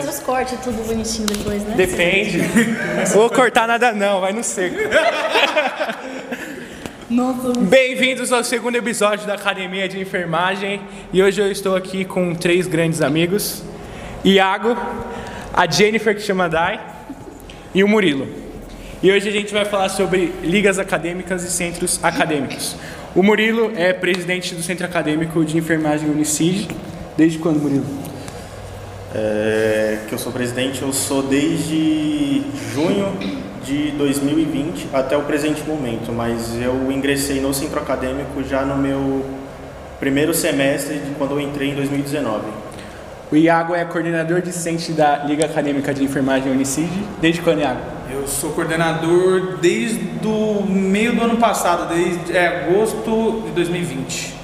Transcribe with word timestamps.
fazer 0.00 0.10
os 0.10 0.20
cortes 0.20 0.58
tudo 0.60 0.82
bonitinho 0.86 1.26
depois, 1.26 1.62
né? 1.64 1.74
Depende. 1.76 2.38
Vou 3.12 3.28
cortar 3.28 3.68
nada 3.68 3.92
não, 3.92 4.20
vai 4.20 4.32
no 4.32 4.42
seco. 4.42 4.76
Bem-vindos 7.68 8.32
ao 8.32 8.42
segundo 8.44 8.76
episódio 8.76 9.26
da 9.26 9.34
Academia 9.34 9.88
de 9.88 10.00
Enfermagem. 10.00 10.80
E 11.12 11.22
hoje 11.22 11.40
eu 11.40 11.50
estou 11.50 11.76
aqui 11.76 12.04
com 12.04 12.34
três 12.34 12.66
grandes 12.66 13.02
amigos: 13.02 13.62
Iago, 14.24 14.76
a 15.52 15.66
Jennifer 15.66 16.14
que 16.14 16.22
chama 16.22 16.48
Dai 16.48 16.80
e 17.74 17.84
o 17.84 17.88
Murilo. 17.88 18.28
E 19.02 19.10
hoje 19.10 19.28
a 19.28 19.32
gente 19.32 19.52
vai 19.52 19.64
falar 19.64 19.88
sobre 19.88 20.32
ligas 20.42 20.78
acadêmicas 20.78 21.42
e 21.42 21.50
centros 21.50 21.98
acadêmicos. 22.02 22.76
O 23.14 23.22
Murilo 23.22 23.72
é 23.74 23.92
presidente 23.92 24.54
do 24.54 24.62
Centro 24.62 24.86
Acadêmico 24.86 25.44
de 25.44 25.58
Enfermagem 25.58 26.08
Unicid. 26.08 26.68
Desde 27.16 27.38
quando, 27.38 27.60
Murilo? 27.60 28.09
É, 29.14 29.98
que 30.08 30.14
eu 30.14 30.18
sou 30.18 30.32
presidente, 30.32 30.82
eu 30.82 30.92
sou 30.92 31.22
desde 31.22 32.42
junho 32.72 33.12
de 33.64 33.90
2020 33.92 34.88
até 34.92 35.16
o 35.16 35.22
presente 35.22 35.62
momento, 35.62 36.12
mas 36.12 36.54
eu 36.60 36.90
ingressei 36.92 37.40
no 37.40 37.52
centro 37.52 37.80
acadêmico 37.80 38.42
já 38.44 38.64
no 38.64 38.76
meu 38.76 39.24
primeiro 39.98 40.32
semestre 40.32 40.98
de 40.98 41.10
quando 41.14 41.32
eu 41.32 41.40
entrei 41.40 41.70
em 41.70 41.74
2019. 41.74 42.44
O 43.32 43.36
Iago 43.36 43.74
é 43.74 43.84
coordenador 43.84 44.42
discente 44.42 44.92
da 44.92 45.18
Liga 45.24 45.46
Acadêmica 45.46 45.94
de 45.94 46.02
Enfermagem 46.02 46.50
Unicid. 46.50 46.90
Desde 47.20 47.40
quando, 47.42 47.60
Iago? 47.60 47.80
Eu 48.10 48.26
sou 48.26 48.50
coordenador 48.50 49.58
desde 49.60 50.26
o 50.26 50.64
meio 50.66 51.14
do 51.14 51.22
ano 51.22 51.36
passado, 51.36 51.94
desde 51.94 52.36
é, 52.36 52.64
agosto 52.64 53.44
de 53.46 53.52
2020. 53.52 54.39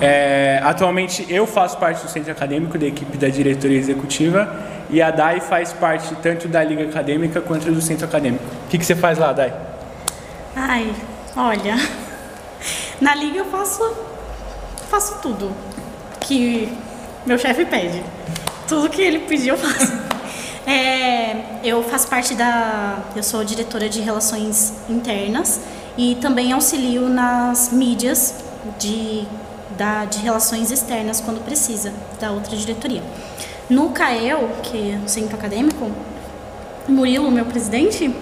É, 0.00 0.60
atualmente 0.62 1.26
eu 1.28 1.46
faço 1.46 1.76
parte 1.78 2.02
do 2.02 2.10
centro 2.10 2.32
acadêmico, 2.32 2.78
da 2.78 2.86
equipe 2.86 3.16
da 3.16 3.28
diretoria 3.28 3.78
executiva, 3.78 4.48
e 4.88 5.00
a 5.00 5.10
Dai 5.10 5.40
faz 5.40 5.72
parte 5.72 6.14
tanto 6.16 6.48
da 6.48 6.62
liga 6.62 6.84
acadêmica 6.84 7.40
quanto 7.40 7.70
do 7.70 7.80
centro 7.80 8.06
acadêmico. 8.06 8.44
O 8.66 8.68
que, 8.68 8.78
que 8.78 8.84
você 8.84 8.96
faz 8.96 9.18
lá, 9.18 9.32
Dai? 9.32 9.52
Ai, 10.56 10.92
olha. 11.36 11.76
Na 13.00 13.14
liga 13.14 13.38
eu 13.38 13.46
faço. 13.46 13.82
faço 14.90 15.20
tudo 15.20 15.50
que 16.20 16.68
meu 17.24 17.38
chefe 17.38 17.64
pede. 17.64 18.02
Tudo 18.68 18.88
que 18.88 19.00
ele 19.00 19.20
pedir 19.20 19.48
eu 19.48 19.56
faço. 19.56 20.10
É, 20.66 21.60
eu 21.64 21.82
faço 21.82 22.08
parte 22.08 22.34
da. 22.34 22.98
Eu 23.16 23.22
sou 23.22 23.42
diretora 23.42 23.88
de 23.88 24.00
relações 24.00 24.74
internas 24.88 25.60
e 25.96 26.16
também 26.16 26.52
auxilio 26.52 27.08
nas 27.08 27.70
mídias 27.72 28.34
de, 28.78 29.26
da, 29.80 30.04
de 30.04 30.18
relações 30.18 30.70
externas 30.70 31.22
quando 31.22 31.42
precisa, 31.42 31.90
da 32.20 32.30
outra 32.30 32.54
diretoria. 32.54 33.02
No 33.70 33.88
CAEL, 33.92 34.50
que 34.62 34.92
é 34.92 35.00
o 35.02 35.08
centro 35.08 35.34
acadêmico, 35.34 35.90
Murilo, 36.86 37.30
meu 37.30 37.46
presidente, 37.46 38.14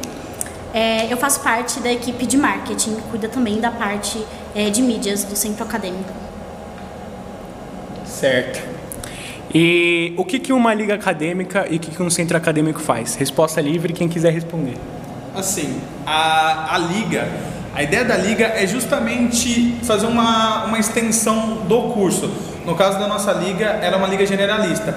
é, 0.72 1.12
eu 1.12 1.16
faço 1.16 1.40
parte 1.40 1.80
da 1.80 1.90
equipe 1.92 2.26
de 2.26 2.36
marketing, 2.36 2.94
que 2.94 3.02
cuida 3.10 3.28
também 3.28 3.58
da 3.58 3.72
parte 3.72 4.24
é, 4.54 4.70
de 4.70 4.80
mídias 4.80 5.24
do 5.24 5.34
centro 5.34 5.64
acadêmico. 5.64 6.12
Certo. 8.06 8.62
E 9.52 10.14
o 10.16 10.24
que, 10.24 10.38
que 10.38 10.52
uma 10.52 10.72
liga 10.72 10.94
acadêmica 10.94 11.66
e 11.68 11.76
o 11.76 11.80
que, 11.80 11.90
que 11.90 12.02
um 12.02 12.10
centro 12.10 12.36
acadêmico 12.36 12.78
faz? 12.78 13.16
Resposta 13.16 13.60
livre, 13.60 13.92
quem 13.92 14.08
quiser 14.08 14.32
responder. 14.32 14.76
Assim, 15.34 15.80
a, 16.06 16.76
a 16.76 16.78
liga, 16.78 17.26
a 17.74 17.82
ideia 17.82 18.04
da 18.04 18.16
liga 18.16 18.44
é 18.44 18.66
justamente 18.66 19.76
fazer 19.82 20.06
uma, 20.06 20.64
uma 20.64 20.78
extensão 20.78 21.58
do 21.68 21.92
curso. 21.92 22.30
No 22.64 22.74
caso 22.74 22.98
da 22.98 23.06
nossa 23.06 23.32
liga, 23.32 23.64
ela 23.64 23.94
é 23.94 23.96
uma 23.96 24.08
liga 24.08 24.26
generalista. 24.26 24.94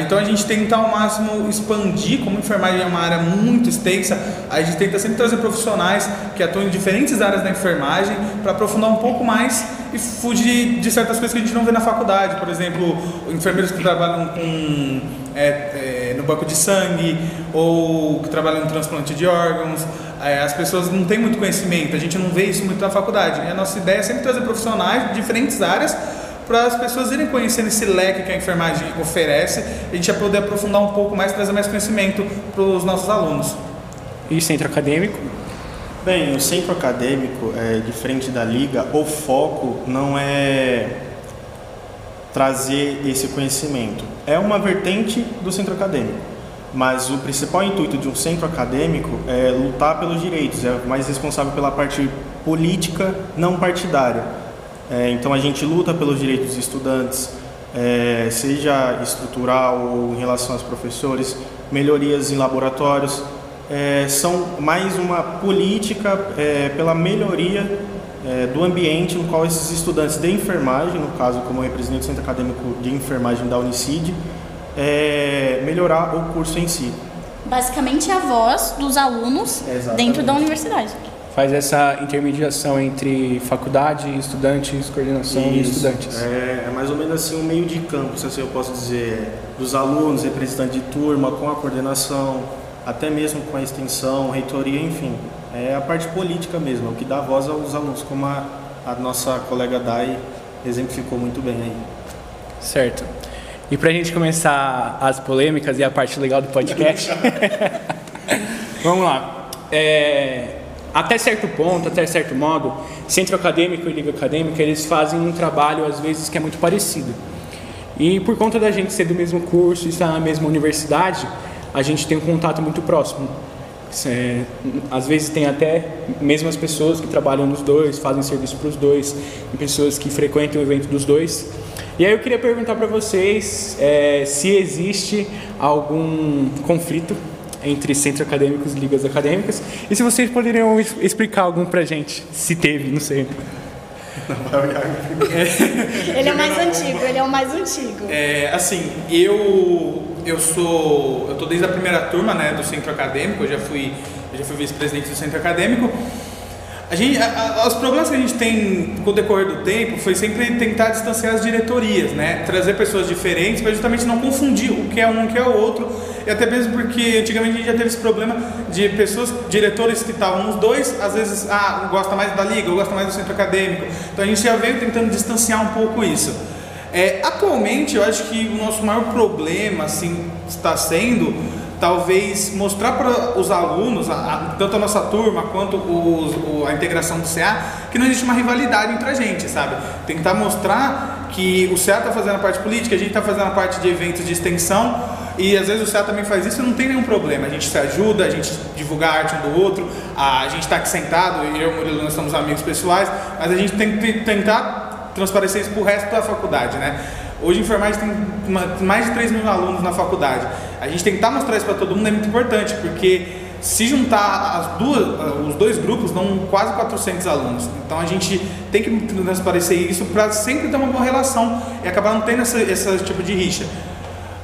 Então 0.00 0.18
a 0.18 0.24
gente 0.24 0.44
tenta 0.44 0.76
ao 0.76 0.90
máximo 0.90 1.48
expandir, 1.48 2.20
como 2.20 2.38
enfermagem 2.38 2.82
é 2.82 2.84
uma 2.84 3.00
área 3.00 3.18
muito 3.18 3.68
extensa, 3.68 4.18
a 4.50 4.60
gente 4.60 4.76
tenta 4.76 4.98
sempre 4.98 5.16
trazer 5.16 5.36
profissionais 5.38 6.08
que 6.36 6.42
atuam 6.42 6.66
em 6.66 6.68
diferentes 6.68 7.22
áreas 7.22 7.42
da 7.42 7.50
enfermagem 7.50 8.16
para 8.42 8.52
aprofundar 8.52 8.90
um 8.90 8.96
pouco 8.96 9.24
mais 9.24 9.64
e 9.92 9.98
fugir 9.98 10.80
de 10.80 10.90
certas 10.90 11.18
coisas 11.18 11.32
que 11.32 11.38
a 11.38 11.46
gente 11.46 11.54
não 11.54 11.64
vê 11.64 11.72
na 11.72 11.80
faculdade. 11.80 12.36
Por 12.36 12.48
exemplo, 12.48 12.96
enfermeiros 13.30 13.70
que 13.70 13.80
trabalham 13.82 14.28
com, 14.28 15.00
é, 15.34 15.46
é, 15.46 16.03
no 16.24 16.26
banco 16.26 16.44
de 16.44 16.56
sangue 16.56 17.16
ou 17.52 18.20
que 18.20 18.28
trabalham 18.30 18.64
no 18.64 18.66
transplante 18.66 19.14
de 19.14 19.26
órgãos. 19.26 19.86
É, 20.22 20.40
as 20.40 20.54
pessoas 20.54 20.90
não 20.90 21.04
têm 21.04 21.18
muito 21.18 21.38
conhecimento, 21.38 21.94
a 21.94 21.98
gente 21.98 22.16
não 22.18 22.30
vê 22.30 22.44
isso 22.46 22.64
muito 22.64 22.80
na 22.80 22.88
faculdade. 22.88 23.46
E 23.46 23.50
a 23.50 23.54
nossa 23.54 23.78
ideia 23.78 23.98
é 23.98 24.02
sempre 24.02 24.22
trazer 24.22 24.40
profissionais 24.40 25.08
de 25.08 25.20
diferentes 25.20 25.60
áreas 25.60 25.94
para 26.46 26.64
as 26.64 26.76
pessoas 26.76 27.10
irem 27.12 27.26
conhecendo 27.26 27.68
esse 27.68 27.84
leque 27.84 28.22
que 28.22 28.32
a 28.32 28.36
enfermagem 28.36 28.86
oferece, 29.00 29.60
a 29.90 29.94
gente 29.94 30.06
já 30.06 30.14
poder 30.14 30.38
aprofundar 30.38 30.82
um 30.82 30.92
pouco 30.92 31.16
mais, 31.16 31.32
trazer 31.32 31.52
mais 31.52 31.66
conhecimento 31.66 32.24
para 32.54 32.62
os 32.62 32.84
nossos 32.84 33.08
alunos. 33.08 33.54
E 34.30 34.40
centro 34.40 34.66
acadêmico? 34.66 35.18
Bem, 36.04 36.34
o 36.36 36.40
centro 36.40 36.72
acadêmico, 36.72 37.54
é, 37.56 37.80
diferente 37.80 38.30
da 38.30 38.44
liga, 38.44 38.86
o 38.92 39.04
foco 39.06 39.78
não 39.86 40.18
é 40.18 41.00
trazer 42.32 43.00
esse 43.06 43.28
conhecimento. 43.28 44.04
É 44.26 44.38
uma 44.38 44.58
vertente 44.58 45.20
do 45.42 45.52
centro 45.52 45.74
acadêmico, 45.74 46.18
mas 46.72 47.10
o 47.10 47.18
principal 47.18 47.62
intuito 47.62 47.98
de 47.98 48.08
um 48.08 48.14
centro 48.14 48.46
acadêmico 48.46 49.10
é 49.28 49.50
lutar 49.50 50.00
pelos 50.00 50.20
direitos, 50.20 50.64
é 50.64 50.78
mais 50.86 51.06
responsável 51.06 51.52
pela 51.52 51.70
parte 51.70 52.08
política, 52.44 53.14
não 53.36 53.58
partidária. 53.58 54.24
É, 54.90 55.10
então 55.10 55.32
a 55.32 55.38
gente 55.38 55.64
luta 55.64 55.92
pelos 55.92 56.18
direitos 56.18 56.48
dos 56.48 56.56
estudantes, 56.58 57.30
é, 57.74 58.28
seja 58.30 58.98
estrutural 59.02 59.80
ou 59.80 60.14
em 60.14 60.18
relação 60.18 60.54
aos 60.54 60.62
professores, 60.62 61.36
melhorias 61.70 62.30
em 62.30 62.36
laboratórios, 62.36 63.22
é, 63.70 64.06
são 64.08 64.60
mais 64.60 64.98
uma 64.98 65.22
política 65.22 66.32
é, 66.36 66.70
pela 66.70 66.94
melhoria 66.94 67.80
é, 68.26 68.46
do 68.46 68.64
ambiente 68.64 69.16
no 69.16 69.24
qual 69.24 69.44
esses 69.44 69.70
estudantes 69.70 70.16
de 70.16 70.30
enfermagem, 70.30 71.00
no 71.00 71.08
caso 71.18 71.40
como 71.40 71.60
representante 71.60 72.00
do 72.00 72.06
Centro 72.06 72.22
Acadêmico 72.22 72.82
de 72.82 72.92
Enfermagem 72.92 73.46
da 73.48 73.58
Unicid, 73.58 74.14
é, 74.76 75.62
melhorar 75.64 76.16
o 76.16 76.32
curso 76.32 76.58
em 76.58 76.66
si. 76.66 76.92
Basicamente 77.46 78.10
é 78.10 78.14
a 78.14 78.20
voz 78.20 78.74
dos 78.78 78.96
alunos 78.96 79.62
Exatamente. 79.68 79.96
dentro 79.96 80.22
da 80.22 80.32
universidade. 80.32 80.92
Faz 81.34 81.52
essa 81.52 81.98
intermediação 82.00 82.80
entre 82.80 83.40
faculdade, 83.40 84.08
estudantes, 84.16 84.88
coordenação 84.88 85.42
e 85.42 85.60
Isso. 85.60 85.72
estudantes. 85.72 86.22
É, 86.22 86.66
é 86.68 86.72
mais 86.72 86.90
ou 86.90 86.96
menos 86.96 87.12
assim 87.14 87.38
um 87.38 87.42
meio 87.42 87.64
de 87.64 87.80
campo, 87.80 88.16
se 88.16 88.26
assim 88.26 88.40
eu 88.40 88.46
posso 88.46 88.72
dizer, 88.72 89.32
dos 89.58 89.74
alunos, 89.74 90.22
representante 90.22 90.78
de 90.78 90.80
turma, 90.92 91.32
com 91.32 91.50
a 91.50 91.56
coordenação, 91.56 92.44
até 92.86 93.10
mesmo 93.10 93.40
com 93.50 93.56
a 93.56 93.62
extensão, 93.62 94.30
reitoria, 94.30 94.80
enfim. 94.80 95.14
É 95.56 95.72
a 95.72 95.80
parte 95.80 96.08
política 96.08 96.58
mesmo, 96.58 96.88
é 96.88 96.90
o 96.90 96.94
que 96.96 97.04
dá 97.04 97.20
voz 97.20 97.48
aos 97.48 97.76
alunos, 97.76 98.02
como 98.02 98.26
a, 98.26 98.44
a 98.84 98.94
nossa 98.96 99.38
colega 99.48 99.78
Dai 99.78 100.18
exemplificou 100.66 101.16
muito 101.16 101.40
bem 101.40 101.54
aí. 101.54 101.76
Certo. 102.60 103.04
E 103.70 103.76
pra 103.76 103.92
gente 103.92 104.12
começar 104.12 104.98
as 105.00 105.20
polêmicas 105.20 105.78
e 105.78 105.84
a 105.84 105.90
parte 105.92 106.18
legal 106.18 106.42
do 106.42 106.48
podcast, 106.48 107.08
vamos 108.82 109.04
lá. 109.04 109.48
É, 109.70 110.56
até 110.92 111.16
certo 111.18 111.46
ponto, 111.46 111.86
até 111.86 112.04
certo 112.04 112.34
modo, 112.34 112.72
centro 113.06 113.36
acadêmico 113.36 113.88
e 113.88 113.92
liga 113.92 114.10
acadêmica, 114.10 114.60
eles 114.60 114.84
fazem 114.84 115.20
um 115.20 115.30
trabalho 115.30 115.86
às 115.86 116.00
vezes 116.00 116.28
que 116.28 116.36
é 116.36 116.40
muito 116.40 116.58
parecido. 116.58 117.14
E 117.96 118.18
por 118.18 118.36
conta 118.36 118.58
da 118.58 118.72
gente 118.72 118.92
ser 118.92 119.04
do 119.04 119.14
mesmo 119.14 119.40
curso 119.42 119.88
estar 119.88 120.08
na 120.08 120.18
mesma 120.18 120.48
universidade, 120.48 121.28
a 121.72 121.80
gente 121.80 122.08
tem 122.08 122.18
um 122.18 122.22
contato 122.22 122.60
muito 122.60 122.82
próximo. 122.82 123.28
Às 124.90 125.06
vezes 125.06 125.28
tem 125.28 125.46
até 125.46 125.84
mesmo 126.20 126.48
as 126.48 126.56
pessoas 126.56 127.00
que 127.00 127.06
trabalham 127.06 127.46
nos 127.46 127.62
dois, 127.62 127.98
fazem 127.98 128.22
serviço 128.22 128.56
para 128.56 128.68
os 128.68 128.76
dois, 128.76 129.14
e 129.52 129.56
pessoas 129.56 129.98
que 129.98 130.10
frequentam 130.10 130.60
o 130.60 130.64
evento 130.64 130.88
dos 130.88 131.04
dois. 131.04 131.50
E 131.98 132.04
aí 132.04 132.12
eu 132.12 132.18
queria 132.18 132.38
perguntar 132.38 132.74
para 132.74 132.86
vocês 132.86 133.76
é, 133.78 134.24
se 134.26 134.48
existe 134.48 135.26
algum 135.58 136.48
conflito 136.66 137.14
entre 137.62 137.94
centros 137.94 138.26
acadêmicos 138.26 138.74
e 138.74 138.78
ligas 138.78 139.04
acadêmicas, 139.04 139.62
e 139.90 139.96
se 139.96 140.02
vocês 140.02 140.28
poderiam 140.28 140.78
explicar 141.00 141.42
algum 141.42 141.64
pra 141.64 141.84
gente, 141.84 142.24
se 142.32 142.56
teve, 142.56 142.90
não 142.90 143.00
sei. 143.00 143.26
Ele 146.16 146.28
é 146.28 146.32
o 146.32 146.36
mais 146.36 146.58
antigo, 146.58 146.98
ele 147.04 147.18
é 147.18 147.22
o 147.22 147.28
mais 147.28 147.52
antigo. 147.54 148.06
É, 148.08 148.50
assim, 148.52 148.90
eu 149.10 150.02
eu 150.24 150.38
sou 150.38 151.26
eu 151.28 151.36
tô 151.36 151.46
desde 151.46 151.66
a 151.66 151.68
primeira 151.68 152.00
turma, 152.02 152.34
né, 152.34 152.52
do 152.52 152.64
centro 152.64 152.90
acadêmico, 152.90 153.44
eu 153.44 153.48
já 153.48 153.58
fui 153.58 153.92
eu 154.32 154.38
já 154.38 154.44
fui 154.44 154.56
vice-presidente 154.56 155.08
do 155.08 155.16
centro 155.16 155.38
acadêmico. 155.38 155.92
A 156.94 156.96
gente, 156.96 157.18
a- 157.20 157.56
a- 157.64 157.66
os 157.66 157.74
problemas 157.74 158.08
que 158.08 158.14
a 158.14 158.18
gente 158.20 158.34
tem 158.34 158.94
com 159.02 159.10
o 159.10 159.12
decorrer 159.12 159.48
do 159.48 159.64
tempo 159.64 159.98
foi 159.98 160.14
sempre 160.14 160.46
tentar 160.54 160.90
distanciar 160.90 161.34
as 161.34 161.40
diretorias, 161.42 162.12
né? 162.12 162.44
Trazer 162.46 162.74
pessoas 162.74 163.08
diferentes 163.08 163.60
para 163.62 163.72
justamente 163.72 164.04
não 164.04 164.20
confundir 164.20 164.70
o 164.70 164.84
que 164.90 165.00
é 165.00 165.08
um, 165.08 165.24
o 165.24 165.26
que 165.26 165.36
é 165.36 165.42
o 165.42 165.56
outro. 165.58 165.90
E 166.24 166.30
até 166.30 166.46
mesmo 166.46 166.72
porque 166.74 167.18
antigamente 167.20 167.54
a 167.54 167.56
gente 167.56 167.66
já 167.66 167.72
teve 167.72 167.86
esse 167.86 167.96
problema 167.96 168.36
de 168.70 168.88
pessoas, 168.90 169.34
diretores 169.50 170.04
que 170.04 170.12
estavam 170.12 170.44
nos 170.44 170.54
dois, 170.60 170.94
às 171.02 171.14
vezes, 171.14 171.50
ah, 171.50 171.88
gosta 171.90 172.14
mais 172.14 172.32
da 172.36 172.44
liga, 172.44 172.70
ou 172.70 172.76
gosta 172.76 172.94
mais 172.94 173.08
do 173.08 173.12
centro 173.12 173.32
acadêmico. 173.32 173.86
Então 174.12 174.24
a 174.24 174.28
gente 174.28 174.40
já 174.40 174.54
veio 174.54 174.78
tentando 174.78 175.10
distanciar 175.10 175.64
um 175.64 175.74
pouco 175.74 176.04
isso. 176.04 176.32
É, 176.92 177.22
atualmente, 177.24 177.96
eu 177.96 178.04
acho 178.04 178.22
que 178.28 178.46
o 178.54 178.64
nosso 178.64 178.84
maior 178.86 179.06
problema 179.12 179.82
assim, 179.82 180.30
está 180.48 180.76
sendo 180.76 181.34
talvez 181.80 182.54
mostrar 182.54 182.92
para 182.92 183.38
os 183.38 183.50
alunos, 183.50 184.10
a, 184.10 184.14
a, 184.14 184.36
tanto 184.58 184.76
a 184.76 184.78
nossa 184.78 185.00
turma 185.02 185.42
quanto 185.42 185.76
os, 185.76 186.34
o, 186.36 186.64
a 186.66 186.72
integração 186.72 187.18
do 187.18 187.26
CA, 187.26 187.62
que 187.90 187.98
não 187.98 188.06
existe 188.06 188.24
uma 188.24 188.34
rivalidade 188.34 188.92
entre 188.92 189.08
a 189.08 189.14
gente, 189.14 189.48
sabe? 189.48 189.76
Tentar 190.06 190.34
mostrar 190.34 191.28
que 191.30 191.70
o 191.72 191.76
CA 191.76 191.98
está 191.98 192.12
fazendo 192.12 192.36
a 192.36 192.38
parte 192.38 192.60
política, 192.60 192.94
a 192.94 192.98
gente 192.98 193.08
está 193.08 193.22
fazendo 193.22 193.48
a 193.48 193.50
parte 193.50 193.80
de 193.80 193.88
eventos 193.88 194.24
de 194.24 194.32
extensão 194.32 195.02
e 195.36 195.56
às 195.56 195.66
vezes 195.66 195.88
o 195.88 195.92
CA 195.92 196.04
também 196.04 196.24
faz 196.24 196.46
isso 196.46 196.62
e 196.62 196.64
não 196.64 196.74
tem 196.74 196.88
nenhum 196.88 197.02
problema. 197.02 197.46
A 197.46 197.50
gente 197.50 197.68
se 197.68 197.76
ajuda, 197.76 198.24
a 198.24 198.30
gente 198.30 198.52
divulga 198.76 199.06
a 199.06 199.12
arte 199.12 199.34
um 199.34 199.50
do 199.50 199.60
outro, 199.60 199.88
a, 200.16 200.48
gente 200.48 200.62
está 200.62 200.76
aqui 200.76 200.88
sentado, 200.88 201.44
eu 201.44 201.56
e 201.56 201.72
o 201.72 201.76
Murilo 201.76 202.02
nós 202.02 202.12
somos 202.12 202.34
amigos 202.34 202.62
pessoais, 202.62 203.10
mas 203.38 203.50
a 203.50 203.56
gente 203.56 203.72
tem 203.72 203.98
que 203.98 204.20
tentar 204.20 205.10
transparecer 205.14 205.62
isso 205.62 205.70
para 205.70 205.80
o 205.80 205.84
resto 205.84 206.10
da 206.10 206.22
faculdade, 206.22 206.76
né? 206.76 207.00
Hoje, 207.44 207.60
enfermagem 207.60 208.00
tem 208.00 208.86
mais 208.86 209.04
de 209.04 209.12
3 209.12 209.30
mil 209.30 209.46
alunos 209.46 209.82
na 209.82 209.92
faculdade. 209.92 210.46
A 210.80 210.88
gente 210.88 211.04
tentar 211.04 211.30
mostrar 211.30 211.58
isso 211.58 211.66
para 211.66 211.74
todo 211.74 211.94
mundo 211.94 212.08
é 212.08 212.10
muito 212.10 212.26
importante, 212.26 212.72
porque 212.76 213.26
se 213.60 213.86
juntar 213.86 214.56
as 214.58 214.78
duas, 214.78 215.46
os 215.46 215.54
dois 215.56 215.76
grupos, 215.76 216.10
dão 216.10 216.46
quase 216.50 216.72
400 216.72 217.26
alunos. 217.26 217.68
Então 217.84 218.00
a 218.00 218.06
gente 218.06 218.38
tem 218.72 218.82
que 218.82 218.90
transparecer 219.22 219.78
isso 219.78 220.06
para 220.06 220.32
sempre 220.32 220.68
ter 220.68 220.76
uma 220.76 220.86
boa 220.86 221.04
relação 221.04 221.62
e 221.84 221.88
acabar 221.88 222.14
não 222.14 222.22
tendo 222.22 222.40
esse 222.40 223.04
tipo 223.04 223.22
de 223.22 223.34
rixa. 223.34 223.66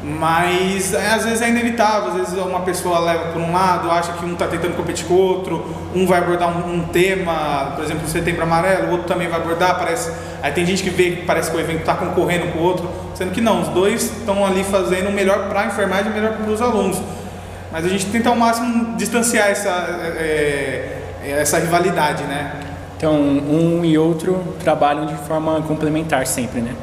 Mas 0.03 0.95
é, 0.95 1.09
às 1.09 1.25
vezes 1.25 1.43
é 1.43 1.51
inevitável, 1.51 2.11
às 2.11 2.15
vezes 2.17 2.39
uma 2.39 2.61
pessoa 2.61 2.99
leva 3.01 3.33
por 3.33 3.43
um 3.43 3.53
lado, 3.53 3.91
acha 3.91 4.13
que 4.15 4.25
um 4.25 4.33
está 4.33 4.47
tentando 4.47 4.75
competir 4.75 5.05
com 5.07 5.13
o 5.13 5.19
outro, 5.19 5.63
um 5.95 6.07
vai 6.07 6.21
abordar 6.21 6.49
um, 6.49 6.75
um 6.75 6.85
tema, 6.85 7.73
por 7.77 7.85
exemplo, 7.85 8.07
o 8.07 8.09
setembro 8.09 8.43
amarelo, 8.43 8.89
o 8.89 8.91
outro 8.93 9.07
também 9.07 9.29
vai 9.29 9.39
abordar, 9.39 9.79
parece. 9.79 10.11
Aí 10.43 10.53
tem 10.53 10.65
gente 10.65 10.83
que 10.83 10.89
vê 10.89 11.11
que 11.17 11.27
parece 11.27 11.51
que 11.51 11.57
o 11.57 11.61
evento 11.61 11.81
está 11.81 11.95
concorrendo 11.95 12.47
com 12.53 12.61
o 12.61 12.63
outro, 12.63 12.89
sendo 13.15 13.33
que 13.33 13.43
não, 13.43 13.61
os 13.61 13.69
dois 13.69 14.05
estão 14.05 14.45
ali 14.45 14.65
fazendo 14.65 15.11
o 15.11 15.13
melhor 15.13 15.51
para 15.51 15.63
a 15.63 15.67
enfermagem 15.67 16.07
e 16.07 16.11
o 16.11 16.15
melhor 16.15 16.33
para 16.33 16.51
os 16.51 16.63
alunos. 16.63 16.99
Mas 17.71 17.85
a 17.85 17.89
gente 17.89 18.07
tenta 18.07 18.31
ao 18.31 18.37
máximo 18.37 18.97
distanciar 18.97 19.49
essa, 19.49 19.69
é, 20.19 21.03
é, 21.23 21.31
essa 21.43 21.59
rivalidade, 21.59 22.23
né? 22.25 22.53
Então, 22.97 23.15
um 23.15 23.85
e 23.85 23.99
outro 23.99 24.57
trabalham 24.65 25.05
de 25.05 25.15
forma 25.15 25.61
complementar 25.63 26.27
sempre, 26.27 26.63
né? 26.63 26.75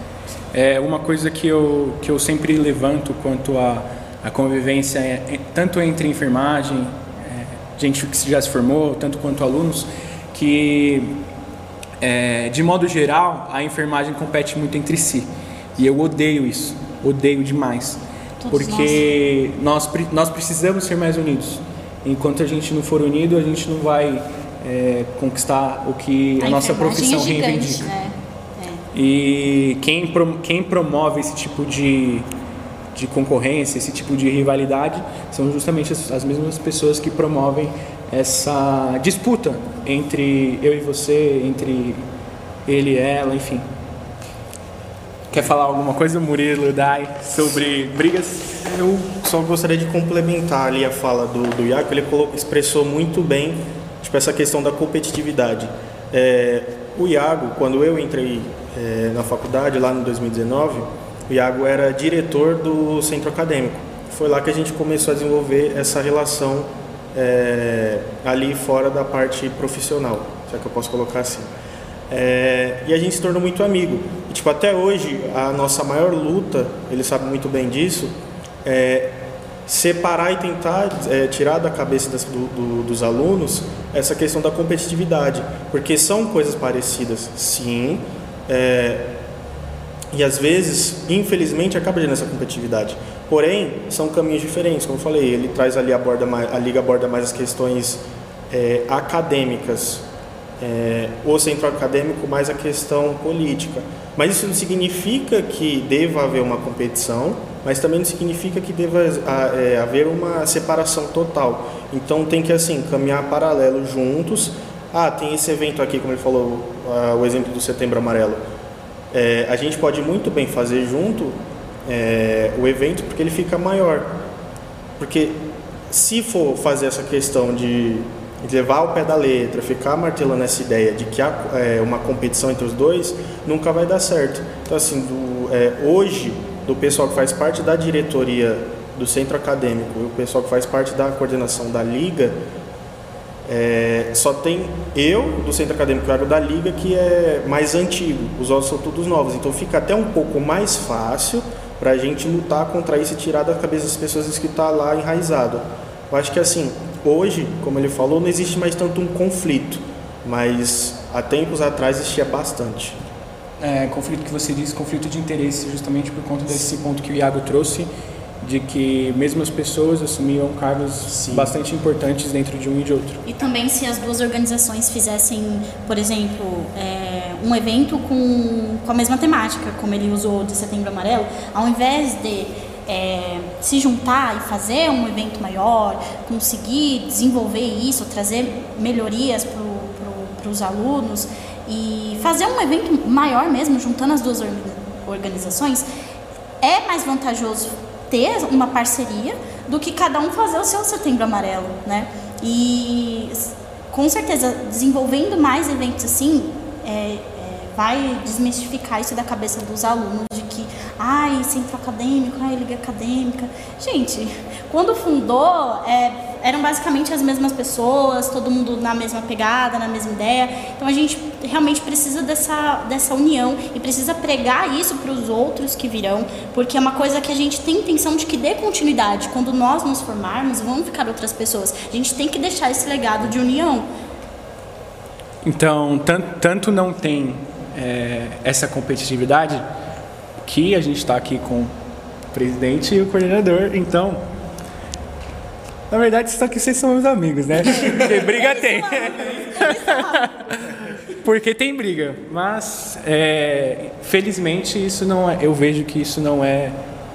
É 0.54 0.80
uma 0.80 1.00
coisa 1.00 1.30
que 1.30 1.48
eu, 1.48 1.94
que 2.02 2.10
eu 2.10 2.18
sempre 2.18 2.58
levanto 2.58 3.14
quanto 3.22 3.58
à 3.58 3.84
a, 4.24 4.28
a, 4.28 4.32
convivência, 4.32 5.00
é, 5.00 5.24
é, 5.30 5.40
tanto 5.54 5.80
entre 5.80 6.08
enfermagem, 6.08 6.88
é, 7.26 7.46
gente 7.78 8.06
que 8.06 8.30
já 8.30 8.42
se 8.42 8.50
formou, 8.50 8.96
tanto 8.96 9.18
quanto 9.18 9.44
alunos, 9.44 9.86
que 10.34 11.04
é, 12.02 12.50
de 12.50 12.64
modo 12.64 12.88
geral 12.88 13.50
a 13.52 13.64
enfermagem 13.64 14.14
compete 14.14 14.58
muito 14.58 14.78
entre 14.78 14.98
si. 14.98 15.28
E 15.78 15.86
eu 15.86 16.00
odeio 16.00 16.46
isso, 16.46 16.76
odeio 17.04 17.44
demais. 17.44 18.00
Todos 18.42 18.66
porque 18.66 19.52
nós. 19.62 19.92
nós, 19.94 20.12
nós 20.12 20.30
precisamos 20.30 20.86
ser 20.86 20.96
mais 20.96 21.18
unidos. 21.18 21.60
Enquanto 22.06 22.42
a 22.42 22.48
gente 22.48 22.74
não 22.74 22.82
for 22.82 23.02
unido, 23.02 23.38
a 23.38 23.42
gente 23.42 23.70
não 23.70 23.80
vai 23.80 24.22
conquistar 25.20 25.86
o 25.88 25.94
que 25.94 26.40
a, 26.42 26.48
a 26.48 26.50
nossa 26.50 26.74
profissão 26.74 27.20
é 27.20 27.24
gigante, 27.24 27.46
reivindica. 27.46 27.86
Né? 27.86 28.12
E 29.00 29.78
quem, 29.84 30.12
quem 30.42 30.64
promove 30.64 31.20
esse 31.20 31.36
tipo 31.36 31.64
de, 31.64 32.20
de 32.96 33.06
concorrência, 33.06 33.78
esse 33.78 33.92
tipo 33.92 34.18
de 34.18 34.28
rivalidade, 34.28 35.04
são 35.32 35.52
justamente 35.52 35.94
as, 35.94 36.12
as 36.12 36.24
mesmas 36.24 36.58
pessoas 36.58 37.00
que 37.00 37.12
promovem 37.12 37.70
essa 38.12 39.00
disputa 39.04 39.54
entre 39.86 40.58
eu 40.64 40.74
e 40.74 40.80
você, 40.80 41.44
entre 41.46 41.94
ele 42.68 42.94
e 42.94 42.98
ela, 42.98 43.36
enfim. 43.36 43.62
Quer 45.32 45.44
falar 45.44 45.66
alguma 45.66 45.94
coisa, 45.94 46.20
Murilo, 46.20 46.74
Dai, 46.74 47.08
sobre 47.22 47.84
brigas? 47.96 48.42
Eu 48.80 48.98
só 49.24 49.42
gostaria 49.42 49.78
de 49.78 49.86
complementar 49.86 50.66
ali 50.66 50.84
a 50.84 50.90
fala 50.90 51.28
do, 51.28 51.44
do 51.56 51.68
Iaco, 51.68 51.94
ele 51.94 52.02
colocou, 52.02 52.34
expressou 52.34 52.84
muito 52.84 53.22
bem 53.22 53.54
tipo, 54.02 54.18
essa 54.18 54.34
questão 54.34 54.64
da 54.64 54.72
competitividade. 54.72 55.70
É, 56.12 56.64
o 56.98 57.06
Iago, 57.06 57.52
quando 57.60 57.84
eu 57.84 58.00
entrei 58.00 58.42
é, 58.78 59.12
na 59.14 59.24
faculdade, 59.24 59.80
lá 59.80 59.92
no 59.92 60.04
2019, 60.04 60.80
o 61.30 61.34
Iago 61.34 61.66
era 61.66 61.92
diretor 61.92 62.56
do 62.56 63.02
centro 63.02 63.30
acadêmico. 63.30 63.76
Foi 64.12 64.28
lá 64.28 64.40
que 64.40 64.50
a 64.50 64.54
gente 64.54 64.72
começou 64.74 65.12
a 65.12 65.16
desenvolver 65.16 65.74
essa 65.76 66.02
relação 66.02 66.64
é, 67.16 68.00
ali 68.24 68.54
fora 68.54 68.90
da 68.90 69.04
parte 69.04 69.50
profissional, 69.50 70.26
se 70.50 70.56
é 70.56 70.60
que 70.60 70.66
eu 70.66 70.72
posso 70.72 70.90
colocar 70.90 71.22
assim. 71.22 71.42
É, 72.12 72.84
e 72.88 72.94
a 72.94 72.98
gente 72.98 73.16
se 73.16 73.22
tornou 73.22 73.42
muito 73.42 73.64
amigo. 73.64 74.00
E, 74.30 74.34
tipo, 74.34 74.50
até 74.50 74.74
hoje, 74.74 75.20
a 75.36 75.52
nossa 75.52 75.84
maior 75.84 76.14
luta, 76.14 76.66
ele 76.92 77.04
sabe 77.04 77.26
muito 77.26 77.50
bem 77.50 77.70
disso, 77.70 78.10
é 78.66 79.12
separar 79.66 80.32
e 80.32 80.38
tentar 80.38 80.90
é, 81.10 81.28
tirar 81.28 81.58
da 81.58 81.70
cabeça 81.70 82.10
das, 82.10 82.24
do, 82.24 82.48
do, 82.56 82.84
dos 82.84 83.04
alunos 83.04 83.64
essa 83.94 84.16
questão 84.16 84.42
da 84.42 84.50
competitividade, 84.50 85.44
porque 85.72 85.98
são 85.98 86.28
coisas 86.28 86.56
parecidas, 86.56 87.30
sim, 87.36 88.00
é, 88.50 88.98
e 90.14 90.24
às 90.24 90.38
vezes, 90.38 91.10
infelizmente, 91.10 91.78
acaba 91.78 92.00
gerando 92.00 92.14
essa 92.14 92.26
competitividade. 92.26 92.96
Porém, 93.30 93.74
são 93.90 94.08
caminhos 94.08 94.42
diferentes, 94.42 94.86
como 94.86 94.98
eu 94.98 95.04
falei, 95.04 95.24
ele 95.24 95.50
traz 95.50 95.76
ali 95.76 95.92
mais, 96.26 96.54
a 96.54 96.58
liga 96.58 96.80
aborda 96.80 97.08
mais 97.08 97.26
as 97.26 97.32
questões 97.34 98.00
é, 98.54 98.84
acadêmicas, 98.88 100.00
é, 100.62 101.10
o 101.26 101.38
centro 101.38 101.68
acadêmico 101.68 102.26
mais 102.28 102.50
a 102.50 102.54
questão 102.54 103.16
política. 103.16 103.82
Mas 104.16 104.32
isso 104.32 104.48
não 104.48 104.54
significa 104.54 105.42
que 105.42 105.86
deva 105.88 106.24
haver 106.24 106.42
uma 106.42 106.58
competição, 106.58 107.36
mas 107.66 107.80
também 107.80 108.00
não 108.00 108.06
significa 108.06 108.62
que 108.62 108.72
deva 108.72 109.00
é, 109.56 109.78
haver 109.78 110.08
uma 110.08 110.46
separação 110.46 111.08
total. 111.08 111.70
Então 111.94 112.26
tem 112.26 112.42
que 112.42 112.54
assim 112.54 112.82
caminhar 112.90 113.24
paralelo 113.24 113.86
juntos. 113.86 114.52
Ah, 114.94 115.12
tem 115.12 115.34
esse 115.34 115.52
evento 115.52 115.82
aqui, 115.82 116.00
como 116.00 116.14
ele 116.14 116.22
falou, 116.22 116.77
uh, 116.88 117.16
o 117.16 117.26
exemplo 117.26 117.54
do 117.54 117.62
Setembro 117.62 118.00
Amarelo. 118.00 118.36
É, 119.14 119.46
a 119.50 119.56
gente 119.56 119.78
pode 119.78 120.02
muito 120.02 120.30
bem 120.30 120.48
fazer 120.48 120.86
junto 120.86 121.32
é, 121.90 122.52
o 122.60 122.68
evento 122.68 123.04
porque 123.04 123.22
ele 123.22 123.30
fica 123.30 123.58
maior. 123.58 124.04
Porque 125.00 125.32
se 125.92 126.22
for 126.22 126.58
fazer 126.58 126.88
essa 126.88 127.04
questão 127.04 127.54
de 127.54 127.98
levar 128.52 128.82
o 128.82 128.94
pé 128.94 129.04
da 129.04 129.16
letra, 129.16 129.62
ficar 129.62 129.96
martelando 129.98 130.44
essa 130.44 130.62
ideia 130.62 130.92
de 130.92 131.06
que 131.06 131.22
há 131.22 131.34
é, 131.54 131.82
uma 131.82 132.00
competição 132.00 132.52
entre 132.52 132.66
os 132.66 132.74
dois, 132.74 133.16
nunca 133.46 133.72
vai 133.72 133.86
dar 133.86 134.00
certo. 134.00 134.42
Então, 134.64 134.78
assim, 134.78 135.02
do, 135.02 135.54
é, 135.54 135.86
hoje, 135.86 136.34
do 136.66 136.76
pessoal 136.76 137.08
que 137.08 137.16
faz 137.16 137.32
parte 137.32 137.62
da 137.62 137.76
diretoria 137.76 138.58
do 138.98 139.06
centro 139.06 139.38
acadêmico 139.38 140.00
e 140.00 140.06
o 140.06 140.10
pessoal 140.10 140.44
que 140.44 140.50
faz 140.50 140.66
parte 140.66 140.94
da 140.94 141.10
coordenação 141.12 141.72
da 141.72 141.84
liga, 141.84 142.32
é, 143.50 144.12
só 144.14 144.34
tem 144.34 144.70
eu 144.96 145.42
do 145.46 145.54
centro 145.54 145.74
acadêmico 145.74 146.06
e 146.12 146.26
da 146.26 146.40
liga 146.40 146.72
que 146.72 146.94
é 146.94 147.44
mais 147.48 147.76
antigo, 147.76 148.20
os 148.42 148.50
outros 148.50 148.70
são 148.70 148.78
todos 148.78 149.08
novos, 149.08 149.36
então 149.36 149.54
fica 149.54 149.78
até 149.78 149.96
um 149.96 150.12
pouco 150.12 150.40
mais 150.40 150.76
fácil 150.76 151.42
para 151.80 151.92
a 151.92 151.98
gente 151.98 152.28
lutar 152.28 152.66
contra 152.68 152.98
isso 152.98 153.14
e 153.14 153.16
tirar 153.16 153.44
da 153.44 153.54
cabeça 153.54 153.86
das 153.86 153.96
pessoas 153.96 154.38
que 154.38 154.48
está 154.48 154.70
lá 154.70 154.96
enraizado. 154.96 155.62
Eu 156.12 156.18
acho 156.18 156.32
que 156.32 156.40
assim, 156.40 156.72
hoje, 157.06 157.48
como 157.64 157.80
ele 157.80 157.90
falou, 157.90 158.20
não 158.20 158.28
existe 158.28 158.58
mais 158.58 158.76
tanto 158.76 159.00
um 159.00 159.08
conflito, 159.08 159.80
mas 160.26 160.96
há 161.14 161.22
tempos 161.22 161.62
atrás 161.62 161.98
existia 161.98 162.26
bastante. 162.26 162.96
É, 163.62 163.88
conflito 163.88 164.24
que 164.24 164.32
você 164.32 164.54
disse, 164.54 164.74
conflito 164.74 165.08
de 165.08 165.18
interesse, 165.18 165.70
justamente 165.72 166.12
por 166.12 166.24
conta 166.24 166.44
desse 166.46 166.78
ponto 166.78 167.02
que 167.02 167.12
o 167.12 167.16
Iago 167.16 167.42
trouxe, 167.42 167.88
de 168.48 168.62
que 168.62 169.14
mesmo 169.18 169.44
as 169.44 169.50
pessoas 169.50 170.02
assumiam 170.02 170.48
cargos 170.54 170.94
Sim. 170.94 171.34
bastante 171.36 171.76
importantes 171.76 172.32
dentro 172.32 172.58
de 172.58 172.70
um 172.70 172.80
e 172.80 172.84
de 172.84 172.94
outro. 172.94 173.20
E 173.28 173.34
também 173.34 173.68
se 173.68 173.86
as 173.86 173.98
duas 173.98 174.22
organizações 174.22 174.90
fizessem, 174.90 175.62
por 175.86 175.98
exemplo, 175.98 176.66
é, 176.76 177.36
um 177.44 177.54
evento 177.54 178.00
com, 178.00 178.78
com 178.86 178.92
a 178.92 178.94
mesma 178.94 179.18
temática, 179.18 179.72
como 179.82 179.94
ele 179.94 180.12
usou 180.12 180.46
de 180.46 180.54
Setembro 180.54 180.90
Amarelo, 180.90 181.26
ao 181.54 181.68
invés 181.68 182.22
de 182.22 182.46
é, 182.88 183.38
se 183.60 183.80
juntar 183.80 184.38
e 184.38 184.40
fazer 184.48 184.90
um 184.90 185.08
evento 185.08 185.42
maior, 185.42 186.02
conseguir 186.30 187.00
desenvolver 187.06 187.60
isso, 187.60 188.06
trazer 188.06 188.66
melhorias 188.80 189.44
para 189.44 190.50
os 190.50 190.62
alunos 190.62 191.28
e 191.68 192.18
fazer 192.22 192.46
um 192.46 192.62
evento 192.62 193.06
maior 193.06 193.50
mesmo, 193.50 193.78
juntando 193.78 194.14
as 194.14 194.22
duas 194.22 194.42
organizações, 195.06 195.86
é 196.62 196.88
mais 196.88 197.04
vantajoso 197.04 197.87
ter 198.10 198.38
uma 198.52 198.68
parceria 198.68 199.36
do 199.68 199.80
que 199.80 199.92
cada 199.92 200.20
um 200.20 200.32
fazer 200.32 200.58
o 200.58 200.64
seu 200.64 200.84
setembro 200.84 201.24
amarelo, 201.24 201.68
né? 201.86 202.08
E 202.42 203.32
com 203.92 204.08
certeza, 204.08 204.52
desenvolvendo 204.70 205.42
mais 205.42 205.70
eventos 205.70 206.06
assim, 206.06 206.54
é, 206.86 206.90
é, 206.90 207.20
vai 207.76 208.20
desmistificar 208.24 209.02
isso 209.02 209.16
da 209.16 209.24
cabeça 209.24 209.60
dos 209.62 209.84
alunos 209.84 210.28
de 210.32 210.42
que, 210.44 210.66
ai, 211.00 211.44
centro 211.44 211.76
acadêmico, 211.76 212.38
ai, 212.40 212.56
liga 212.56 212.76
acadêmica. 212.76 213.50
Gente, 213.80 214.28
quando 214.72 214.96
fundou, 214.96 215.84
é, 215.86 216.38
eram 216.44 216.62
basicamente 216.62 217.12
as 217.14 217.22
mesmas 217.22 217.52
pessoas, 217.52 218.30
todo 218.30 218.52
mundo 218.52 218.78
na 218.78 218.94
mesma 218.94 219.22
pegada, 219.22 219.80
na 219.80 219.88
mesma 219.88 220.12
ideia. 220.12 220.48
Então 220.76 220.88
a 220.88 220.94
gente 220.94 221.18
realmente 221.44 221.82
precisa 221.82 222.22
dessa, 222.22 222.86
dessa 222.90 223.14
união 223.14 223.58
e 223.76 223.80
precisa 223.80 224.14
pregar 224.14 224.74
isso 224.78 224.96
para 224.96 225.12
os 225.12 225.30
outros 225.30 225.76
que 225.76 225.88
virão, 225.88 226.26
porque 226.54 226.78
é 226.78 226.80
uma 226.80 226.94
coisa 226.94 227.22
que 227.22 227.32
a 227.32 227.36
gente 227.36 227.62
tem 227.62 227.78
intenção 227.78 228.16
de 228.16 228.26
que 228.26 228.38
dê 228.38 228.56
continuidade. 228.56 229.30
Quando 229.30 229.54
nós 229.54 229.84
nos 229.84 230.02
formarmos, 230.02 230.62
vão 230.62 230.84
ficar 230.84 231.08
outras 231.08 231.32
pessoas. 231.34 231.74
A 231.90 231.96
gente 231.96 232.16
tem 232.16 232.28
que 232.28 232.40
deixar 232.40 232.72
esse 232.72 232.88
legado 232.88 233.28
de 233.30 233.40
união. 233.40 233.84
Então, 235.46 236.00
tanto, 236.00 236.40
tanto 236.40 236.72
não 236.72 236.92
tem 236.92 237.36
é, 237.78 238.28
essa 238.44 238.68
competitividade 238.68 239.62
que 240.46 240.74
a 240.74 240.82
gente 240.82 240.98
está 240.98 241.16
aqui 241.16 241.38
com 241.38 241.62
o 241.62 241.68
presidente 242.34 242.96
e 242.96 243.02
o 243.02 243.06
coordenador. 243.06 243.72
Então, 243.74 244.18
na 245.92 245.98
verdade, 245.98 246.32
só 246.32 246.48
que 246.48 246.60
vocês 246.60 246.76
são 246.78 246.94
meus 246.94 247.06
amigos, 247.06 247.46
né? 247.48 247.62
Porque 247.64 248.20
briga 248.26 248.56
tem. 248.56 248.84
Porque 251.28 251.54
tem 251.54 251.76
briga, 251.76 252.16
mas 252.32 252.98
é, 253.06 253.88
felizmente 254.02 254.80
isso 254.80 255.04
não 255.04 255.30
é. 255.30 255.38
Eu 255.42 255.54
vejo 255.54 255.84
que 255.84 256.00
isso 256.00 256.22
não 256.22 256.42
é 256.42 256.72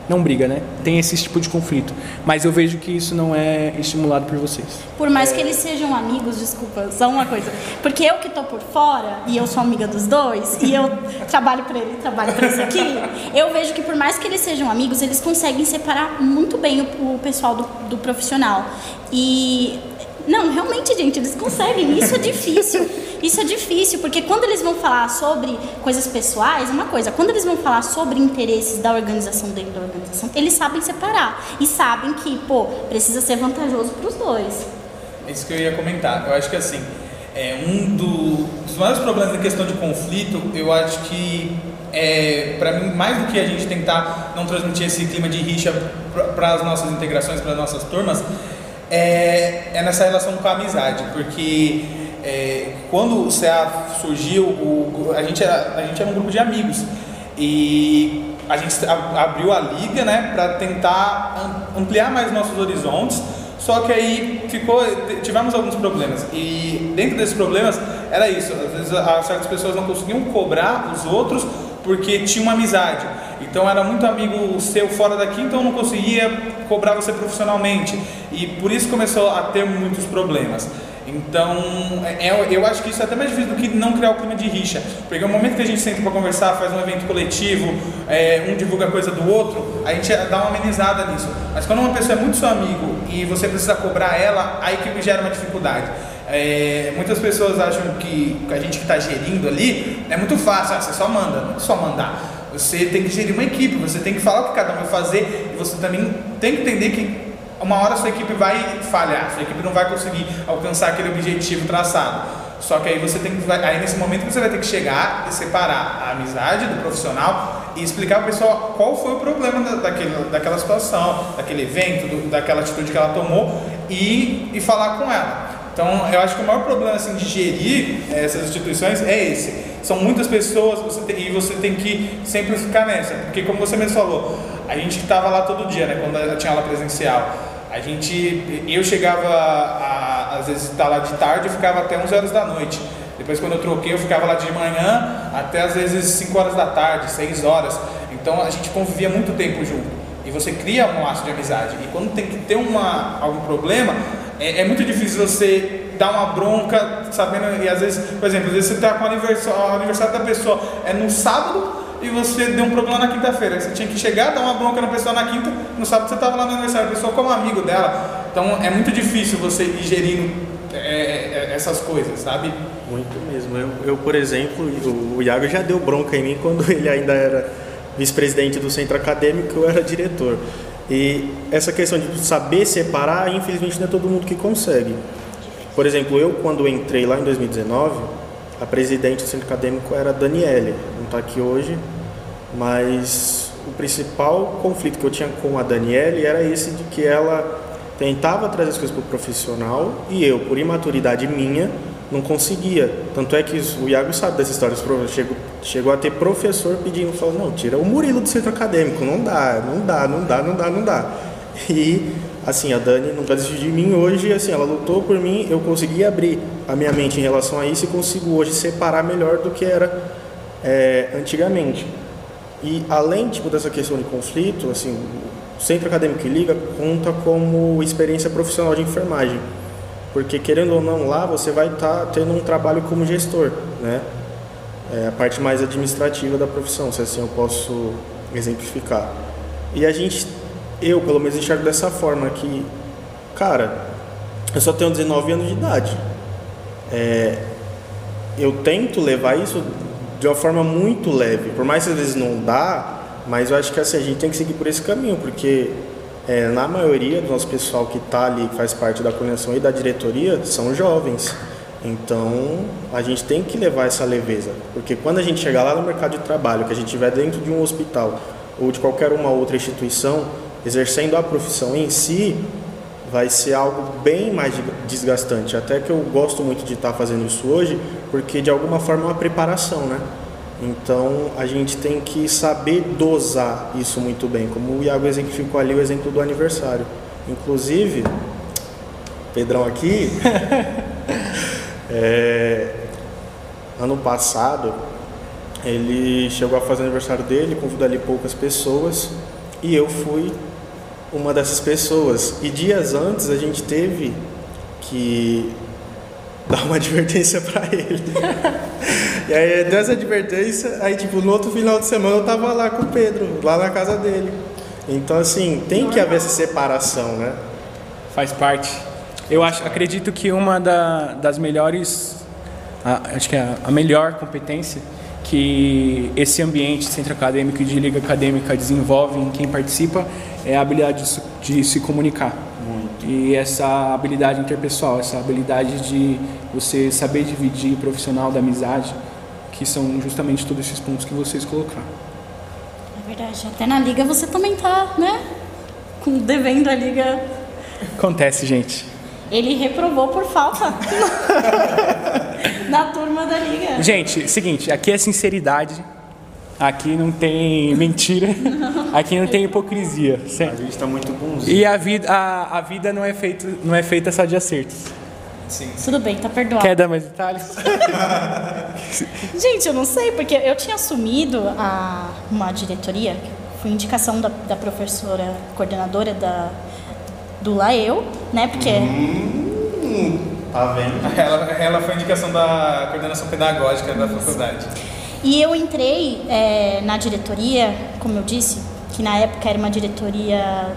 não 0.06 0.22
briga, 0.22 0.46
né? 0.46 0.60
Tem 0.84 0.98
esse 0.98 1.16
tipo 1.16 1.40
de 1.40 1.48
conflito. 1.48 1.94
Mas 2.22 2.44
eu 2.44 2.52
vejo 2.52 2.76
que 2.76 2.94
isso 2.94 3.14
não 3.14 3.34
é 3.34 3.72
estimulado 3.78 4.26
por 4.26 4.36
vocês. 4.36 4.66
Por 4.98 5.08
mais 5.08 5.32
que 5.32 5.40
eles 5.40 5.56
sejam 5.56 5.94
amigos, 5.94 6.38
desculpa, 6.38 6.90
só 6.92 7.08
uma 7.08 7.24
coisa. 7.24 7.50
Porque 7.80 8.04
eu 8.04 8.16
que 8.16 8.28
tô 8.28 8.44
por 8.44 8.60
fora, 8.60 9.20
e 9.28 9.38
eu 9.38 9.46
sou 9.46 9.62
amiga 9.62 9.88
dos 9.88 10.06
dois, 10.06 10.58
e 10.60 10.74
eu 10.74 10.90
trabalho 11.30 11.64
para 11.64 11.78
ele, 11.78 11.96
trabalho 12.02 12.34
para 12.34 12.48
esse 12.48 12.60
aqui, 12.60 12.84
eu 13.34 13.50
vejo 13.50 13.72
que 13.72 13.80
por 13.80 13.96
mais 13.96 14.18
que 14.18 14.26
eles 14.26 14.42
sejam 14.42 14.70
amigos, 14.70 15.00
eles 15.00 15.22
conseguem 15.22 15.64
separar 15.64 16.20
muito 16.20 16.58
bem 16.58 16.82
o, 16.82 17.14
o 17.14 17.18
pessoal 17.22 17.54
do, 17.56 17.62
do 17.88 17.96
profissional. 17.96 18.66
E 19.10 19.80
não, 20.26 20.52
realmente, 20.52 20.94
gente, 20.94 21.18
eles 21.18 21.34
conseguem. 21.34 21.98
Isso 21.98 22.14
é 22.14 22.18
difícil. 22.18 22.88
Isso 23.22 23.40
é 23.40 23.44
difícil, 23.44 24.00
porque 24.00 24.22
quando 24.22 24.44
eles 24.44 24.62
vão 24.62 24.74
falar 24.74 25.08
sobre 25.08 25.56
coisas 25.82 26.06
pessoais, 26.06 26.70
uma 26.70 26.86
coisa. 26.86 27.12
Quando 27.12 27.30
eles 27.30 27.44
vão 27.44 27.56
falar 27.56 27.82
sobre 27.82 28.18
interesses 28.18 28.78
da 28.78 28.92
organização 28.92 29.50
dentro 29.50 29.72
da 29.72 29.80
organização, 29.82 30.28
eles 30.34 30.54
sabem 30.54 30.80
separar. 30.80 31.42
E 31.60 31.66
sabem 31.66 32.14
que, 32.14 32.38
pô, 32.48 32.64
precisa 32.88 33.20
ser 33.20 33.36
vantajoso 33.36 33.90
para 33.90 34.08
os 34.08 34.14
dois. 34.14 34.66
Isso 35.28 35.46
que 35.46 35.52
eu 35.52 35.58
ia 35.58 35.76
comentar. 35.76 36.26
Eu 36.26 36.34
acho 36.34 36.50
que, 36.50 36.56
assim, 36.56 36.82
é 37.34 37.64
um 37.66 37.96
do, 37.96 38.44
dos 38.66 38.76
maiores 38.76 38.98
problemas 38.98 39.32
da 39.32 39.38
questão 39.38 39.64
de 39.64 39.74
conflito, 39.74 40.50
eu 40.54 40.72
acho 40.72 40.98
que 41.04 41.56
é, 41.92 42.56
para 42.58 42.72
mim, 42.72 42.94
mais 42.94 43.18
do 43.18 43.32
que 43.32 43.38
a 43.38 43.46
gente 43.46 43.66
tentar 43.66 44.32
não 44.34 44.46
transmitir 44.46 44.86
esse 44.86 45.06
clima 45.06 45.28
de 45.28 45.38
rixa 45.38 45.72
para 46.34 46.54
as 46.54 46.64
nossas 46.64 46.90
integrações, 46.90 47.40
para 47.40 47.52
as 47.52 47.58
nossas 47.58 47.84
turmas, 47.84 48.22
é, 48.90 49.70
é 49.74 49.82
nessa 49.82 50.04
relação 50.04 50.36
com 50.36 50.48
a 50.48 50.52
amizade, 50.52 51.04
porque 51.12 51.84
é, 52.22 52.74
quando 52.90 53.26
o 53.26 53.28
CA 53.28 53.96
surgiu, 54.00 54.44
o, 54.44 55.12
a, 55.16 55.22
gente 55.22 55.42
era, 55.42 55.74
a 55.76 55.86
gente 55.86 56.00
era 56.00 56.10
um 56.10 56.14
grupo 56.14 56.30
de 56.30 56.38
amigos 56.38 56.84
e 57.36 58.36
a 58.48 58.56
gente 58.56 58.74
abriu 58.86 59.52
a 59.52 59.60
liga 59.60 60.04
né, 60.04 60.32
para 60.34 60.54
tentar 60.54 61.68
ampliar 61.76 62.10
mais 62.10 62.32
nossos 62.32 62.58
horizontes, 62.58 63.22
só 63.58 63.80
que 63.80 63.92
aí 63.92 64.44
ficou, 64.48 64.82
tivemos 65.22 65.54
alguns 65.54 65.74
problemas 65.76 66.26
e 66.32 66.92
dentro 66.96 67.16
desses 67.16 67.34
problemas 67.34 67.80
era 68.10 68.28
isso, 68.28 68.52
às 68.52 68.72
vezes 68.72 68.88
certas 69.26 69.46
pessoas 69.46 69.74
não 69.76 69.84
conseguiam 69.84 70.20
cobrar 70.24 70.92
os 70.94 71.04
outros 71.06 71.46
porque 71.82 72.20
tinha 72.20 72.42
uma 72.42 72.52
amizade. 72.52 73.06
Então 73.40 73.68
era 73.68 73.82
muito 73.84 74.06
amigo 74.06 74.60
seu 74.60 74.88
fora 74.88 75.16
daqui, 75.16 75.40
então 75.40 75.62
não 75.62 75.72
conseguia 75.72 76.30
cobrar 76.68 76.94
você 76.94 77.12
profissionalmente. 77.12 78.00
E 78.30 78.46
por 78.46 78.70
isso 78.70 78.88
começou 78.88 79.28
a 79.28 79.42
ter 79.42 79.64
muitos 79.64 80.04
problemas. 80.04 80.68
Então, 81.06 82.02
é, 82.04 82.28
é 82.28 82.46
eu 82.50 82.64
acho 82.64 82.82
que 82.82 82.90
isso 82.90 83.00
é 83.02 83.04
até 83.04 83.14
mais 83.14 83.30
difícil 83.30 83.54
do 83.54 83.60
que 83.60 83.68
não 83.68 83.92
criar 83.92 84.10
o 84.10 84.14
clima 84.14 84.34
de 84.34 84.48
rixa. 84.48 84.82
Porque 85.08 85.18
no 85.18 85.28
momento 85.28 85.56
que 85.56 85.62
a 85.62 85.66
gente 85.66 85.80
senta 85.80 86.00
para 86.00 86.10
conversar, 86.10 86.54
faz 86.54 86.72
um 86.72 86.80
evento 86.80 87.06
coletivo, 87.06 87.74
é, 88.08 88.46
um 88.48 88.56
divulga 88.56 88.86
coisa 88.88 89.10
do 89.10 89.28
outro, 89.28 89.82
a 89.84 89.92
gente 89.94 90.14
dá 90.14 90.38
uma 90.38 90.56
amenizada 90.56 91.12
nisso. 91.12 91.28
Mas 91.54 91.66
quando 91.66 91.80
uma 91.80 91.92
pessoa 91.92 92.18
é 92.18 92.20
muito 92.20 92.36
seu 92.36 92.48
amigo 92.48 92.98
e 93.08 93.24
você 93.24 93.48
precisa 93.48 93.74
cobrar 93.74 94.20
ela, 94.20 94.58
aí 94.62 94.76
que 94.76 95.02
gera 95.02 95.20
uma 95.20 95.30
dificuldade. 95.30 95.90
É, 96.28 96.92
muitas 96.96 97.18
pessoas 97.18 97.58
acham 97.60 97.82
que 97.98 98.46
a 98.50 98.58
gente 98.58 98.78
que 98.78 98.84
está 98.84 98.98
gerindo 98.98 99.48
ali 99.48 100.06
é 100.08 100.16
muito 100.16 100.36
fácil, 100.38 100.76
ah, 100.76 100.80
você 100.80 100.92
só 100.92 101.08
manda, 101.08 101.40
não 101.42 101.56
é 101.56 101.58
só 101.58 101.76
mandar. 101.76 102.48
Você 102.52 102.86
tem 102.86 103.02
que 103.02 103.10
gerir 103.10 103.34
uma 103.34 103.44
equipe, 103.44 103.76
você 103.76 103.98
tem 103.98 104.14
que 104.14 104.20
falar 104.20 104.42
o 104.42 104.48
que 104.50 104.54
cada 104.54 104.74
um 104.74 104.76
vai 104.76 104.86
fazer 104.86 105.50
e 105.52 105.56
você 105.56 105.76
também 105.76 106.14
tem 106.40 106.56
que 106.56 106.62
entender 106.62 106.90
que 106.90 107.31
uma 107.62 107.80
hora 107.80 107.96
sua 107.96 108.08
equipe 108.08 108.32
vai 108.34 108.80
falhar, 108.90 109.30
sua 109.32 109.42
equipe 109.42 109.62
não 109.62 109.72
vai 109.72 109.88
conseguir 109.88 110.26
alcançar 110.46 110.88
aquele 110.88 111.10
objetivo 111.10 111.66
traçado. 111.66 112.42
Só 112.60 112.78
que 112.78 112.88
aí 112.88 112.98
você 112.98 113.18
tem 113.18 113.34
que, 113.34 113.50
aí 113.50 113.80
nesse 113.80 113.96
momento 113.96 114.24
você 114.24 114.38
vai 114.38 114.48
ter 114.48 114.58
que 114.58 114.66
chegar 114.66 115.26
e 115.28 115.34
separar 115.34 116.02
a 116.06 116.10
amizade 116.12 116.66
do 116.66 116.80
profissional 116.80 117.72
e 117.74 117.82
explicar 117.82 118.16
para 118.16 118.24
o 118.24 118.26
pessoal 118.26 118.74
qual 118.76 118.96
foi 118.96 119.14
o 119.14 119.16
problema 119.16 119.60
da, 119.60 119.76
daquele, 119.76 120.30
daquela 120.30 120.58
situação, 120.58 121.34
daquele 121.36 121.62
evento, 121.62 122.06
do, 122.08 122.30
daquela 122.30 122.60
atitude 122.60 122.92
que 122.92 122.96
ela 122.96 123.14
tomou 123.14 123.62
e, 123.90 124.50
e 124.52 124.60
falar 124.60 124.98
com 124.98 125.10
ela. 125.10 125.50
Então, 125.72 126.08
eu 126.12 126.20
acho 126.20 126.36
que 126.36 126.42
o 126.42 126.46
maior 126.46 126.64
problema 126.64 126.92
assim, 126.92 127.14
de 127.14 127.24
gerir 127.24 128.02
essas 128.12 128.44
instituições 128.44 129.02
é 129.02 129.32
esse. 129.32 129.72
São 129.82 129.96
muitas 129.96 130.28
pessoas 130.28 130.80
você 130.80 131.00
tem, 131.00 131.28
e 131.28 131.30
você 131.30 131.54
tem 131.54 131.74
que 131.74 132.20
sempre 132.24 132.56
ficar 132.56 132.86
nessa. 132.86 133.14
Porque, 133.14 133.42
como 133.42 133.58
você 133.58 133.76
mesmo 133.76 133.94
falou, 133.94 134.38
a 134.68 134.76
gente 134.76 134.98
estava 134.98 135.28
lá 135.28 135.42
todo 135.42 135.68
dia, 135.68 135.86
né, 135.86 136.00
quando 136.02 136.38
tinha 136.38 136.52
aula 136.52 136.62
presencial. 136.62 137.51
A 137.72 137.80
gente, 137.80 138.64
eu 138.68 138.84
chegava, 138.84 139.26
a, 139.26 140.36
às 140.38 140.46
vezes, 140.46 140.64
estar 140.64 140.84
tá 140.84 140.90
lá 140.90 140.98
de 140.98 141.14
tarde 141.14 141.46
e 141.46 141.50
ficava 141.50 141.80
até 141.80 141.96
11 141.96 142.14
horas 142.14 142.30
da 142.30 142.44
noite. 142.44 142.78
Depois, 143.16 143.40
quando 143.40 143.52
eu 143.52 143.60
troquei, 143.60 143.94
eu 143.94 143.98
ficava 143.98 144.26
lá 144.26 144.34
de 144.34 144.52
manhã 144.52 145.30
até 145.32 145.62
às 145.62 145.72
vezes 145.72 146.04
5 146.04 146.38
horas 146.38 146.54
da 146.54 146.66
tarde, 146.66 147.10
6 147.10 147.44
horas. 147.44 147.80
Então, 148.12 148.42
a 148.42 148.50
gente 148.50 148.68
convivia 148.68 149.08
muito 149.08 149.34
tempo 149.38 149.64
junto. 149.64 149.86
E 150.26 150.30
você 150.30 150.52
cria 150.52 150.86
um 150.86 151.02
laço 151.02 151.24
de 151.24 151.30
amizade. 151.30 151.76
E 151.82 151.88
quando 151.90 152.14
tem 152.14 152.26
que 152.26 152.36
ter 152.40 152.56
uma, 152.56 153.18
algum 153.22 153.40
problema, 153.40 153.94
é, 154.38 154.60
é, 154.60 154.64
muito 154.66 154.84
difícil 154.84 155.26
você 155.26 155.86
dar 155.98 156.10
uma 156.10 156.26
bronca, 156.34 157.06
sabendo, 157.10 157.64
e 157.64 157.68
às 157.70 157.80
vezes, 157.80 158.18
por 158.18 158.26
exemplo, 158.26 158.48
às 158.48 158.52
vezes 158.52 158.68
você 158.68 158.74
está 158.74 158.94
com 158.94 159.04
o 159.04 159.06
aniversário, 159.06 159.74
aniversário 159.76 160.12
da 160.12 160.20
pessoa 160.20 160.60
é 160.84 160.92
no 160.92 161.08
sábado 161.10 161.81
e 162.02 162.08
você 162.08 162.46
deu 162.46 162.64
um 162.64 162.70
problema 162.70 162.98
na 162.98 163.08
quinta-feira. 163.08 163.60
Você 163.60 163.70
tinha 163.70 163.88
que 163.88 163.98
chegar, 163.98 164.34
dar 164.34 164.40
uma 164.40 164.54
bronca 164.54 164.80
na 164.80 164.88
pessoa 164.88 165.14
na 165.14 165.26
quinta, 165.26 165.52
no 165.78 165.86
sábado 165.86 166.08
você 166.08 166.14
estava 166.14 166.36
lá 166.36 166.46
no 166.46 166.52
aniversário, 166.52 166.88
a 166.88 166.90
pessoa 166.90 167.12
como 167.12 167.30
amigo 167.30 167.62
dela. 167.62 168.26
Então 168.30 168.62
é 168.62 168.70
muito 168.70 168.90
difícil 168.90 169.38
você 169.38 169.64
ir 169.64 169.82
gerindo 169.82 170.32
é, 170.72 171.50
é, 171.50 171.52
essas 171.54 171.80
coisas, 171.80 172.18
sabe? 172.18 172.52
Muito 172.90 173.32
mesmo. 173.32 173.56
Eu, 173.56 173.68
eu, 173.84 173.96
por 173.96 174.14
exemplo, 174.14 174.64
o, 174.64 175.18
o 175.18 175.22
Iago 175.22 175.46
já 175.48 175.62
deu 175.62 175.78
bronca 175.78 176.16
em 176.16 176.22
mim 176.22 176.38
quando 176.42 176.68
ele 176.70 176.88
ainda 176.88 177.12
era 177.12 177.52
vice-presidente 177.96 178.58
do 178.58 178.70
centro 178.70 178.96
acadêmico, 178.96 179.60
eu 179.60 179.68
era 179.68 179.82
diretor. 179.82 180.38
E 180.90 181.30
essa 181.50 181.72
questão 181.72 181.98
de 181.98 182.18
saber 182.18 182.66
separar, 182.66 183.32
infelizmente 183.34 183.78
não 183.78 183.86
é 183.86 183.90
todo 183.90 184.08
mundo 184.08 184.26
que 184.26 184.34
consegue. 184.34 184.94
Por 185.74 185.86
exemplo, 185.86 186.18
eu 186.18 186.34
quando 186.42 186.66
entrei 186.66 187.06
lá 187.06 187.18
em 187.18 187.24
2019, 187.24 188.00
a 188.62 188.66
presidente 188.66 189.24
do 189.24 189.28
centro 189.28 189.46
acadêmico 189.46 189.92
era 189.92 190.10
a 190.10 190.12
Daniele, 190.12 190.74
não 190.96 191.04
está 191.04 191.18
aqui 191.18 191.40
hoje, 191.40 191.76
mas 192.56 193.50
o 193.66 193.72
principal 193.72 194.60
conflito 194.62 195.00
que 195.00 195.04
eu 195.04 195.10
tinha 195.10 195.28
com 195.28 195.58
a 195.58 195.64
Daniele 195.64 196.24
era 196.24 196.44
esse 196.44 196.70
de 196.70 196.84
que 196.84 197.04
ela 197.04 197.60
tentava 197.98 198.48
trazer 198.48 198.70
as 198.70 198.78
coisas 198.78 198.96
para 198.96 199.04
o 199.04 199.08
profissional 199.08 199.92
e 200.08 200.24
eu, 200.24 200.38
por 200.40 200.58
imaturidade 200.58 201.26
minha, 201.26 201.70
não 202.10 202.20
conseguia. 202.20 202.92
Tanto 203.14 203.34
é 203.34 203.42
que 203.42 203.60
o 203.82 203.88
Iago 203.88 204.12
sabe 204.12 204.36
dessa 204.36 204.52
história. 204.52 204.76
Chegou, 205.08 205.36
chegou 205.62 205.92
a 205.92 205.96
ter 205.96 206.12
professor 206.12 206.76
pedindo, 206.84 207.12
falou, 207.12 207.34
não, 207.34 207.50
tira 207.52 207.78
o 207.78 207.84
Murilo 207.84 208.20
do 208.20 208.28
centro 208.28 208.50
acadêmico, 208.50 209.04
não 209.04 209.24
dá, 209.24 209.60
não 209.64 209.84
dá, 209.84 210.06
não 210.06 210.24
dá, 210.24 210.42
não 210.42 210.54
dá, 210.54 210.70
não 210.70 210.84
dá. 210.84 211.10
E 211.68 212.14
assim, 212.46 212.72
a 212.72 212.78
Dani 212.78 213.12
nunca 213.12 213.34
desistiu 213.34 213.58
de 213.58 213.68
mim 213.68 213.94
hoje, 213.94 214.32
assim, 214.32 214.52
ela 214.52 214.64
lutou 214.64 215.02
por 215.02 215.18
mim, 215.18 215.46
eu 215.50 215.60
consegui 215.60 216.04
abrir 216.04 216.38
a 216.66 216.74
minha 216.74 216.92
mente 216.92 217.18
em 217.18 217.22
relação 217.22 217.60
a 217.60 217.66
isso 217.66 217.84
e 217.84 217.88
consigo 217.88 218.34
hoje 218.36 218.52
separar 218.52 219.02
melhor 219.02 219.38
do 219.38 219.50
que 219.50 219.64
era 219.64 220.12
é, 220.64 221.10
antigamente. 221.14 221.86
E 222.62 222.84
além 222.88 223.28
tipo, 223.28 223.50
dessa 223.50 223.70
questão 223.70 223.96
de 223.96 224.04
conflito, 224.04 224.70
assim, 224.70 224.96
o 225.58 225.62
Centro 225.62 225.88
Acadêmico 225.88 226.26
Liga 226.26 226.56
conta 226.76 227.12
como 227.24 227.82
experiência 227.82 228.30
profissional 228.30 228.74
de 228.74 228.82
enfermagem. 228.82 229.38
Porque 230.12 230.38
querendo 230.38 230.74
ou 230.74 230.80
não 230.80 231.08
lá, 231.08 231.24
você 231.26 231.50
vai 231.50 231.68
estar 231.68 232.00
tá 232.00 232.06
tendo 232.06 232.32
um 232.36 232.40
trabalho 232.40 232.82
como 232.82 233.06
gestor, 233.06 233.50
né? 233.80 234.00
É 234.92 235.08
a 235.08 235.12
parte 235.12 235.40
mais 235.40 235.62
administrativa 235.62 236.36
da 236.36 236.46
profissão, 236.46 236.92
se 236.92 237.00
assim 237.00 237.20
eu 237.20 237.28
posso 237.28 237.94
exemplificar. 238.34 239.10
E 239.74 239.86
a 239.86 239.92
gente, 239.92 240.26
eu 240.82 241.00
pelo 241.00 241.18
menos 241.18 241.36
enxergo 241.36 241.62
dessa 241.62 241.90
forma 241.90 242.28
que, 242.30 242.64
cara, 243.34 243.86
eu 244.54 244.60
só 244.60 244.72
tenho 244.72 244.90
19 244.90 245.32
anos 245.32 245.46
de 245.46 245.52
idade. 245.52 245.96
É, 246.92 247.38
eu 248.38 248.52
tento 248.62 249.00
levar 249.00 249.38
isso 249.38 249.62
de 250.20 250.26
uma 250.28 250.34
forma 250.34 250.62
muito 250.62 251.10
leve, 251.10 251.50
por 251.50 251.64
mais 251.64 251.84
que 251.84 251.90
às 251.90 251.96
vezes 251.96 252.14
não 252.14 252.38
dá, 252.44 253.00
mas 253.26 253.50
eu 253.50 253.56
acho 253.56 253.72
que 253.72 253.80
assim, 253.80 253.96
a 253.96 254.00
gente 254.00 254.18
tem 254.18 254.30
que 254.30 254.36
seguir 254.36 254.54
por 254.54 254.66
esse 254.66 254.82
caminho, 254.82 255.16
porque 255.16 255.70
é, 256.28 256.48
na 256.48 256.68
maioria 256.68 257.20
do 257.20 257.30
nosso 257.30 257.46
pessoal 257.48 257.86
que 257.86 257.98
está 257.98 258.26
ali, 258.26 258.46
que 258.48 258.54
faz 258.54 258.72
parte 258.72 259.02
da 259.02 259.10
coordenação 259.10 259.56
e 259.56 259.60
da 259.60 259.70
diretoria, 259.70 260.44
são 260.44 260.74
jovens. 260.74 261.34
Então, 261.84 262.64
a 262.92 263.02
gente 263.02 263.24
tem 263.24 263.42
que 263.42 263.58
levar 263.58 263.86
essa 263.86 264.04
leveza, 264.04 264.50
porque 264.72 264.94
quando 264.94 265.18
a 265.18 265.22
gente 265.22 265.40
chegar 265.40 265.64
lá 265.64 265.74
no 265.74 265.82
mercado 265.82 266.12
de 266.12 266.18
trabalho, 266.18 266.64
que 266.64 266.72
a 266.72 266.76
gente 266.76 266.86
estiver 266.86 267.10
dentro 267.10 267.40
de 267.40 267.50
um 267.50 267.60
hospital 267.60 268.20
ou 268.60 268.70
de 268.70 268.78
qualquer 268.78 269.10
uma 269.10 269.30
outra 269.30 269.56
instituição, 269.56 270.24
exercendo 270.64 271.16
a 271.16 271.22
profissão 271.22 271.74
em 271.74 271.90
si, 271.90 272.36
vai 273.10 273.28
ser 273.28 273.52
algo 273.52 274.00
bem 274.00 274.32
mais 274.32 274.54
desgastante. 274.88 275.56
Até 275.56 275.80
que 275.80 275.90
eu 275.90 275.98
gosto 276.12 276.42
muito 276.42 276.64
de 276.64 276.74
estar 276.74 276.94
fazendo 276.94 277.26
isso 277.26 277.46
hoje, 277.46 277.78
porque 278.10 278.40
de 278.40 278.48
alguma 278.48 278.80
forma 278.80 279.02
é 279.02 279.06
uma 279.06 279.14
preparação, 279.14 279.80
né? 279.86 280.00
Então 280.62 281.32
a 281.36 281.44
gente 281.44 281.76
tem 281.76 282.00
que 282.00 282.28
saber 282.28 282.80
dosar 282.96 283.72
isso 283.74 284.00
muito 284.00 284.26
bem, 284.28 284.48
como 284.48 284.78
o 284.78 284.82
Iago 284.82 285.06
exemplificou 285.06 285.60
ali 285.60 285.74
o 285.74 285.80
exemplo 285.80 286.10
do 286.10 286.20
aniversário. 286.20 286.86
Inclusive, 287.28 288.04
Pedrão 289.34 289.64
aqui, 289.64 290.10
é, 291.90 292.74
ano 293.80 293.96
passado, 293.96 294.72
ele 295.64 296.30
chegou 296.30 296.56
a 296.56 296.60
fazer 296.60 296.82
o 296.82 296.84
aniversário 296.84 297.24
dele, 297.24 297.54
convidou 297.54 297.84
ali 297.84 297.98
poucas 297.98 298.32
pessoas 298.32 299.10
e 299.62 299.74
eu 299.74 299.88
fui 299.88 300.32
uma 301.12 301.34
dessas 301.34 301.60
pessoas. 301.60 302.36
E 302.42 302.48
dias 302.48 302.94
antes 302.94 303.28
a 303.28 303.36
gente 303.36 303.62
teve 303.62 304.14
que 304.80 305.52
dar 306.48 306.64
uma 306.64 306.76
advertência 306.76 307.40
para 307.40 307.66
ele. 307.72 308.02
e 309.28 309.34
aí 309.34 309.64
deu 309.64 309.78
essa 309.78 309.92
advertência, 309.92 310.78
aí 310.80 310.96
tipo, 310.96 311.20
no 311.20 311.32
outro 311.32 311.50
final 311.50 311.78
de 311.78 311.86
semana 311.86 312.16
eu 312.16 312.24
tava 312.24 312.52
lá 312.52 312.70
com 312.70 312.82
o 312.82 312.86
Pedro, 312.86 313.40
lá 313.42 313.56
na 313.56 313.70
casa 313.70 313.96
dele. 313.96 314.32
Então 314.88 315.18
assim, 315.18 315.62
tem 315.68 315.88
que 315.88 316.00
haver 316.00 316.16
essa 316.16 316.28
separação, 316.28 317.16
né? 317.16 317.32
Faz 318.14 318.32
parte. 318.32 318.70
Eu 319.30 319.42
acho, 319.42 319.64
acredito 319.64 320.12
que 320.12 320.32
uma 320.32 320.58
da, 320.58 321.14
das 321.14 321.38
melhores, 321.38 322.16
a, 322.84 323.14
acho 323.14 323.28
que 323.28 323.36
é 323.36 323.54
a 323.64 323.70
melhor 323.70 324.14
competência 324.14 324.82
que 325.32 326.12
esse 326.14 326.42
ambiente 326.42 326.84
centro 326.84 327.14
acadêmico 327.14 327.62
e 327.62 327.64
de 327.64 327.80
liga 327.80 327.98
acadêmica 327.98 328.54
desenvolve 328.54 329.18
em 329.18 329.30
quem 329.30 329.48
participa 329.48 330.06
é 330.44 330.54
a 330.54 330.60
habilidade 330.60 331.04
de, 331.40 331.54
de 331.54 331.64
se 331.64 331.80
comunicar. 331.80 332.36
Muito. 332.68 333.06
E 333.06 333.34
essa 333.34 333.94
habilidade 333.94 334.40
interpessoal, 334.40 335.00
essa 335.00 335.16
habilidade 335.16 335.88
de 335.88 336.20
você 336.52 336.92
saber 336.92 337.24
dividir 337.24 337.76
profissional 337.76 338.30
da 338.30 338.40
amizade, 338.40 338.94
que 339.52 339.64
são 339.64 340.02
justamente 340.02 340.44
todos 340.44 340.66
esses 340.66 340.78
pontos 340.78 341.06
que 341.06 341.14
vocês 341.14 341.46
colocaram. 341.46 341.80
É 343.02 343.08
verdade. 343.08 343.46
Até 343.46 343.66
na 343.66 343.78
liga 343.80 344.04
você 344.04 344.26
também 344.26 344.54
tá, 344.56 344.96
né? 344.98 345.18
Com, 346.04 346.18
devendo 346.18 346.68
a 346.68 346.74
liga. 346.74 347.24
Acontece, 347.96 348.44
gente. 348.44 348.84
Ele 349.30 349.54
reprovou 349.54 350.08
por 350.08 350.26
falta 350.26 350.74
na 352.72 352.84
turma 352.86 353.26
da 353.26 353.38
liga. 353.38 353.82
Gente, 353.82 354.28
seguinte, 354.28 354.72
aqui 354.72 354.90
é 354.90 354.98
sinceridade 354.98 355.84
Aqui 356.62 356.90
não 356.90 357.10
tem 357.10 357.74
mentira, 357.74 358.28
aqui 358.92 359.18
não 359.18 359.26
tem 359.26 359.42
hipocrisia. 359.42 360.20
A 360.24 360.54
gente 360.54 360.68
está 360.68 360.86
muito 360.86 361.12
bonzinho. 361.12 361.56
E 361.56 361.64
a 361.64 361.76
vida, 361.76 362.08
a, 362.08 362.58
a 362.58 362.60
vida 362.60 362.92
não, 362.92 363.04
é 363.04 363.12
feito, 363.12 363.58
não 363.64 363.74
é 363.74 363.82
feita 363.82 364.12
só 364.12 364.24
de 364.24 364.36
acertos. 364.36 364.76
Sim. 365.48 365.72
Tudo 365.84 365.98
bem, 365.98 366.14
tá 366.16 366.28
perdoado. 366.28 366.64
Quer 366.64 366.76
dar 366.76 366.86
mais 366.86 367.02
detalhes? 367.02 367.56
gente, 369.36 369.66
eu 369.66 369.74
não 369.74 369.84
sei, 369.84 370.12
porque 370.12 370.34
eu 370.34 370.54
tinha 370.54 370.76
assumido 370.76 371.42
a, 371.58 372.10
uma 372.30 372.52
diretoria, 372.52 373.16
foi 373.60 373.72
indicação 373.72 374.20
da, 374.20 374.30
da 374.46 374.54
professora 374.54 375.34
coordenadora 375.56 376.14
da, 376.14 376.48
do 377.40 377.54
LAEU, 377.54 378.04
né? 378.32 378.46
Porque. 378.46 378.70
Hum, 378.70 380.31
tá 380.52 380.72
vendo? 380.74 381.00
Ela, 381.18 381.50
ela 381.52 381.80
foi 381.80 381.94
indicação 381.94 382.30
da 382.30 382.88
coordenação 382.90 383.28
pedagógica 383.28 383.94
da 383.94 384.06
faculdade. 384.06 384.66
E 385.24 385.40
eu 385.40 385.54
entrei 385.54 386.24
é, 386.28 386.80
na 386.82 386.96
diretoria, 386.96 387.74
como 388.00 388.18
eu 388.18 388.22
disse, 388.22 388.60
que 388.92 389.02
na 389.02 389.16
época 389.16 389.48
era 389.48 389.58
uma 389.58 389.70
diretoria 389.70 390.76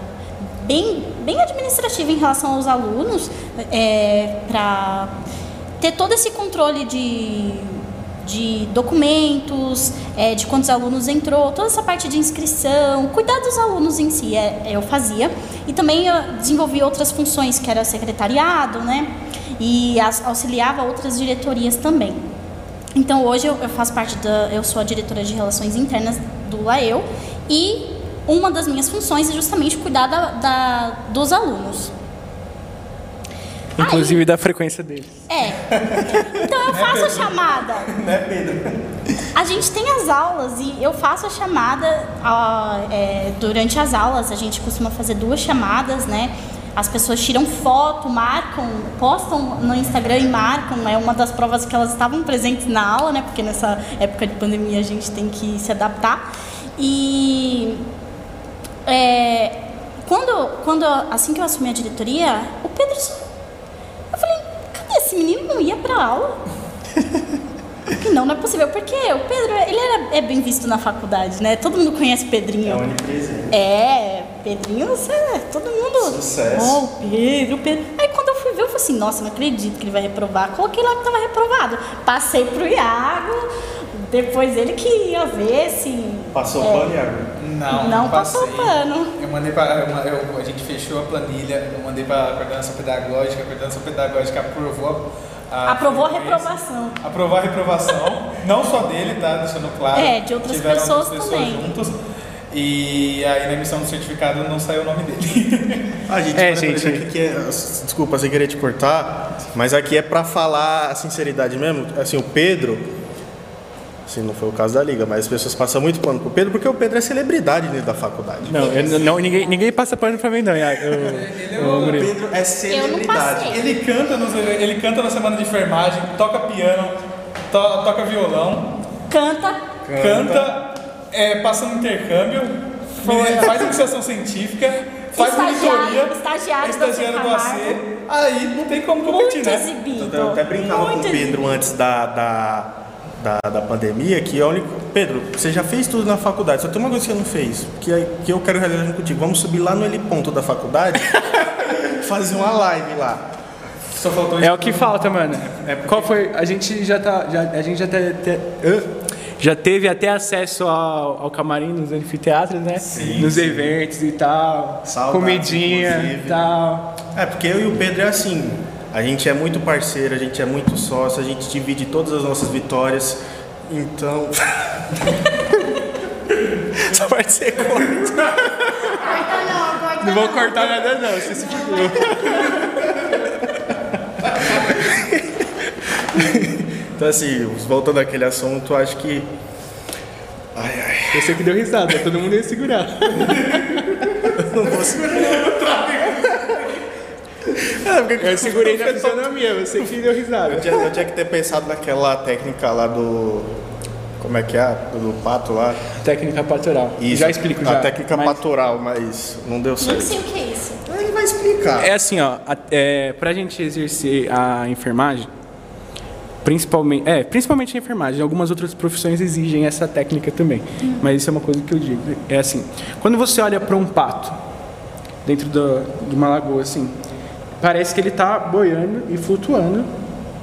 bem, 0.62 1.04
bem 1.24 1.40
administrativa 1.40 2.10
em 2.10 2.16
relação 2.16 2.54
aos 2.54 2.66
alunos, 2.66 3.30
é, 3.70 4.40
para 4.48 5.08
ter 5.80 5.92
todo 5.92 6.12
esse 6.12 6.30
controle 6.30 6.84
de, 6.84 7.54
de 8.24 8.66
documentos, 8.66 9.92
é, 10.16 10.34
de 10.34 10.46
quantos 10.46 10.70
alunos 10.70 11.08
entrou, 11.08 11.52
toda 11.52 11.68
essa 11.68 11.82
parte 11.82 12.08
de 12.08 12.18
inscrição, 12.18 13.06
cuidar 13.08 13.40
dos 13.40 13.58
alunos 13.58 13.98
em 13.98 14.10
si, 14.10 14.36
é, 14.36 14.62
eu 14.70 14.82
fazia. 14.82 15.30
E 15.66 15.72
também 15.72 16.06
eu 16.06 16.34
desenvolvi 16.38 16.82
outras 16.82 17.10
funções, 17.10 17.58
que 17.58 17.70
era 17.70 17.84
secretariado, 17.84 18.80
né? 18.80 19.08
E 19.58 19.96
auxiliava 20.00 20.82
outras 20.82 21.18
diretorias 21.18 21.76
também. 21.76 22.14
Então 22.94 23.24
hoje 23.24 23.46
eu, 23.46 23.56
eu 23.56 23.68
faço 23.68 23.92
parte 23.92 24.16
da, 24.18 24.48
eu 24.50 24.64
sou 24.64 24.80
a 24.80 24.84
diretora 24.84 25.22
de 25.22 25.34
relações 25.34 25.76
internas 25.76 26.18
do 26.50 26.62
LAEU 26.62 27.04
e 27.48 27.86
uma 28.26 28.50
das 28.50 28.66
minhas 28.66 28.88
funções 28.88 29.28
é 29.28 29.32
justamente 29.32 29.76
cuidar 29.76 30.06
da, 30.06 30.30
da 30.32 30.96
dos 31.10 31.32
alunos. 31.32 31.92
Inclusive 33.78 34.20
Aí, 34.20 34.24
da 34.24 34.38
frequência 34.38 34.82
deles. 34.82 35.06
É. 35.28 35.48
Então 36.44 36.66
eu 36.66 36.74
faço 36.74 37.04
a 37.04 37.10
chamada. 37.10 37.74
Né, 38.04 38.18
Pedro? 38.18 38.86
A 39.34 39.44
gente 39.44 39.70
tem 39.70 39.88
as 39.90 40.08
aulas 40.08 40.58
e 40.58 40.82
eu 40.82 40.94
faço 40.94 41.26
a 41.26 41.30
chamada 41.30 42.08
uh, 42.20 42.90
é, 42.90 43.32
durante 43.38 43.78
as 43.78 43.92
aulas. 43.92 44.32
A 44.32 44.34
gente 44.34 44.60
costuma 44.60 44.90
fazer 44.90 45.14
duas 45.14 45.40
chamadas, 45.40 46.06
né? 46.06 46.34
As 46.76 46.88
pessoas 46.88 47.24
tiram 47.24 47.46
foto, 47.46 48.06
marcam, 48.06 48.68
postam 48.98 49.40
no 49.62 49.74
Instagram 49.74 50.18
e 50.18 50.28
marcam. 50.28 50.86
É 50.86 50.98
uma 50.98 51.14
das 51.14 51.32
provas 51.32 51.64
que 51.64 51.74
elas 51.74 51.92
estavam 51.92 52.22
presentes 52.22 52.66
na 52.66 52.86
aula, 52.86 53.12
né? 53.12 53.22
Porque 53.22 53.42
nessa 53.42 53.82
época 53.98 54.26
de 54.26 54.34
pandemia 54.34 54.78
a 54.78 54.82
gente 54.82 55.10
tem 55.10 55.30
que 55.30 55.58
se 55.58 55.72
adaptar. 55.72 56.32
E 56.78 57.78
é, 58.86 59.62
quando, 60.06 60.50
quando 60.64 60.84
assim 60.84 61.32
que 61.32 61.40
eu 61.40 61.44
assumi 61.44 61.70
a 61.70 61.72
diretoria, 61.72 62.42
o 62.62 62.68
Pedro, 62.68 62.94
eu 64.12 64.18
falei, 64.18 64.36
cadê 64.74 64.98
esse 64.98 65.16
menino? 65.16 65.48
Não 65.54 65.60
ia 65.60 65.76
para 65.76 65.94
aula. 66.04 66.38
Não, 68.12 68.24
não 68.24 68.34
é 68.34 68.38
possível, 68.38 68.68
porque 68.68 68.94
o 68.94 69.18
Pedro, 69.20 69.52
ele 69.66 69.78
era, 69.78 70.16
é 70.16 70.20
bem 70.20 70.40
visto 70.40 70.66
na 70.66 70.78
faculdade, 70.78 71.40
né? 71.42 71.54
Todo 71.54 71.76
mundo 71.76 71.92
conhece 71.92 72.24
Pedrinho. 72.26 72.72
É 72.72 72.74
onipresente. 72.74 73.54
É, 73.54 74.15
Pedrinho, 74.46 74.86
você, 74.86 75.12
todo 75.52 75.64
mundo. 75.64 76.14
Sucesso. 76.14 76.64
Oh, 76.64 77.08
Pedro, 77.10 77.58
Pedro. 77.58 77.84
Aí 77.98 78.06
quando 78.10 78.28
eu 78.28 78.34
fui 78.36 78.52
ver, 78.52 78.62
eu 78.62 78.66
falei 78.66 78.80
assim, 78.80 78.96
nossa, 78.96 79.22
não 79.22 79.32
acredito 79.32 79.76
que 79.76 79.82
ele 79.82 79.90
vai 79.90 80.02
reprovar. 80.02 80.50
Coloquei 80.50 80.84
lá 80.84 80.94
que 80.94 81.02
tava 81.02 81.18
reprovado. 81.18 81.76
Passei 82.04 82.44
pro 82.44 82.64
Iago, 82.64 83.48
depois 84.08 84.56
ele 84.56 84.74
que 84.74 84.88
ia 85.10 85.26
ver 85.26 85.68
se. 85.70 85.90
Passou 86.32 86.62
o 86.62 86.64
é, 86.64 86.78
pano, 86.78 86.94
Iago? 86.94 87.16
Não, 87.42 87.72
não, 87.72 87.88
não 87.88 88.08
passou 88.08 88.46
pano. 88.46 89.14
Eu 89.20 89.28
mandei 89.28 89.50
para. 89.50 89.82
a 89.82 90.44
gente 90.44 90.62
fechou 90.62 91.00
a 91.00 91.02
planilha, 91.02 91.72
eu 91.76 91.82
mandei 91.84 92.04
para 92.04 92.34
a 92.34 92.36
coordenação 92.36 92.76
pedagógica, 92.76 93.42
a 93.42 93.46
coordenação 93.46 93.82
pedagógica 93.82 94.38
aprovou 94.38 95.10
a 95.50 95.72
Aprovou 95.72 96.06
a 96.06 96.10
reprovação. 96.10 96.90
Aprovou 97.02 97.38
a 97.38 97.40
reprovação, 97.40 98.32
não 98.46 98.64
só 98.64 98.82
dele, 98.82 99.20
tá? 99.20 99.38
Deixando 99.38 99.76
claro. 99.78 100.00
É, 100.00 100.20
de 100.20 100.34
outras 100.34 100.60
pessoas, 100.60 101.08
pessoas 101.08 101.30
também. 101.30 101.52
juntos. 101.52 101.88
E 102.58 103.22
aí 103.22 103.48
na 103.48 103.52
emissão 103.52 103.80
do 103.80 103.86
certificado 103.86 104.42
não 104.48 104.58
saiu 104.58 104.80
o 104.80 104.84
nome 104.84 105.02
dele. 105.02 105.92
A 106.08 106.22
gente, 106.22 106.40
é, 106.40 106.56
gente. 106.56 106.86
Aqui 106.86 107.18
é, 107.18 107.34
desculpa, 107.50 108.18
sem 108.18 108.30
querer 108.30 108.46
te 108.46 108.56
cortar, 108.56 109.36
mas 109.54 109.74
aqui 109.74 109.96
é 109.96 110.02
para 110.02 110.24
falar 110.24 110.86
a 110.86 110.94
sinceridade 110.94 111.58
mesmo. 111.58 111.84
Assim, 112.00 112.16
o 112.16 112.22
Pedro, 112.22 112.78
Assim, 114.06 114.22
não 114.22 114.32
foi 114.32 114.48
o 114.48 114.52
caso 114.52 114.74
da 114.74 114.84
liga, 114.84 115.04
mas 115.04 115.20
as 115.20 115.28
pessoas 115.28 115.52
passam 115.54 115.80
muito 115.80 115.98
pano 115.98 116.20
pro 116.20 116.30
Pedro 116.30 116.52
porque 116.52 116.68
o 116.68 116.72
Pedro 116.72 116.96
é 116.96 117.00
celebridade 117.00 117.66
dentro 117.66 117.86
da 117.86 117.94
faculdade. 117.94 118.52
Não, 118.52 118.72
eu, 118.72 119.00
não 119.00 119.18
ninguém, 119.18 119.48
ninguém 119.48 119.72
passa 119.72 119.96
pano 119.96 120.16
pra 120.16 120.30
mim, 120.30 120.42
não. 120.42 120.56
Eu, 120.56 120.92
eu, 121.50 121.88
o 121.88 121.90
Pedro 121.90 122.28
é 122.32 122.44
celebridade. 122.44 123.58
Ele 123.58 123.84
canta, 123.84 124.16
no, 124.16 124.38
ele 124.38 124.80
canta 124.80 125.02
na 125.02 125.10
semana 125.10 125.36
de 125.36 125.42
enfermagem, 125.42 126.00
toca 126.16 126.38
piano, 126.38 126.88
to, 127.50 127.84
toca 127.84 128.04
violão. 128.04 128.80
Canta. 129.10 129.60
Canta, 129.86 130.74
é, 131.16 131.40
passa 131.40 131.66
no 131.66 131.78
intercâmbio, 131.78 132.42
faz 133.44 133.62
iniciação 133.62 134.02
científica, 134.02 134.84
faz 135.12 135.36
monitoria. 135.36 136.06
Estagiário, 136.12 136.70
estagiário 136.70 137.20
do 137.20 137.28
AC. 137.28 137.56
Aí 138.08 138.54
não 138.56 138.64
tem 138.64 138.82
como 138.82 139.02
competir, 139.02 139.44
Muito 139.44 139.50
né? 139.50 139.56
Exibido. 139.56 140.16
Eu 140.16 140.32
até 140.32 140.44
brincava 140.44 140.82
Muito 140.82 140.92
com 140.92 140.98
o 141.00 141.02
Pedro 141.02 141.18
exibido. 141.20 141.46
antes 141.48 141.72
da, 141.72 142.06
da 142.06 142.72
da, 143.22 143.50
da 143.50 143.60
pandemia 143.60 144.20
que 144.20 144.40
a 144.40 144.46
única. 144.46 144.66
Pedro, 144.92 145.20
você 145.36 145.50
já 145.50 145.64
fez 145.64 145.86
tudo 145.86 146.06
na 146.06 146.16
faculdade, 146.16 146.62
só 146.62 146.68
tem 146.68 146.80
uma 146.80 146.88
coisa 146.88 147.04
que 147.04 147.12
você 147.12 147.18
não 147.18 147.24
fez, 147.24 147.66
que, 147.80 147.92
é, 147.92 148.06
que 148.24 148.32
eu 148.32 148.40
quero 148.40 148.58
realizar 148.58 148.92
contigo. 148.92 149.18
Vamos 149.18 149.40
subir 149.40 149.58
lá 149.58 149.74
no 149.74 149.84
L 149.84 149.98
ponto 150.00 150.30
da 150.30 150.42
faculdade, 150.42 151.00
fazer 152.08 152.36
uma 152.36 152.52
live 152.52 152.94
lá. 152.98 153.30
Só 153.94 154.10
faltou 154.10 154.38
É 154.38 154.52
o 154.52 154.58
que 154.58 154.72
falta, 154.72 155.08
mano. 155.10 155.34
É 155.66 155.74
Qual 155.74 156.02
foi? 156.02 156.30
A 156.34 156.44
gente 156.44 156.84
já 156.84 156.98
tá. 156.98 157.26
Já, 157.30 157.40
a 157.50 157.62
gente 157.62 157.78
já 157.78 157.86
tá, 157.86 157.96
já 159.38 159.54
teve 159.54 159.86
até 159.88 160.08
acesso 160.08 160.64
ao, 160.64 161.22
ao 161.22 161.30
camarim 161.30 161.72
nos 161.72 161.92
anfiteatros, 161.92 162.60
né? 162.60 162.78
Sim, 162.78 163.20
nos 163.20 163.34
sim. 163.34 163.42
eventos 163.42 164.02
e 164.02 164.12
tal. 164.12 164.82
Saudades, 164.84 165.20
comidinha 165.20 165.90
inclusive. 165.90 166.22
e 166.24 166.28
tal. 166.28 166.96
É, 167.16 167.26
porque 167.26 167.46
eu 167.46 167.60
e 167.60 167.66
o 167.66 167.76
Pedro 167.76 168.02
é 168.02 168.08
assim 168.08 168.50
A 168.92 169.02
gente 169.02 169.28
é 169.28 169.32
muito 169.32 169.58
parceiro, 169.60 170.14
a 170.14 170.18
gente 170.18 170.40
é 170.40 170.44
muito 170.46 170.76
sócio, 170.76 171.20
a 171.20 171.24
gente 171.24 171.48
divide 171.50 171.86
todas 171.86 172.12
as 172.12 172.22
nossas 172.22 172.48
vitórias. 172.48 173.22
Então. 173.70 174.28
Essa 176.90 177.06
parte 177.06 177.32
você 177.32 177.52
corta. 177.52 177.76
Corta 177.76 178.14
não, 179.48 179.78
corta 179.78 180.04
Não 180.04 180.14
vou 180.14 180.28
cortar 180.28 180.66
nada 180.68 180.98
não, 180.98 181.12
você 181.12 181.34
se 181.34 181.46
fudeu. 181.46 181.90
Então, 186.96 187.08
assim, 187.08 187.44
voltando 187.68 188.00
àquele 188.00 188.24
assunto, 188.24 188.74
acho 188.74 188.96
que. 188.96 189.22
Ai, 190.56 190.72
ai. 190.86 190.96
Eu 191.16 191.20
sei 191.22 191.34
que 191.34 191.42
deu 191.42 191.54
risada, 191.54 191.98
todo 191.98 192.18
mundo 192.18 192.34
ia 192.34 192.42
segurar. 192.42 192.86
Não 194.54 194.64
vou 194.64 194.82
segurar. 194.84 195.16
É, 197.86 198.02
porque 198.02 198.26
Eu 198.26 198.36
segurei 198.36 198.76
na 198.76 198.86
fisionomia, 198.86 199.54
você 199.54 199.80
que 199.82 199.96
deu 200.02 200.12
risada. 200.12 200.54
Eu 200.54 200.60
tinha, 200.60 200.74
eu 200.74 200.90
tinha 200.90 201.04
que 201.04 201.12
ter 201.12 201.24
pensado 201.26 201.66
naquela 201.68 202.16
técnica 202.16 202.70
lá 202.72 202.86
do. 202.88 203.42
Como 204.20 204.36
é 204.36 204.42
que 204.42 204.56
é? 204.56 204.76
Do 204.92 205.14
pato 205.22 205.52
lá. 205.52 205.72
Técnica 206.04 206.42
patoral. 206.42 206.96
Isso, 207.00 207.16
Já 207.20 207.30
explico 207.30 207.64
já. 207.64 207.72
A 207.72 207.76
técnica 207.76 208.16
mas- 208.16 208.26
patoral, 208.26 208.78
mas 208.80 209.38
não 209.46 209.60
deu 209.62 209.76
certo. 209.76 210.00
sei 210.02 210.18
o 210.18 210.22
que 210.24 210.38
é 210.38 210.42
isso. 210.52 210.72
Ele 210.98 211.12
vai 211.12 211.22
explicar. 211.24 211.84
É 211.86 211.92
assim, 211.92 212.20
ó, 212.20 212.38
a- 212.46 212.56
é, 212.72 213.12
pra 213.12 213.32
gente 213.32 213.62
exercer 213.62 214.28
a 214.32 214.68
enfermagem, 214.68 215.28
principalmente, 216.46 217.02
é, 217.08 217.24
principalmente 217.24 217.76
a 217.76 217.80
enfermagem, 217.80 218.22
algumas 218.22 218.50
outras 218.50 218.72
profissões 218.72 219.20
exigem 219.20 219.66
essa 219.66 219.88
técnica 219.88 220.30
também, 220.30 220.62
mas 221.02 221.20
isso 221.20 221.28
é 221.28 221.32
uma 221.32 221.40
coisa 221.40 221.60
que 221.60 221.72
eu 221.74 221.78
digo, 221.78 222.00
é 222.28 222.38
assim, 222.38 222.64
quando 223.00 223.18
você 223.18 223.40
olha 223.40 223.58
para 223.58 223.74
um 223.74 223.84
pato 223.84 224.32
dentro 225.26 225.48
do- 225.48 225.84
de 226.08 226.14
uma 226.14 226.28
lagoa 226.28 226.62
assim, 226.62 226.88
parece 227.60 227.92
que 227.92 228.00
ele 228.00 228.12
tá 228.12 228.38
boiando 228.38 229.02
e 229.10 229.16
flutuando 229.16 229.84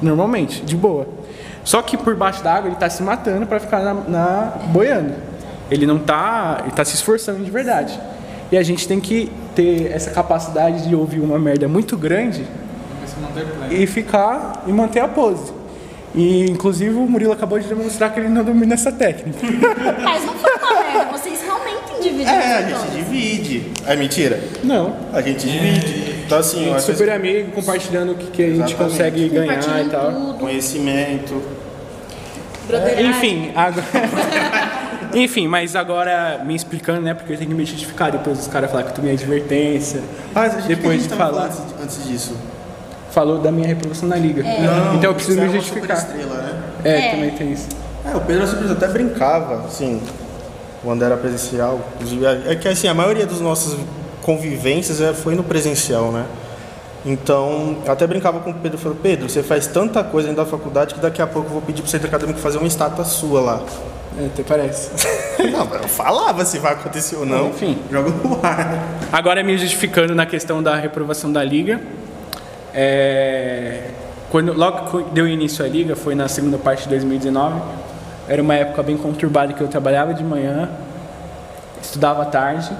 normalmente, 0.01 0.61
de 0.65 0.75
boa. 0.75 1.07
Só 1.63 1.81
que 1.81 1.95
por 1.95 2.13
baixo 2.17 2.43
d'água 2.43 2.67
ele 2.69 2.75
tá 2.75 2.89
se 2.89 3.01
matando 3.01 3.45
para 3.47 3.61
ficar 3.61 3.79
na, 3.79 3.93
na- 3.93 4.53
boiando. 4.73 5.13
Ele 5.71 5.85
não 5.85 5.97
tá, 5.97 6.57
ele 6.63 6.71
tá 6.71 6.83
se 6.83 6.95
esforçando 6.95 7.41
de 7.45 7.49
verdade. 7.49 7.97
E 8.51 8.57
a 8.57 8.61
gente 8.63 8.85
tem 8.85 8.99
que 8.99 9.31
ter 9.55 9.89
essa 9.89 10.11
capacidade 10.11 10.85
de 10.89 10.93
ouvir 10.93 11.21
uma 11.21 11.39
merda 11.39 11.65
muito 11.69 11.95
grande 11.95 12.45
e 13.81 13.87
ficar 13.87 14.63
e 14.67 14.73
manter 14.73 14.99
a 14.99 15.07
pose. 15.07 15.62
E 16.15 16.45
inclusive 16.45 16.93
o 16.93 17.07
Murilo 17.07 17.31
acabou 17.33 17.59
de 17.59 17.67
demonstrar 17.67 18.13
que 18.13 18.19
ele 18.19 18.29
não 18.29 18.43
domina 18.43 18.75
essa 18.75 18.91
técnica. 18.91 19.39
Mas 20.03 20.23
não 20.25 20.33
foi 20.35 20.51
uma 20.57 20.81
merda, 20.83 21.11
vocês 21.11 21.41
realmente 21.41 22.01
dividiram 22.03 22.31
É, 22.31 22.53
a 22.55 22.61
gente 22.61 22.91
divide. 22.91 23.71
É 23.87 23.95
mentira? 23.95 24.39
Não. 24.63 24.95
A 25.11 25.21
gente 25.21 25.47
divide. 25.47 26.13
Então, 26.25 26.37
assim, 26.37 26.67
eu 26.67 26.75
acho 26.75 26.91
Super 26.91 27.09
amigo, 27.09 27.51
compartilhando 27.51 28.11
o 28.11 28.15
que, 28.15 28.27
que 28.27 28.43
a 28.43 28.45
gente 28.45 28.55
Exatamente. 28.63 28.91
consegue 28.91 29.29
ganhar 29.29 29.45
e 29.45 29.55
Compartilhando 29.55 29.91
tal. 29.91 30.11
tudo. 30.11 30.33
conhecimento. 30.39 31.41
broderagem. 32.67 33.09
Enfim, 33.09 33.51
agora... 33.55 33.85
Enfim, 35.15 35.47
mas 35.47 35.75
agora 35.75 36.41
me 36.43 36.55
explicando, 36.55 37.01
né? 37.01 37.13
Porque 37.13 37.33
eu 37.33 37.37
tenho 37.37 37.49
que 37.51 37.55
me 37.55 37.63
justificar 37.65 38.11
depois 38.11 38.35
dos 38.37 38.47
caras 38.47 38.71
falar 38.71 38.81
que 38.83 38.89
eu 38.89 38.95
tomei 38.95 39.13
advertência. 39.13 40.01
Ah, 40.33 40.41
a 40.41 40.49
gente- 40.49 40.67
Depois 40.69 40.89
a 40.89 40.93
gente 40.93 41.03
de 41.03 41.09
tava 41.09 41.31
falar. 41.31 41.49
falando 41.51 41.73
Antes, 41.83 41.97
antes 41.99 42.07
disso. 42.07 42.35
Falou 43.13 43.37
da 43.37 43.51
minha 43.51 43.67
reprovação 43.67 44.09
na 44.09 44.15
liga. 44.15 44.41
Não, 44.41 44.95
então 44.95 45.11
eu 45.11 45.13
preciso 45.15 45.39
me 45.39 45.45
uma 45.47 45.53
justificar. 45.53 45.97
superestrela, 45.97 46.41
né? 46.41 46.59
É, 46.83 46.97
É. 47.07 47.11
também 47.11 47.29
tem 47.31 47.51
isso. 47.51 47.67
É, 48.05 48.15
o 48.17 48.21
Pedro 48.21 48.47
Super 48.47 48.71
até 48.71 48.87
brincava, 48.87 49.65
assim, 49.65 50.01
quando 50.83 51.03
era 51.03 51.15
presencial. 51.15 51.79
Inclusive, 51.95 52.25
É 52.25 52.55
que 52.55 52.67
assim, 52.67 52.87
a 52.87 52.93
maioria 52.93 53.25
das 53.25 53.39
nossas 53.39 53.77
convivências 54.23 54.99
é, 54.99 55.13
foi 55.13 55.35
no 55.35 55.43
presencial, 55.43 56.11
né? 56.11 56.25
Então, 57.05 57.77
eu 57.85 57.91
até 57.91 58.07
brincava 58.07 58.39
com 58.39 58.49
o 58.51 58.53
Pedro, 58.53 58.77
falou, 58.77 58.97
Pedro, 59.01 59.29
você 59.29 59.43
faz 59.43 59.67
tanta 59.67 60.03
coisa 60.03 60.29
dentro 60.29 60.43
da 60.43 60.49
faculdade 60.49 60.93
que 60.95 61.01
daqui 61.01 61.21
a 61.21 61.27
pouco 61.27 61.49
eu 61.49 61.53
vou 61.53 61.61
pedir 61.61 61.81
pro 61.81 61.91
centro 61.91 62.07
acadêmico 62.07 62.39
fazer 62.39 62.57
uma 62.57 62.67
estátua 62.67 63.03
sua 63.03 63.41
lá. 63.41 63.61
É, 64.19 64.25
até 64.27 64.41
parece. 64.43 64.89
não, 65.51 65.65
mas 65.65 65.81
eu 65.81 65.87
falava 65.89 66.45
se 66.45 66.57
vai 66.59 66.73
acontecer 66.73 67.15
ou 67.17 67.25
não. 67.25 67.49
Enfim. 67.49 67.77
Joga 67.91 68.09
no 68.09 68.39
ar. 68.41 68.83
Agora 69.11 69.43
me 69.43 69.57
justificando 69.57 70.15
na 70.15 70.25
questão 70.25 70.63
da 70.63 70.75
reprovação 70.75 71.31
da 71.31 71.43
liga. 71.43 71.81
É, 72.73 73.81
quando, 74.29 74.51
logo 74.53 75.03
que 75.03 75.11
deu 75.11 75.27
início 75.27 75.63
à 75.63 75.67
liga, 75.67 75.95
foi 75.95 76.15
na 76.15 76.27
segunda 76.27 76.57
parte 76.57 76.83
de 76.83 76.89
2019. 76.89 77.61
Era 78.27 78.41
uma 78.41 78.55
época 78.55 78.81
bem 78.81 78.97
conturbada 78.97 79.53
que 79.53 79.61
eu 79.61 79.67
trabalhava 79.67 80.13
de 80.13 80.23
manhã, 80.23 80.69
estudava 81.81 82.23
à 82.23 82.25
tarde, 82.25 82.71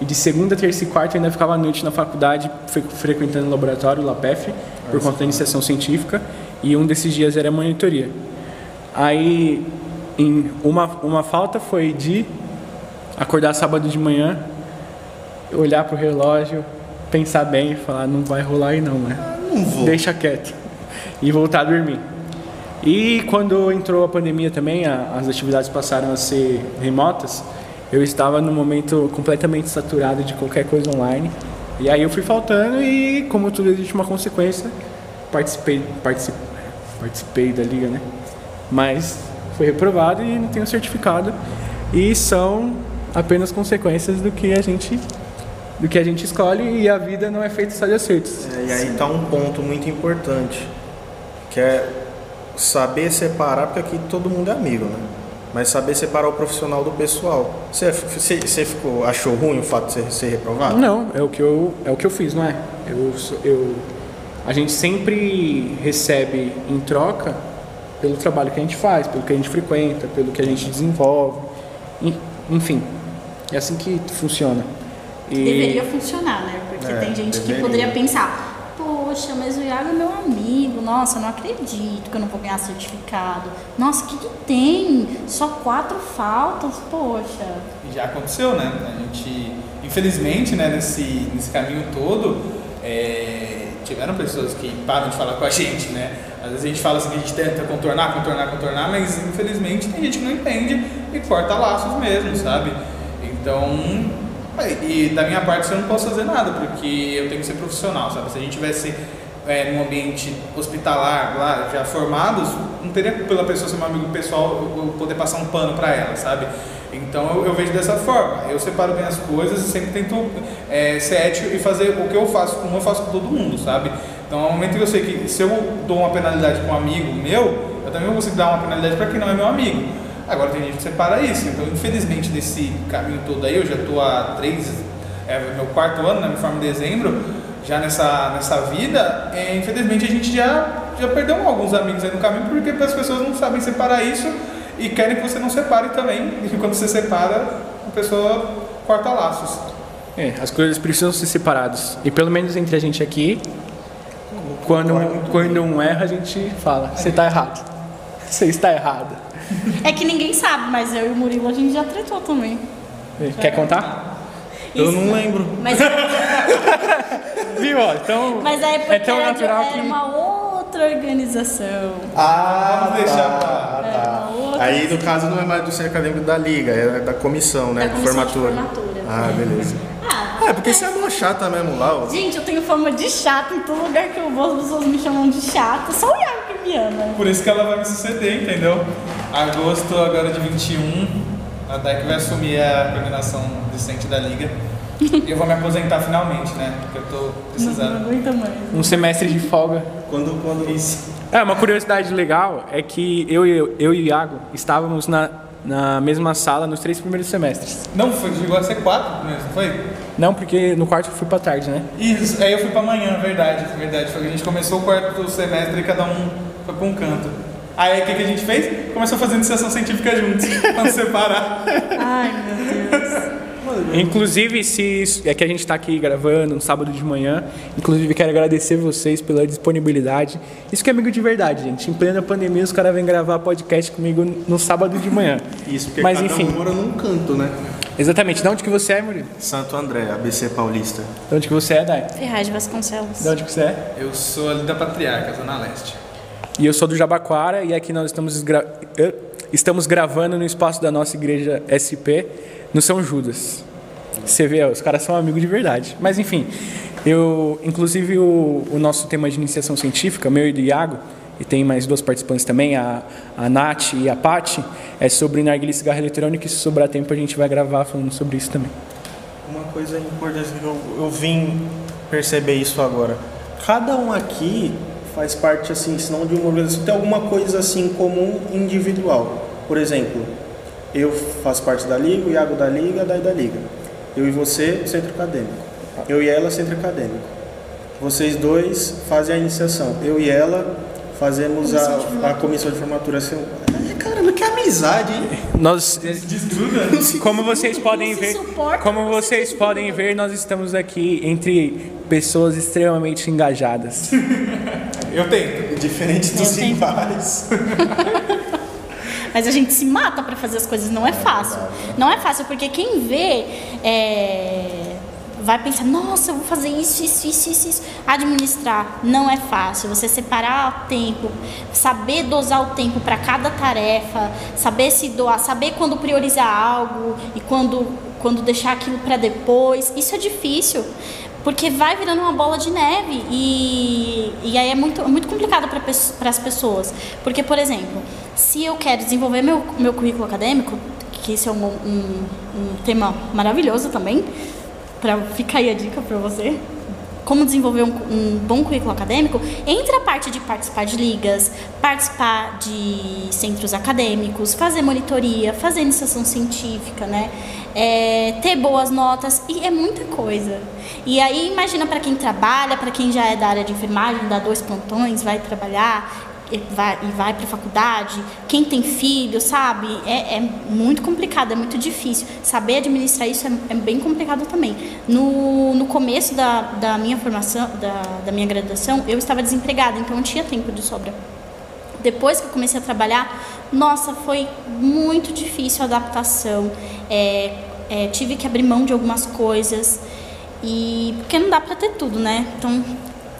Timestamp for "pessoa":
113.44-113.68, 147.94-148.50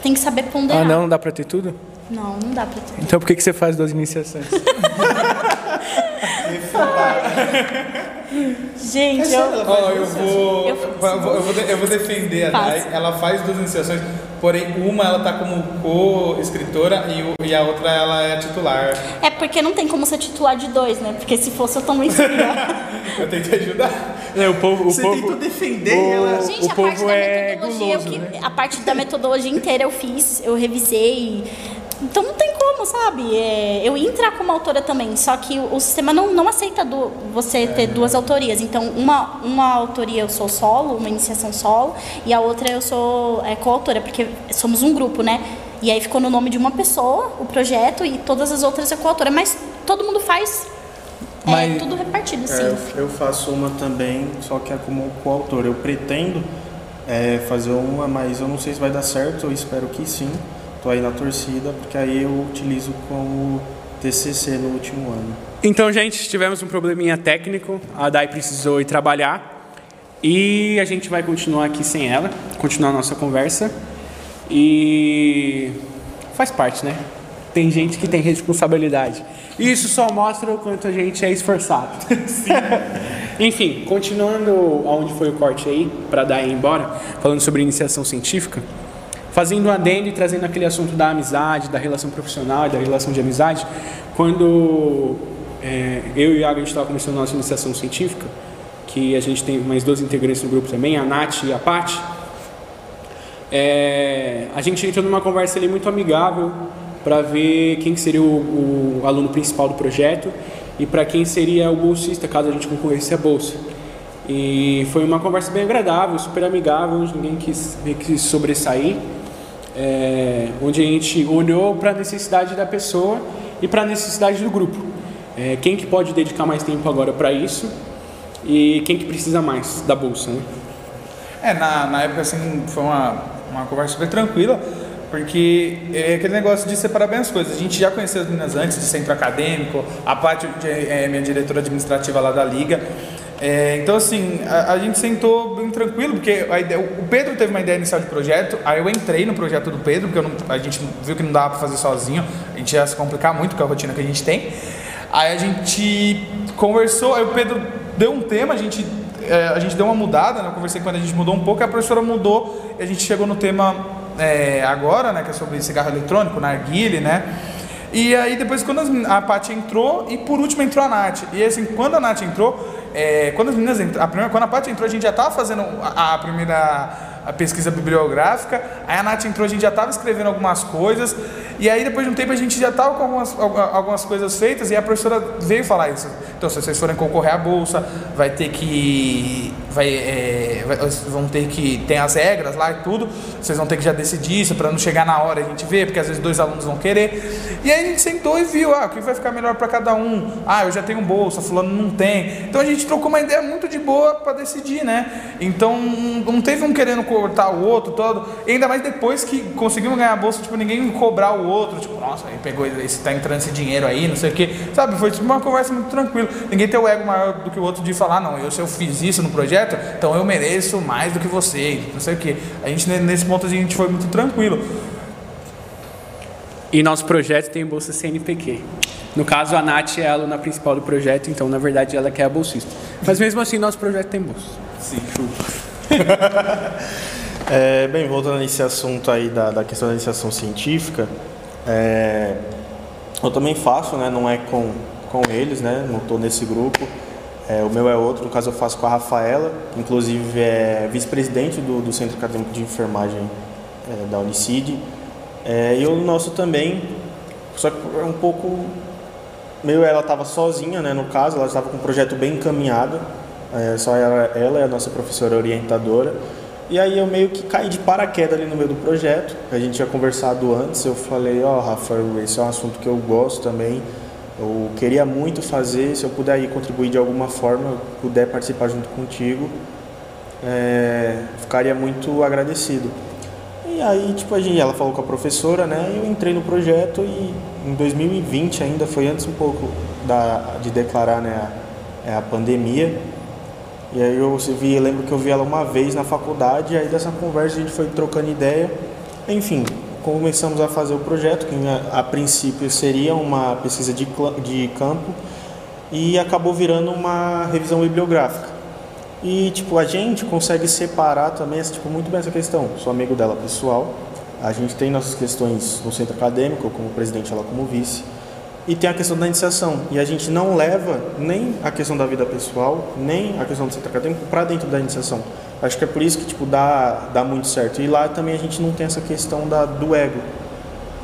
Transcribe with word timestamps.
tem 0.03 0.15
que 0.15 0.21
saber 0.21 0.45
ponderar. 0.45 0.83
Ah, 0.83 0.85
não, 0.85 1.03
não 1.03 1.09
dá 1.09 1.19
pra 1.19 1.31
ter 1.31 1.45
tudo? 1.45 1.75
Não, 2.11 2.37
não 2.39 2.53
dá 2.53 2.67
pra 2.67 2.81
ter. 2.81 3.03
Então 3.03 3.19
por 3.21 3.27
que, 3.27 3.37
que 3.37 3.43
você 3.43 3.53
faz 3.53 3.77
duas 3.77 3.91
iniciações? 3.93 4.47
Gente, 8.93 9.33
eu, 9.33 9.41
Ó, 9.67 9.91
eu 9.91 10.07
vou, 10.07 10.69
Eu 10.69 10.77
vou, 10.77 11.09
eu, 11.35 11.43
vou 11.43 11.55
eu 11.69 11.77
vou 11.77 11.89
defender 11.89 12.45
a. 12.47 12.51
Dai. 12.51 12.87
Ela 12.93 13.13
faz 13.19 13.41
duas 13.43 13.59
iniciações, 13.59 14.01
porém 14.41 14.75
uma 14.89 15.05
ela 15.05 15.19
tá 15.21 15.33
como 15.35 15.63
co-escritora 15.83 17.07
e, 17.09 17.47
e 17.49 17.55
a 17.55 17.63
outra 17.63 17.91
ela 17.91 18.23
é 18.23 18.37
titular. 18.39 18.93
É 19.23 19.31
porque 19.31 19.61
não 19.63 19.73
tem 19.73 19.87
como 19.89 20.07
ser 20.07 20.19
titular 20.19 20.57
de 20.57 20.69
dois, 20.69 20.99
né? 21.01 21.15
Porque 21.19 21.37
se 21.37 21.51
fosse 21.51 21.77
eu 21.79 21.83
também 21.83 22.11
seria. 22.11 22.91
Eu 23.19 23.29
tentei 23.29 23.59
ajudar. 23.59 23.91
É, 24.37 24.49
o 24.49 24.55
povo, 24.55 24.85
o 24.87 24.91
Você 24.91 25.03
povo, 25.03 25.17
tentou 25.21 25.37
defender 25.37 25.95
o- 25.97 26.27
ela. 26.27 26.43
Gente, 26.47 26.67
o 26.67 26.71
a 26.71 26.75
parte 26.75 26.95
povo 26.97 27.07
da 27.07 27.13
é 27.15 27.51
metodologia, 27.57 27.87
guloso, 27.99 28.07
eu 28.07 28.13
que- 28.13 28.19
né? 28.19 28.41
a 28.43 28.51
parte 28.51 28.81
da 28.83 28.95
metodologia 28.95 29.51
inteira 29.51 29.83
eu 29.85 29.91
fiz, 29.91 30.41
eu 30.45 30.55
revisei. 30.55 31.45
Então 32.03 32.23
não 32.23 32.33
tem 32.35 32.55
como, 32.59 32.87
sabe? 32.87 33.37
É, 33.37 33.83
eu 33.85 33.97
entrar 33.97 34.33
como 34.39 34.51
autora 34.51 34.81
também, 34.81 35.15
só 35.17 35.37
que 35.37 35.59
o, 35.59 35.75
o 35.75 35.81
sistema 35.81 36.13
não, 36.13 36.33
não 36.33 36.49
aceita 36.49 36.85
du- 36.85 37.11
você 37.33 37.67
ter 37.67 37.89
duas 37.89 38.15
autorias. 38.15 38.61
Então, 38.61 38.85
uma, 38.91 39.37
uma 39.43 39.75
autoria 39.75 40.23
eu 40.23 40.29
sou 40.29 40.49
solo, 40.49 40.97
uma 40.97 41.09
iniciação 41.09 41.53
solo, 41.53 41.95
e 42.25 42.33
a 42.33 42.41
outra 42.41 42.71
eu 42.73 42.81
sou 42.81 43.43
é, 43.45 43.55
coautora, 43.55 44.01
porque 44.01 44.27
somos 44.51 44.83
um 44.83 44.95
grupo, 44.95 45.23
né? 45.23 45.43
E 45.83 45.91
aí 45.91 46.01
ficou 46.01 46.21
no 46.21 46.31
nome 46.31 46.49
de 46.51 46.57
uma 46.59 46.71
pessoa 46.71 47.33
o 47.39 47.45
projeto 47.45 48.05
e 48.05 48.19
todas 48.19 48.51
as 48.53 48.63
outras 48.63 48.91
é 48.93 48.97
coautora, 48.97 49.31
mas 49.31 49.57
todo 49.87 50.05
mundo 50.05 50.21
faz 50.21 50.67
é, 51.47 51.51
Mas- 51.51 51.79
tudo 51.83 51.95
repartido, 51.97 52.45
É, 52.45 52.47
sim. 52.47 52.63
eu- 52.97 53.03
eu 53.03 53.09
faço 53.09 53.51
uma 53.51 53.71
também, 53.79 54.31
só 54.43 54.59
que 54.59 54.73
é 54.73 54.77
como 54.77 55.11
coautor. 55.25 55.65
Eu 55.67 55.75
pretendo 55.75 56.43
é, 57.09 57.39
fazer 57.49 57.71
uma, 57.73 58.07
mas 58.07 58.41
eu 58.41 58.47
não 58.49 58.59
sei 58.59 58.73
se 58.75 58.79
vai 58.81 58.91
dar 58.91 59.03
certo, 59.03 59.45
eu 59.47 59.53
espero 59.53 59.87
que 59.89 60.09
sim. 60.09 60.31
Tô 60.83 60.91
aí 60.91 61.01
na 61.01 61.11
torcida, 61.11 61.73
porque 61.81 61.97
aí 61.97 62.23
eu 62.23 62.47
utilizo 62.51 62.93
como 63.09 63.61
TCC 64.01 64.53
no 64.53 64.69
último 64.69 65.11
ano. 65.11 65.37
Então, 65.63 65.93
gente, 65.93 66.29
tivemos 66.29 66.63
um 66.63 66.67
probleminha 66.67 67.19
técnico. 67.19 67.81
A 67.97 68.09
Dai 68.09 68.29
precisou 68.29 68.81
ir 68.81 68.87
trabalhar. 68.87 69.59
E 70.23 70.79
a 70.81 70.85
gente 70.85 71.09
vai 71.09 71.23
continuar 71.23 71.67
aqui 71.67 71.83
sem 71.83 72.09
ela, 72.09 72.31
continuar 72.59 72.91
a 72.91 72.93
nossa 72.93 73.15
conversa. 73.15 73.71
E 74.51 75.71
faz 76.35 76.51
parte, 76.51 76.85
né? 76.85 76.97
Tem 77.53 77.71
gente 77.71 77.99
que 77.99 78.09
tem 78.09 78.21
responsabilidade. 78.21 79.25
Isso 79.59 79.89
só 79.89 80.11
mostra 80.13 80.51
o 80.51 80.59
quanto 80.59 80.89
a 80.89 80.93
gente 80.93 81.25
é 81.25 81.31
esforçado. 81.31 82.07
Enfim, 83.39 83.85
continuando 83.87 84.51
aonde 84.87 85.13
foi 85.15 85.31
o 85.31 85.33
corte 85.33 85.69
aí, 85.69 85.91
para 86.11 86.25
dar 86.25 86.43
ir 86.43 86.53
embora, 86.53 86.89
falando 87.23 87.41
sobre 87.41 87.63
iniciação 87.63 88.05
científica, 88.05 88.63
fazendo 89.33 89.67
um 89.67 89.71
adendo 89.71 90.09
e 90.09 90.13
trazendo 90.13 90.45
aquele 90.45 90.65
assunto 90.65 90.95
da 90.97 91.11
amizade, 91.11 91.69
da 91.69 91.79
relação 91.79 92.11
profissional 92.11 92.67
e 92.67 92.71
da 92.71 92.79
relação 92.79 93.13
de 93.13 93.21
amizade, 93.21 93.67
quando 94.17 95.17
é, 95.63 96.03
eu 96.17 96.33
e 96.33 96.37
o 96.37 96.39
Iago 96.39 96.57
a 96.57 96.59
gente 96.59 96.69
estava 96.69 96.87
começando 96.87 97.17
a 97.17 97.21
nossa 97.21 97.35
iniciação 97.35 97.75
científica, 97.75 98.27
que 98.87 99.15
a 99.15 99.21
gente 99.21 99.45
tem 99.45 99.59
mais 99.59 99.85
dois 99.85 100.01
integrantes 100.01 100.43
no 100.43 100.49
grupo 100.49 100.69
também, 100.69 100.97
a 100.97 101.05
Nath 101.05 101.45
e 101.45 101.53
a 101.53 101.59
Paty, 101.59 102.01
é, 103.53 104.47
a 104.55 104.63
gente 104.63 104.87
entrou 104.87 105.05
numa 105.05 105.21
conversa 105.21 105.59
ali 105.59 105.67
muito 105.67 105.89
amigável 105.89 106.53
para 107.03 107.21
ver 107.21 107.77
quem 107.77 107.97
seria 107.97 108.23
o, 108.23 109.01
o, 109.03 109.07
aluno 109.07 109.29
principal 109.29 109.69
do 109.69 109.75
projeto 109.75 110.29
e 110.79 110.87
para 110.87 111.05
quem 111.05 111.25
seria 111.25 111.71
o 111.71 111.77
bolsista, 111.77 112.29
caso 112.29 112.49
a 112.49 112.53
gente 112.53 112.69
concorresse 112.69 113.13
à 113.13 113.17
bolsa. 113.17 113.55
E 114.29 114.87
foi 114.93 115.05
uma 115.05 115.19
conversa 115.19 115.51
bem 115.51 115.65
agradável, 115.65 116.19
super 116.19 116.45
amigável, 116.45 116.99
ninguém 117.15 117.37
quis 117.37 118.21
sobressair, 118.21 118.97
é, 119.77 120.49
onde 120.63 120.81
a 120.81 120.85
gente 120.85 121.25
olhou 121.27 121.77
para 121.77 121.91
a 121.91 121.95
necessidade 121.95 122.55
da 122.55 122.67
pessoa 122.67 123.21
e 123.63 123.69
para 123.69 123.83
a 123.83 123.87
necessidade 123.87 124.43
do 124.43 124.51
grupo. 124.51 124.77
É, 125.37 125.57
quem 125.61 125.77
que 125.77 125.87
pode 125.87 126.13
dedicar 126.13 126.45
mais 126.47 126.63
tempo 126.63 126.89
agora 126.89 127.13
para 127.13 127.33
isso 127.33 127.71
e 128.45 128.83
quem 128.85 128.99
que 128.99 129.05
precisa 129.05 129.41
mais 129.41 129.83
da 129.87 129.95
bolsa, 129.95 130.31
né? 130.31 130.41
É, 131.43 131.55
na, 131.55 131.87
na 131.87 132.03
época 132.03 132.21
assim 132.21 132.65
foi 132.67 132.83
uma, 132.83 133.23
uma 133.51 133.65
conversa 133.65 133.95
super 133.95 134.09
tranquila, 134.09 134.61
porque 135.11 135.79
é 135.95 136.15
aquele 136.17 136.35
negócio 136.35 136.69
de 136.69 136.77
separar 136.77 137.07
bem 137.07 137.19
as 137.19 137.31
coisas. 137.31 137.57
A 137.57 137.59
gente 137.59 137.79
já 137.79 137.91
conhecia 137.91 138.21
as 138.21 138.27
meninas 138.27 138.55
antes 138.57 138.79
de 138.79 138.85
centro 138.85 139.13
acadêmico, 139.13 139.85
a 140.05 140.15
parte 140.15 140.47
é 140.65 141.09
minha 141.09 141.23
diretora 141.23 141.61
administrativa 141.61 142.21
lá 142.21 142.33
da 142.33 142.45
liga. 142.45 142.81
É, 143.41 143.79
então, 143.79 143.97
assim, 143.97 144.41
a, 144.47 144.73
a, 144.73 144.79
gente 144.79 144.99
sentou 144.99 145.57
bem 145.57 145.71
tranquilo, 145.71 146.15
porque 146.15 146.47
ideia, 146.61 146.79
o 146.79 147.09
Pedro 147.09 147.37
teve 147.37 147.51
uma 147.51 147.61
ideia 147.61 147.77
inicial 147.77 147.99
de 147.99 148.07
projeto, 148.07 148.59
aí 148.67 148.79
eu 148.79 148.89
entrei 148.89 149.25
no 149.25 149.33
projeto 149.33 149.71
do 149.71 149.79
Pedro, 149.79 150.09
porque 150.09 150.21
não, 150.21 150.31
a 150.47 150.59
gente 150.59 150.79
viu 151.03 151.17
que 151.17 151.23
não 151.23 151.33
dava 151.33 151.51
para 151.51 151.59
fazer 151.59 151.79
sozinho, 151.79 152.23
a 152.55 152.59
gente 152.59 152.75
ia 152.75 152.87
se 152.87 152.95
complicar 152.95 153.33
muito 153.33 153.57
com 153.57 153.63
a 153.63 153.67
rotina 153.67 153.95
que 153.95 154.01
a 154.01 154.05
gente 154.05 154.23
tem. 154.23 154.53
Aí 155.11 155.33
a 155.33 155.39
gente 155.39 156.29
conversou, 156.55 157.15
aí 157.15 157.25
o 157.25 157.29
Pedro 157.29 157.63
deu 157.97 158.13
um 158.13 158.21
tema, 158.21 158.53
a 158.53 158.57
gente, 158.59 158.87
é, 159.27 159.49
a 159.49 159.59
gente 159.59 159.75
deu 159.75 159.87
uma 159.87 159.95
mudada, 159.95 160.43
né? 160.43 160.49
eu 160.49 160.53
conversei 160.53 160.83
quando 160.83 160.97
a 160.97 161.01
gente 161.01 161.15
mudou 161.15 161.35
um 161.35 161.43
pouco, 161.43 161.65
a 161.65 161.69
professora 161.69 162.03
mudou 162.03 162.75
e 162.79 162.83
a 162.83 162.87
gente 162.87 163.03
chegou 163.03 163.27
no 163.27 163.37
tema 163.37 163.75
é, 164.19 164.63
agora, 164.63 165.13
né, 165.13 165.23
que 165.23 165.31
é 165.31 165.33
sobre 165.33 165.63
cigarro 165.63 165.89
eletrônico, 165.89 166.39
narguile, 166.39 167.01
né? 167.01 167.25
E 167.93 168.15
aí 168.15 168.37
depois 168.37 168.63
quando 168.63 168.81
a 169.07 169.21
Paty 169.21 169.53
entrou 169.53 170.07
e 170.09 170.19
por 170.19 170.39
último 170.39 170.63
entrou 170.63 170.85
a 170.85 170.89
Nath. 170.89 171.23
E 171.33 171.43
assim, 171.43 171.65
quando 171.65 171.97
a 171.97 172.01
Nath 172.01 172.23
entrou, 172.23 172.80
é, 172.95 173.33
quando 173.33 173.49
as 173.49 173.55
meninas 173.55 173.81
entraram, 173.81 174.05
a 174.05 174.09
primeira, 174.09 174.31
quando 174.31 174.45
a 174.45 174.49
Paty 174.49 174.71
entrou, 174.71 174.87
a 174.87 174.91
gente 174.91 175.03
já 175.03 175.11
estava 175.11 175.31
fazendo 175.31 175.63
a, 175.83 176.15
a 176.15 176.19
primeira 176.19 177.11
a 177.25 177.33
pesquisa 177.33 177.71
bibliográfica. 177.71 178.63
Aí 178.87 178.99
a 178.99 179.03
Nath 179.03 179.25
entrou, 179.25 179.45
a 179.45 179.49
gente 179.49 179.61
já 179.61 179.69
estava 179.69 179.91
escrevendo 179.91 180.29
algumas 180.29 180.65
coisas. 180.65 181.15
E 181.59 181.69
aí, 181.69 181.85
depois 181.85 182.07
de 182.07 182.13
um 182.13 182.15
tempo, 182.15 182.33
a 182.33 182.37
gente 182.37 182.59
já 182.59 182.71
estava 182.71 182.95
com 182.95 183.03
algumas, 183.03 183.37
algumas 183.39 184.05
coisas 184.05 184.39
feitas. 184.39 184.71
E 184.71 184.77
a 184.77 184.83
professora 184.83 185.21
veio 185.41 185.65
falar 185.65 185.91
isso. 185.91 186.09
Então, 186.37 186.49
se 186.49 186.61
vocês 186.61 186.79
forem 186.79 186.97
concorrer 186.97 187.35
à 187.35 187.39
bolsa, 187.39 187.87
vai 188.17 188.31
ter 188.31 188.49
que. 188.49 189.55
Vai, 189.71 189.89
é, 189.89 190.65
vai, 190.67 190.77
vão 191.09 191.29
ter 191.29 191.47
que. 191.49 191.85
Tem 191.87 191.99
as 191.99 192.15
regras 192.15 192.57
lá 192.57 192.71
e 192.73 192.75
tudo. 192.83 193.09
Vocês 193.41 193.57
vão 193.57 193.67
ter 193.67 193.77
que 193.77 193.85
já 193.85 193.93
decidir 193.93 194.41
isso 194.41 194.55
para 194.55 194.71
não 194.71 194.79
chegar 194.79 195.07
na 195.07 195.23
hora 195.23 195.41
a 195.41 195.45
gente 195.45 195.65
ver, 195.65 195.87
porque 195.87 195.99
às 195.99 196.09
vezes 196.09 196.23
dois 196.23 196.41
alunos 196.41 196.65
vão 196.65 196.77
querer. 196.77 197.61
E 197.65 197.71
aí 197.71 197.85
a 197.85 197.89
gente 197.89 198.01
sentou 198.01 198.39
e 198.39 198.45
viu, 198.45 198.75
ah, 198.75 198.87
o 198.87 198.89
que 198.89 199.01
vai 199.01 199.15
ficar 199.15 199.33
melhor 199.33 199.55
para 199.55 199.69
cada 199.69 199.95
um. 199.95 200.31
Ah, 200.47 200.65
eu 200.65 200.73
já 200.73 200.83
tenho 200.83 201.01
bolsa, 201.03 201.41
fulano 201.41 201.71
não 201.71 201.91
tem. 201.91 202.45
Então 202.49 202.61
a 202.61 202.65
gente 202.65 202.87
trocou 202.87 203.09
uma 203.09 203.21
ideia 203.21 203.43
muito 203.43 203.69
de 203.69 203.79
boa 203.79 204.15
para 204.15 204.33
decidir, 204.35 204.85
né? 204.85 205.35
Então 205.41 205.79
não 205.81 206.41
teve 206.41 206.65
um 206.65 206.73
querendo 206.73 207.05
cortar 207.05 207.51
o 207.51 207.65
outro 207.65 207.93
todo. 207.93 208.27
E 208.47 208.53
ainda 208.53 208.69
mais 208.69 208.83
depois 208.83 209.25
que 209.25 209.41
conseguimos 209.55 209.97
ganhar 209.97 210.13
a 210.13 210.17
bolsa, 210.17 210.43
tipo, 210.43 210.57
ninguém 210.57 210.91
cobrar 210.91 211.33
o 211.33 211.47
outro, 211.47 211.79
tipo, 211.81 211.99
nossa, 212.01 212.27
aí 212.29 212.39
pegou 212.43 212.67
esse 212.67 213.01
tá 213.01 213.13
entrando 213.13 213.39
esse 213.39 213.51
dinheiro 213.51 213.87
aí, 213.87 214.09
não 214.09 214.17
sei 214.17 214.31
o 214.31 214.33
que. 214.33 214.55
Sabe, 214.75 214.97
foi 214.97 215.11
tipo 215.11 215.25
uma 215.25 215.41
conversa 215.41 215.73
muito 215.73 215.89
tranquila. 215.89 216.29
Ninguém 216.51 216.69
tem 216.69 216.79
o 216.79 216.89
ego 216.89 217.07
maior 217.07 217.35
do 217.35 217.51
que 217.51 217.59
o 217.59 217.63
outro 217.63 217.83
de 217.83 217.93
falar, 217.93 218.21
não, 218.21 218.39
eu 218.39 218.51
se 218.51 218.61
eu 218.61 218.67
fiz 218.67 219.03
isso 219.03 219.23
no 219.23 219.31
projeto, 219.31 219.60
então 219.97 220.15
eu 220.15 220.25
mereço 220.25 220.81
mais 220.81 221.13
do 221.13 221.21
que 221.21 221.29
você, 221.29 221.83
não 221.93 222.01
sei 222.01 222.15
o 222.15 222.17
que. 222.17 222.37
A 222.63 222.69
gente 222.69 222.89
nesse 222.89 223.25
ponto 223.25 223.47
a 223.47 223.49
gente 223.49 223.75
foi 223.75 223.89
muito 223.89 224.09
tranquilo. 224.09 224.63
E 226.73 226.83
nosso 226.83 227.05
projeto 227.05 227.51
tem 227.51 227.67
bolsa 227.67 227.93
CNPq. 227.93 228.61
No 229.17 229.25
caso, 229.25 229.57
a 229.57 229.63
Nath 229.63 229.99
é 229.99 230.07
a 230.07 230.13
aluna 230.13 230.39
principal 230.39 230.77
do 230.77 230.83
projeto, 230.83 231.29
então 231.31 231.49
na 231.49 231.59
verdade 231.59 231.97
ela 231.97 232.11
que 232.11 232.23
é 232.23 232.25
a 232.25 232.29
bolsista. 232.29 232.71
Mas 233.05 233.19
mesmo 233.19 233.41
assim, 233.41 233.59
nosso 233.59 233.77
projeto 233.77 234.07
tem 234.07 234.21
bolsa. 234.21 234.47
Sim, 234.79 235.01
é, 237.51 237.89
bem, 237.89 238.07
voltando 238.07 238.39
nesse 238.39 238.63
assunto 238.63 239.11
aí 239.11 239.29
da, 239.29 239.51
da 239.51 239.65
questão 239.65 239.89
da 239.89 239.95
iniciação 239.95 240.31
científica, 240.31 241.09
é, 241.67 242.37
eu 243.21 243.31
também 243.33 243.57
faço, 243.57 243.97
né, 243.97 244.09
não 244.09 244.31
é 244.31 244.39
com, 244.39 244.71
com 245.11 245.23
eles, 245.29 245.61
né, 245.61 245.85
não 245.91 245.99
estou 245.99 246.19
nesse 246.19 246.45
grupo. 246.45 246.87
É, 247.51 247.65
o 247.65 247.69
meu 247.69 247.89
é 247.89 247.97
outro, 247.97 248.23
no 248.23 248.31
caso 248.31 248.51
eu 248.51 248.53
faço 248.53 248.79
com 248.79 248.87
a 248.87 248.91
Rafaela, 248.91 249.51
inclusive 249.77 250.39
é 250.39 250.89
vice-presidente 250.93 251.61
do, 251.61 251.83
do 251.83 251.93
Centro 251.93 252.17
Acadêmico 252.17 252.53
de 252.53 252.63
Enfermagem 252.63 253.29
é, 253.89 254.07
da 254.07 254.21
Unicid. 254.21 254.79
É, 255.45 255.77
e 255.77 255.85
o 255.85 255.97
nosso 255.97 256.31
também, 256.31 256.81
só 257.57 257.69
que 257.69 257.77
é 257.99 258.05
um 258.05 258.13
pouco. 258.13 258.67
Meio 259.65 259.83
ela 259.83 259.99
estava 259.99 260.25
sozinha, 260.25 260.81
né, 260.81 260.95
no 260.95 261.07
caso, 261.07 261.39
ela 261.39 261.47
estava 261.47 261.69
com 261.69 261.77
um 261.77 261.81
projeto 261.81 262.15
bem 262.15 262.35
encaminhado, 262.35 263.01
é, 263.53 263.77
só 263.77 263.97
ela, 263.97 264.31
ela 264.37 264.61
é 264.61 264.63
a 264.63 264.69
nossa 264.69 264.89
professora 264.89 265.37
orientadora. 265.37 266.15
E 266.71 266.79
aí 266.79 267.01
eu 267.01 267.07
meio 267.09 267.31
que 267.31 267.43
caí 267.43 267.69
de 267.69 267.79
paraquedas 267.79 268.39
ali 268.39 268.49
no 268.49 268.55
meio 268.55 268.69
do 268.69 268.77
projeto. 268.77 269.37
A 269.51 269.59
gente 269.59 269.75
tinha 269.75 269.89
conversado 269.89 270.55
antes, 270.55 270.85
eu 270.85 270.95
falei, 270.95 271.43
ó, 271.43 271.59
oh, 271.59 271.61
Rafa, 271.61 271.97
esse 272.23 272.39
é 272.39 272.43
um 272.45 272.49
assunto 272.49 272.79
que 272.79 272.87
eu 272.87 272.97
gosto 272.97 273.43
também. 273.43 273.83
Eu 274.41 274.71
queria 274.75 275.05
muito 275.05 275.43
fazer, 275.43 275.95
se 275.95 276.05
eu 276.05 276.09
puder 276.09 276.33
aí 276.33 276.49
contribuir 276.49 276.89
de 276.89 276.97
alguma 276.97 277.29
forma, 277.29 277.77
puder 278.01 278.27
participar 278.27 278.69
junto 278.69 278.89
contigo, 278.89 279.51
é, 280.43 281.25
ficaria 281.39 281.75
muito 281.75 282.25
agradecido. 282.25 282.91
E 283.69 283.83
aí, 283.83 284.15
tipo, 284.17 284.35
a 284.35 284.41
gente, 284.41 284.59
ela 284.59 284.73
falou 284.73 284.95
com 284.95 285.03
a 285.03 285.05
professora, 285.05 285.67
né? 285.67 285.93
Eu 285.95 286.11
entrei 286.11 286.33
no 286.33 286.41
projeto 286.41 287.03
e 287.03 287.35
em 287.67 287.75
2020 287.75 288.65
ainda, 288.65 288.87
foi 288.87 289.09
antes 289.09 289.27
um 289.27 289.33
pouco 289.33 289.69
da, 290.07 290.57
de 290.63 290.71
declarar 290.71 291.21
né, 291.21 291.51
a, 292.07 292.17
a 292.17 292.23
pandemia. 292.23 292.99
E 293.93 294.03
aí 294.03 294.17
eu 294.17 294.35
vi, 294.39 294.79
lembro 294.79 295.03
que 295.03 295.13
eu 295.13 295.19
vi 295.19 295.29
ela 295.29 295.43
uma 295.43 295.65
vez 295.65 295.95
na 295.95 296.03
faculdade, 296.05 296.79
aí 296.79 296.89
dessa 296.89 297.11
conversa 297.11 297.57
a 297.57 297.61
gente 297.61 297.73
foi 297.73 297.89
trocando 297.89 298.31
ideia. 298.31 298.71
Enfim, 299.29 299.67
começamos 300.03 300.61
a 300.61 300.69
fazer 300.69 300.95
o 300.95 300.99
projeto, 300.99 301.47
que 301.47 301.55
a, 301.93 302.03
princípio 302.03 302.71
seria 302.71 303.15
uma 303.15 303.57
pesquisa 303.57 303.93
de, 303.93 304.07
de 304.43 304.69
campo, 304.79 305.15
e 305.93 306.19
acabou 306.19 306.55
virando 306.55 306.91
uma 306.91 307.47
revisão 307.47 307.81
bibliográfica. 307.81 308.49
E 309.23 309.51
tipo, 309.51 309.77
a 309.77 309.85
gente 309.85 310.25
consegue 310.25 310.67
separar 310.67 311.31
também 311.31 311.61
tipo, 311.63 311.89
muito 311.89 312.11
bem 312.11 312.21
essa 312.21 312.31
questão. 312.31 312.71
Sou 312.79 312.91
amigo 312.91 313.15
dela 313.15 313.37
pessoal. 313.37 313.93
A 314.43 314.53
gente 314.53 314.75
tem 314.75 314.91
nossas 314.91 315.15
questões 315.15 315.83
no 315.85 315.93
centro 315.93 316.15
acadêmico, 316.15 316.71
como 316.71 316.89
presidente, 316.91 317.31
ela 317.31 317.45
como 317.45 317.67
vice. 317.67 318.03
E 318.67 318.75
tem 318.75 318.89
a 318.89 318.95
questão 318.95 319.19
da 319.19 319.27
iniciação. 319.27 319.81
E 319.91 319.99
a 319.99 320.05
gente 320.05 320.31
não 320.31 320.57
leva 320.57 320.99
nem 321.19 321.55
a 321.63 321.71
questão 321.71 321.97
da 321.97 322.07
vida 322.07 322.25
pessoal, 322.25 322.95
nem 322.97 323.39
a 323.39 323.45
questão 323.45 323.67
do 323.67 323.75
centro 323.75 323.91
acadêmico 323.91 324.25
para 324.31 324.45
dentro 324.45 324.69
da 324.69 324.81
iniciação. 324.81 325.23
Acho 325.63 325.77
que 325.77 325.85
é 325.85 325.87
por 325.87 326.03
isso 326.03 326.19
que 326.19 326.25
tipo, 326.25 326.47
dá, 326.47 327.09
dá 327.13 327.23
muito 327.23 327.47
certo. 327.47 327.83
E 327.83 327.87
lá 327.87 328.09
também 328.09 328.35
a 328.35 328.39
gente 328.39 328.61
não 328.63 328.73
tem 328.73 328.87
essa 328.87 329.01
questão 329.01 329.49
da, 329.49 329.67
do 329.67 329.95
ego. 329.95 330.21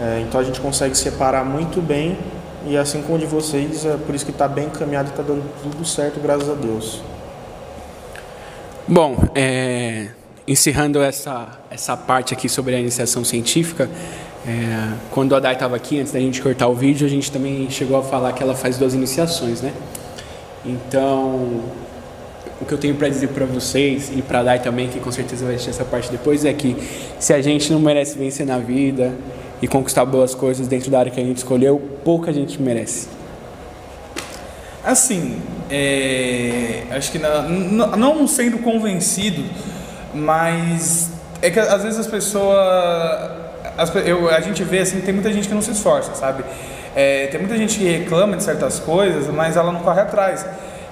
É, 0.01 0.23
então 0.27 0.41
a 0.41 0.45
gente 0.45 0.61
consegue 0.61 0.97
separar 0.97 1.45
muito 1.45 1.81
bem. 1.81 2.19
E 2.67 2.77
assim 2.77 3.03
como 3.03 3.19
de 3.19 3.27
vocês, 3.27 3.85
é 3.85 3.97
por 3.97 4.15
isso 4.15 4.25
que 4.25 4.33
está 4.33 4.49
bem 4.49 4.67
encaminhado 4.67 5.09
e 5.09 5.11
está 5.11 5.23
dando 5.23 5.45
tudo 5.63 5.85
certo, 5.85 6.19
graças 6.21 6.49
a 6.49 6.55
Deus. 6.55 7.01
Bom, 8.89 9.17
é, 9.35 10.09
encerrando 10.49 11.01
essa, 11.03 11.47
essa 11.71 11.97
parte 11.97 12.33
aqui 12.35 12.49
sobre 12.49 12.75
a 12.75 12.81
iniciação 12.81 13.25
científica, 13.25 13.89
é, 14.47 14.95
quando 15.11 15.35
a 15.35 15.41
Dai 15.41 15.55
estava 15.55 15.77
aqui, 15.77 16.01
antes 16.01 16.13
da 16.13 16.21
gente 16.21 16.41
cortar 16.41 16.69
o 16.69 16.75
vídeo, 16.75 17.07
a 17.07 17.11
gente 17.11 17.31
também 17.31 17.69
chegou 17.69 17.99
a 17.99 18.03
falar 18.03 18.33
que 18.33 18.43
ela 18.43 18.55
faz 18.55 18.79
duas 18.79 18.95
iniciações, 18.95 19.61
né? 19.61 19.73
Então, 20.65 21.63
o 22.61 22.65
que 22.65 22.73
eu 22.73 22.79
tenho 22.79 22.95
para 22.95 23.09
dizer 23.09 23.29
para 23.29 23.45
vocês 23.45 24.11
e 24.17 24.23
para 24.23 24.43
Dai 24.43 24.59
também, 24.59 24.89
que 24.89 24.99
com 25.01 25.13
certeza 25.13 25.45
vai 25.45 25.55
assistir 25.55 25.71
essa 25.71 25.85
parte 25.85 26.11
depois, 26.11 26.45
é 26.45 26.53
que 26.53 26.77
se 27.19 27.33
a 27.33 27.41
gente 27.43 27.73
não 27.73 27.81
merece 27.81 28.19
vencer 28.19 28.47
na 28.47 28.59
vida, 28.59 29.13
e 29.61 29.67
conquistar 29.67 30.05
boas 30.05 30.35
coisas 30.35 30.69
dentro 30.69 30.91
da 30.91 30.99
área 30.99 31.11
que 31.11 31.21
a 31.21 31.25
gente 31.25 31.39
escolheu, 31.39 31.81
pouca 32.05 32.33
gente 32.33 32.61
merece. 32.61 33.09
Assim, 34.85 35.41
é, 35.71 36.83
acho 36.91 37.11
que 37.11 37.19
na- 37.19 37.43
não 37.43 38.27
sendo 38.29 38.59
convencido, 38.59 39.43
mas 40.15 41.11
é 41.43 41.51
que 41.51 41.59
às 41.59 41.83
vezes 41.83 41.99
as 41.99 42.07
pessoas, 42.07 42.57
as 43.77 43.93
eu, 44.07 44.29
a 44.31 44.41
gente 44.41 44.63
vê 44.63 44.79
assim, 44.81 45.01
tem 45.01 45.13
muita 45.13 45.33
gente 45.33 45.49
que 45.49 45.55
não 45.55 45.63
se 45.63 45.73
esforça, 45.73 46.15
sabe? 46.15 46.45
É, 46.95 47.27
tem 47.27 47.41
muita 47.41 47.57
gente 47.57 47.79
que 47.79 47.85
reclama 47.85 48.37
de 48.37 48.45
certas 48.45 48.79
coisas, 48.79 49.27
mas 49.27 49.57
ela 49.57 49.73
não 49.73 49.81
corre 49.81 50.03
atrás. 50.03 50.47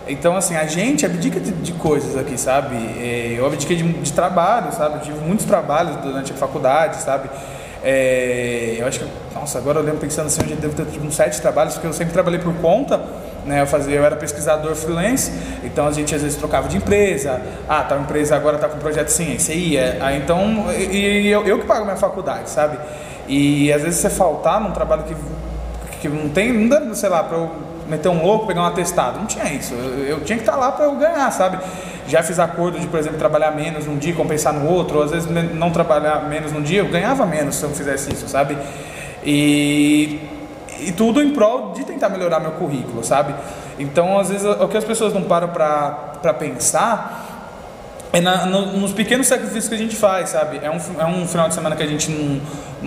Então, 0.07 0.37
assim, 0.37 0.55
a 0.55 0.67
gente 0.67 1.07
abdica 1.07 1.41
de, 1.41 1.51
de 1.51 1.73
coisas 1.73 2.17
aqui, 2.17 2.39
sabe? 2.39 2.77
É, 2.77 3.35
eu 3.39 3.47
abdiquei 3.47 3.77
de, 3.77 3.85
de 3.85 4.13
trabalho, 4.13 4.71
sabe? 4.73 4.97
Eu 4.97 5.01
tive 5.01 5.19
muitos 5.21 5.47
trabalhos 5.47 5.97
durante 5.97 6.33
a 6.33 6.37
faculdade, 6.37 6.97
sabe? 6.97 7.31
É, 7.83 8.77
eu 8.79 8.87
acho 8.87 9.01
que, 9.01 9.07
nossa, 9.35 9.59
agora 9.59 9.79
eu 9.79 9.83
lembro 9.83 10.01
pensando 10.01 10.27
assim, 10.27 10.43
eu 10.43 10.49
já 10.49 10.55
devo 10.57 10.75
ter 10.75 10.87
tido 10.87 11.07
uns 11.07 11.15
sete 11.15 11.41
trabalhos, 11.41 11.75
porque 11.75 11.87
eu 11.87 11.93
sempre 11.93 12.13
trabalhei 12.13 12.41
por 12.41 12.55
conta, 12.57 13.01
né? 13.47 13.63
Eu 13.63 13.67
fazia, 13.67 13.95
eu 13.95 14.05
era 14.05 14.17
pesquisador 14.17 14.75
freelance, 14.75 15.33
então 15.63 15.87
a 15.87 15.93
gente 15.93 16.15
às 16.15 16.23
vezes 16.23 16.37
trocava 16.37 16.69
de 16.69 16.79
empresa, 16.79 17.41
ah, 17.69 17.83
tal 17.83 18.01
empresa 18.01 18.37
agora 18.37 18.57
tá 18.57 18.69
com 18.69 18.79
projeto 18.79 19.09
sim, 19.09 19.39
você 19.39 19.55
ia, 19.55 19.99
ah, 20.01 20.17
então, 20.17 20.67
e, 20.73 21.27
e 21.27 21.29
eu, 21.29 21.47
eu 21.47 21.59
que 21.59 21.67
pago 21.67 21.85
minha 21.85 21.97
faculdade, 21.97 22.49
sabe? 22.49 22.79
E 23.29 23.71
às 23.71 23.83
vezes 23.83 24.01
você 24.01 24.09
faltar 24.09 24.61
num 24.61 24.73
trabalho 24.73 25.03
que, 25.03 25.15
que 26.01 26.09
não 26.09 26.31
tem, 26.31 26.53
não 26.53 26.69
dá, 26.69 26.95
sei 26.95 27.11
lá, 27.11 27.23
pra 27.23 27.37
eu 27.37 27.51
meter 27.89 28.09
um 28.09 28.23
louco, 28.23 28.47
pegar 28.47 28.63
um 28.63 28.67
atestado, 28.67 29.19
não 29.19 29.27
tinha 29.27 29.45
isso, 29.53 29.75
eu, 29.75 30.05
eu 30.07 30.21
tinha 30.21 30.37
que 30.39 30.43
estar 30.45 30.57
lá 30.57 30.73
para 30.73 30.87
eu 30.87 30.95
ganhar, 30.97 31.31
sabe? 31.31 31.59
Já 32.07 32.23
fiz 32.23 32.39
acordo 32.39 32.79
de, 32.79 32.87
por 32.87 32.99
exemplo, 32.99 33.19
trabalhar 33.19 33.51
menos 33.53 33.87
num 33.87 33.97
dia 33.97 34.15
compensar 34.15 34.53
no 34.53 34.69
outro, 34.71 34.99
ou 34.99 35.05
às 35.05 35.11
vezes 35.11 35.29
não 35.55 35.71
trabalhar 35.71 36.29
menos 36.29 36.53
num 36.53 36.63
dia, 36.63 36.81
eu 36.81 36.89
ganhava 36.89 37.25
menos 37.25 37.55
se 37.57 37.63
eu 37.65 37.71
fizesse 37.71 38.13
isso, 38.13 38.29
sabe? 38.29 38.57
E, 39.25 40.21
e 40.81 40.93
tudo 40.93 41.23
em 41.23 41.31
prol 41.33 41.73
de 41.73 41.85
tentar 41.85 42.09
melhorar 42.11 42.41
meu 42.41 42.53
currículo, 42.53 43.03
sabe? 43.03 43.35
Então, 43.79 44.19
às 44.19 44.29
vezes, 44.29 44.45
o 44.47 44.69
que 44.69 44.77
as 44.77 44.85
pessoas 44.85 45.13
não 45.15 45.23
param 45.23 45.49
para 45.49 46.35
pensar 46.39 47.31
é 48.13 48.21
na- 48.21 48.47
no- 48.47 48.73
nos 48.79 48.93
pequenos 48.93 49.27
sacrifícios 49.27 49.69
que 49.69 49.75
a 49.75 49.79
gente 49.79 49.97
faz, 49.97 50.29
sabe? 50.29 50.61
É 50.63 50.71
um, 50.71 50.79
é 51.01 51.07
um 51.07 51.27
final 51.27 51.49
de 51.49 51.55
semana 51.55 51.75
que 51.75 51.83
a 51.83 51.87
gente 51.87 52.11
não, 52.11 52.41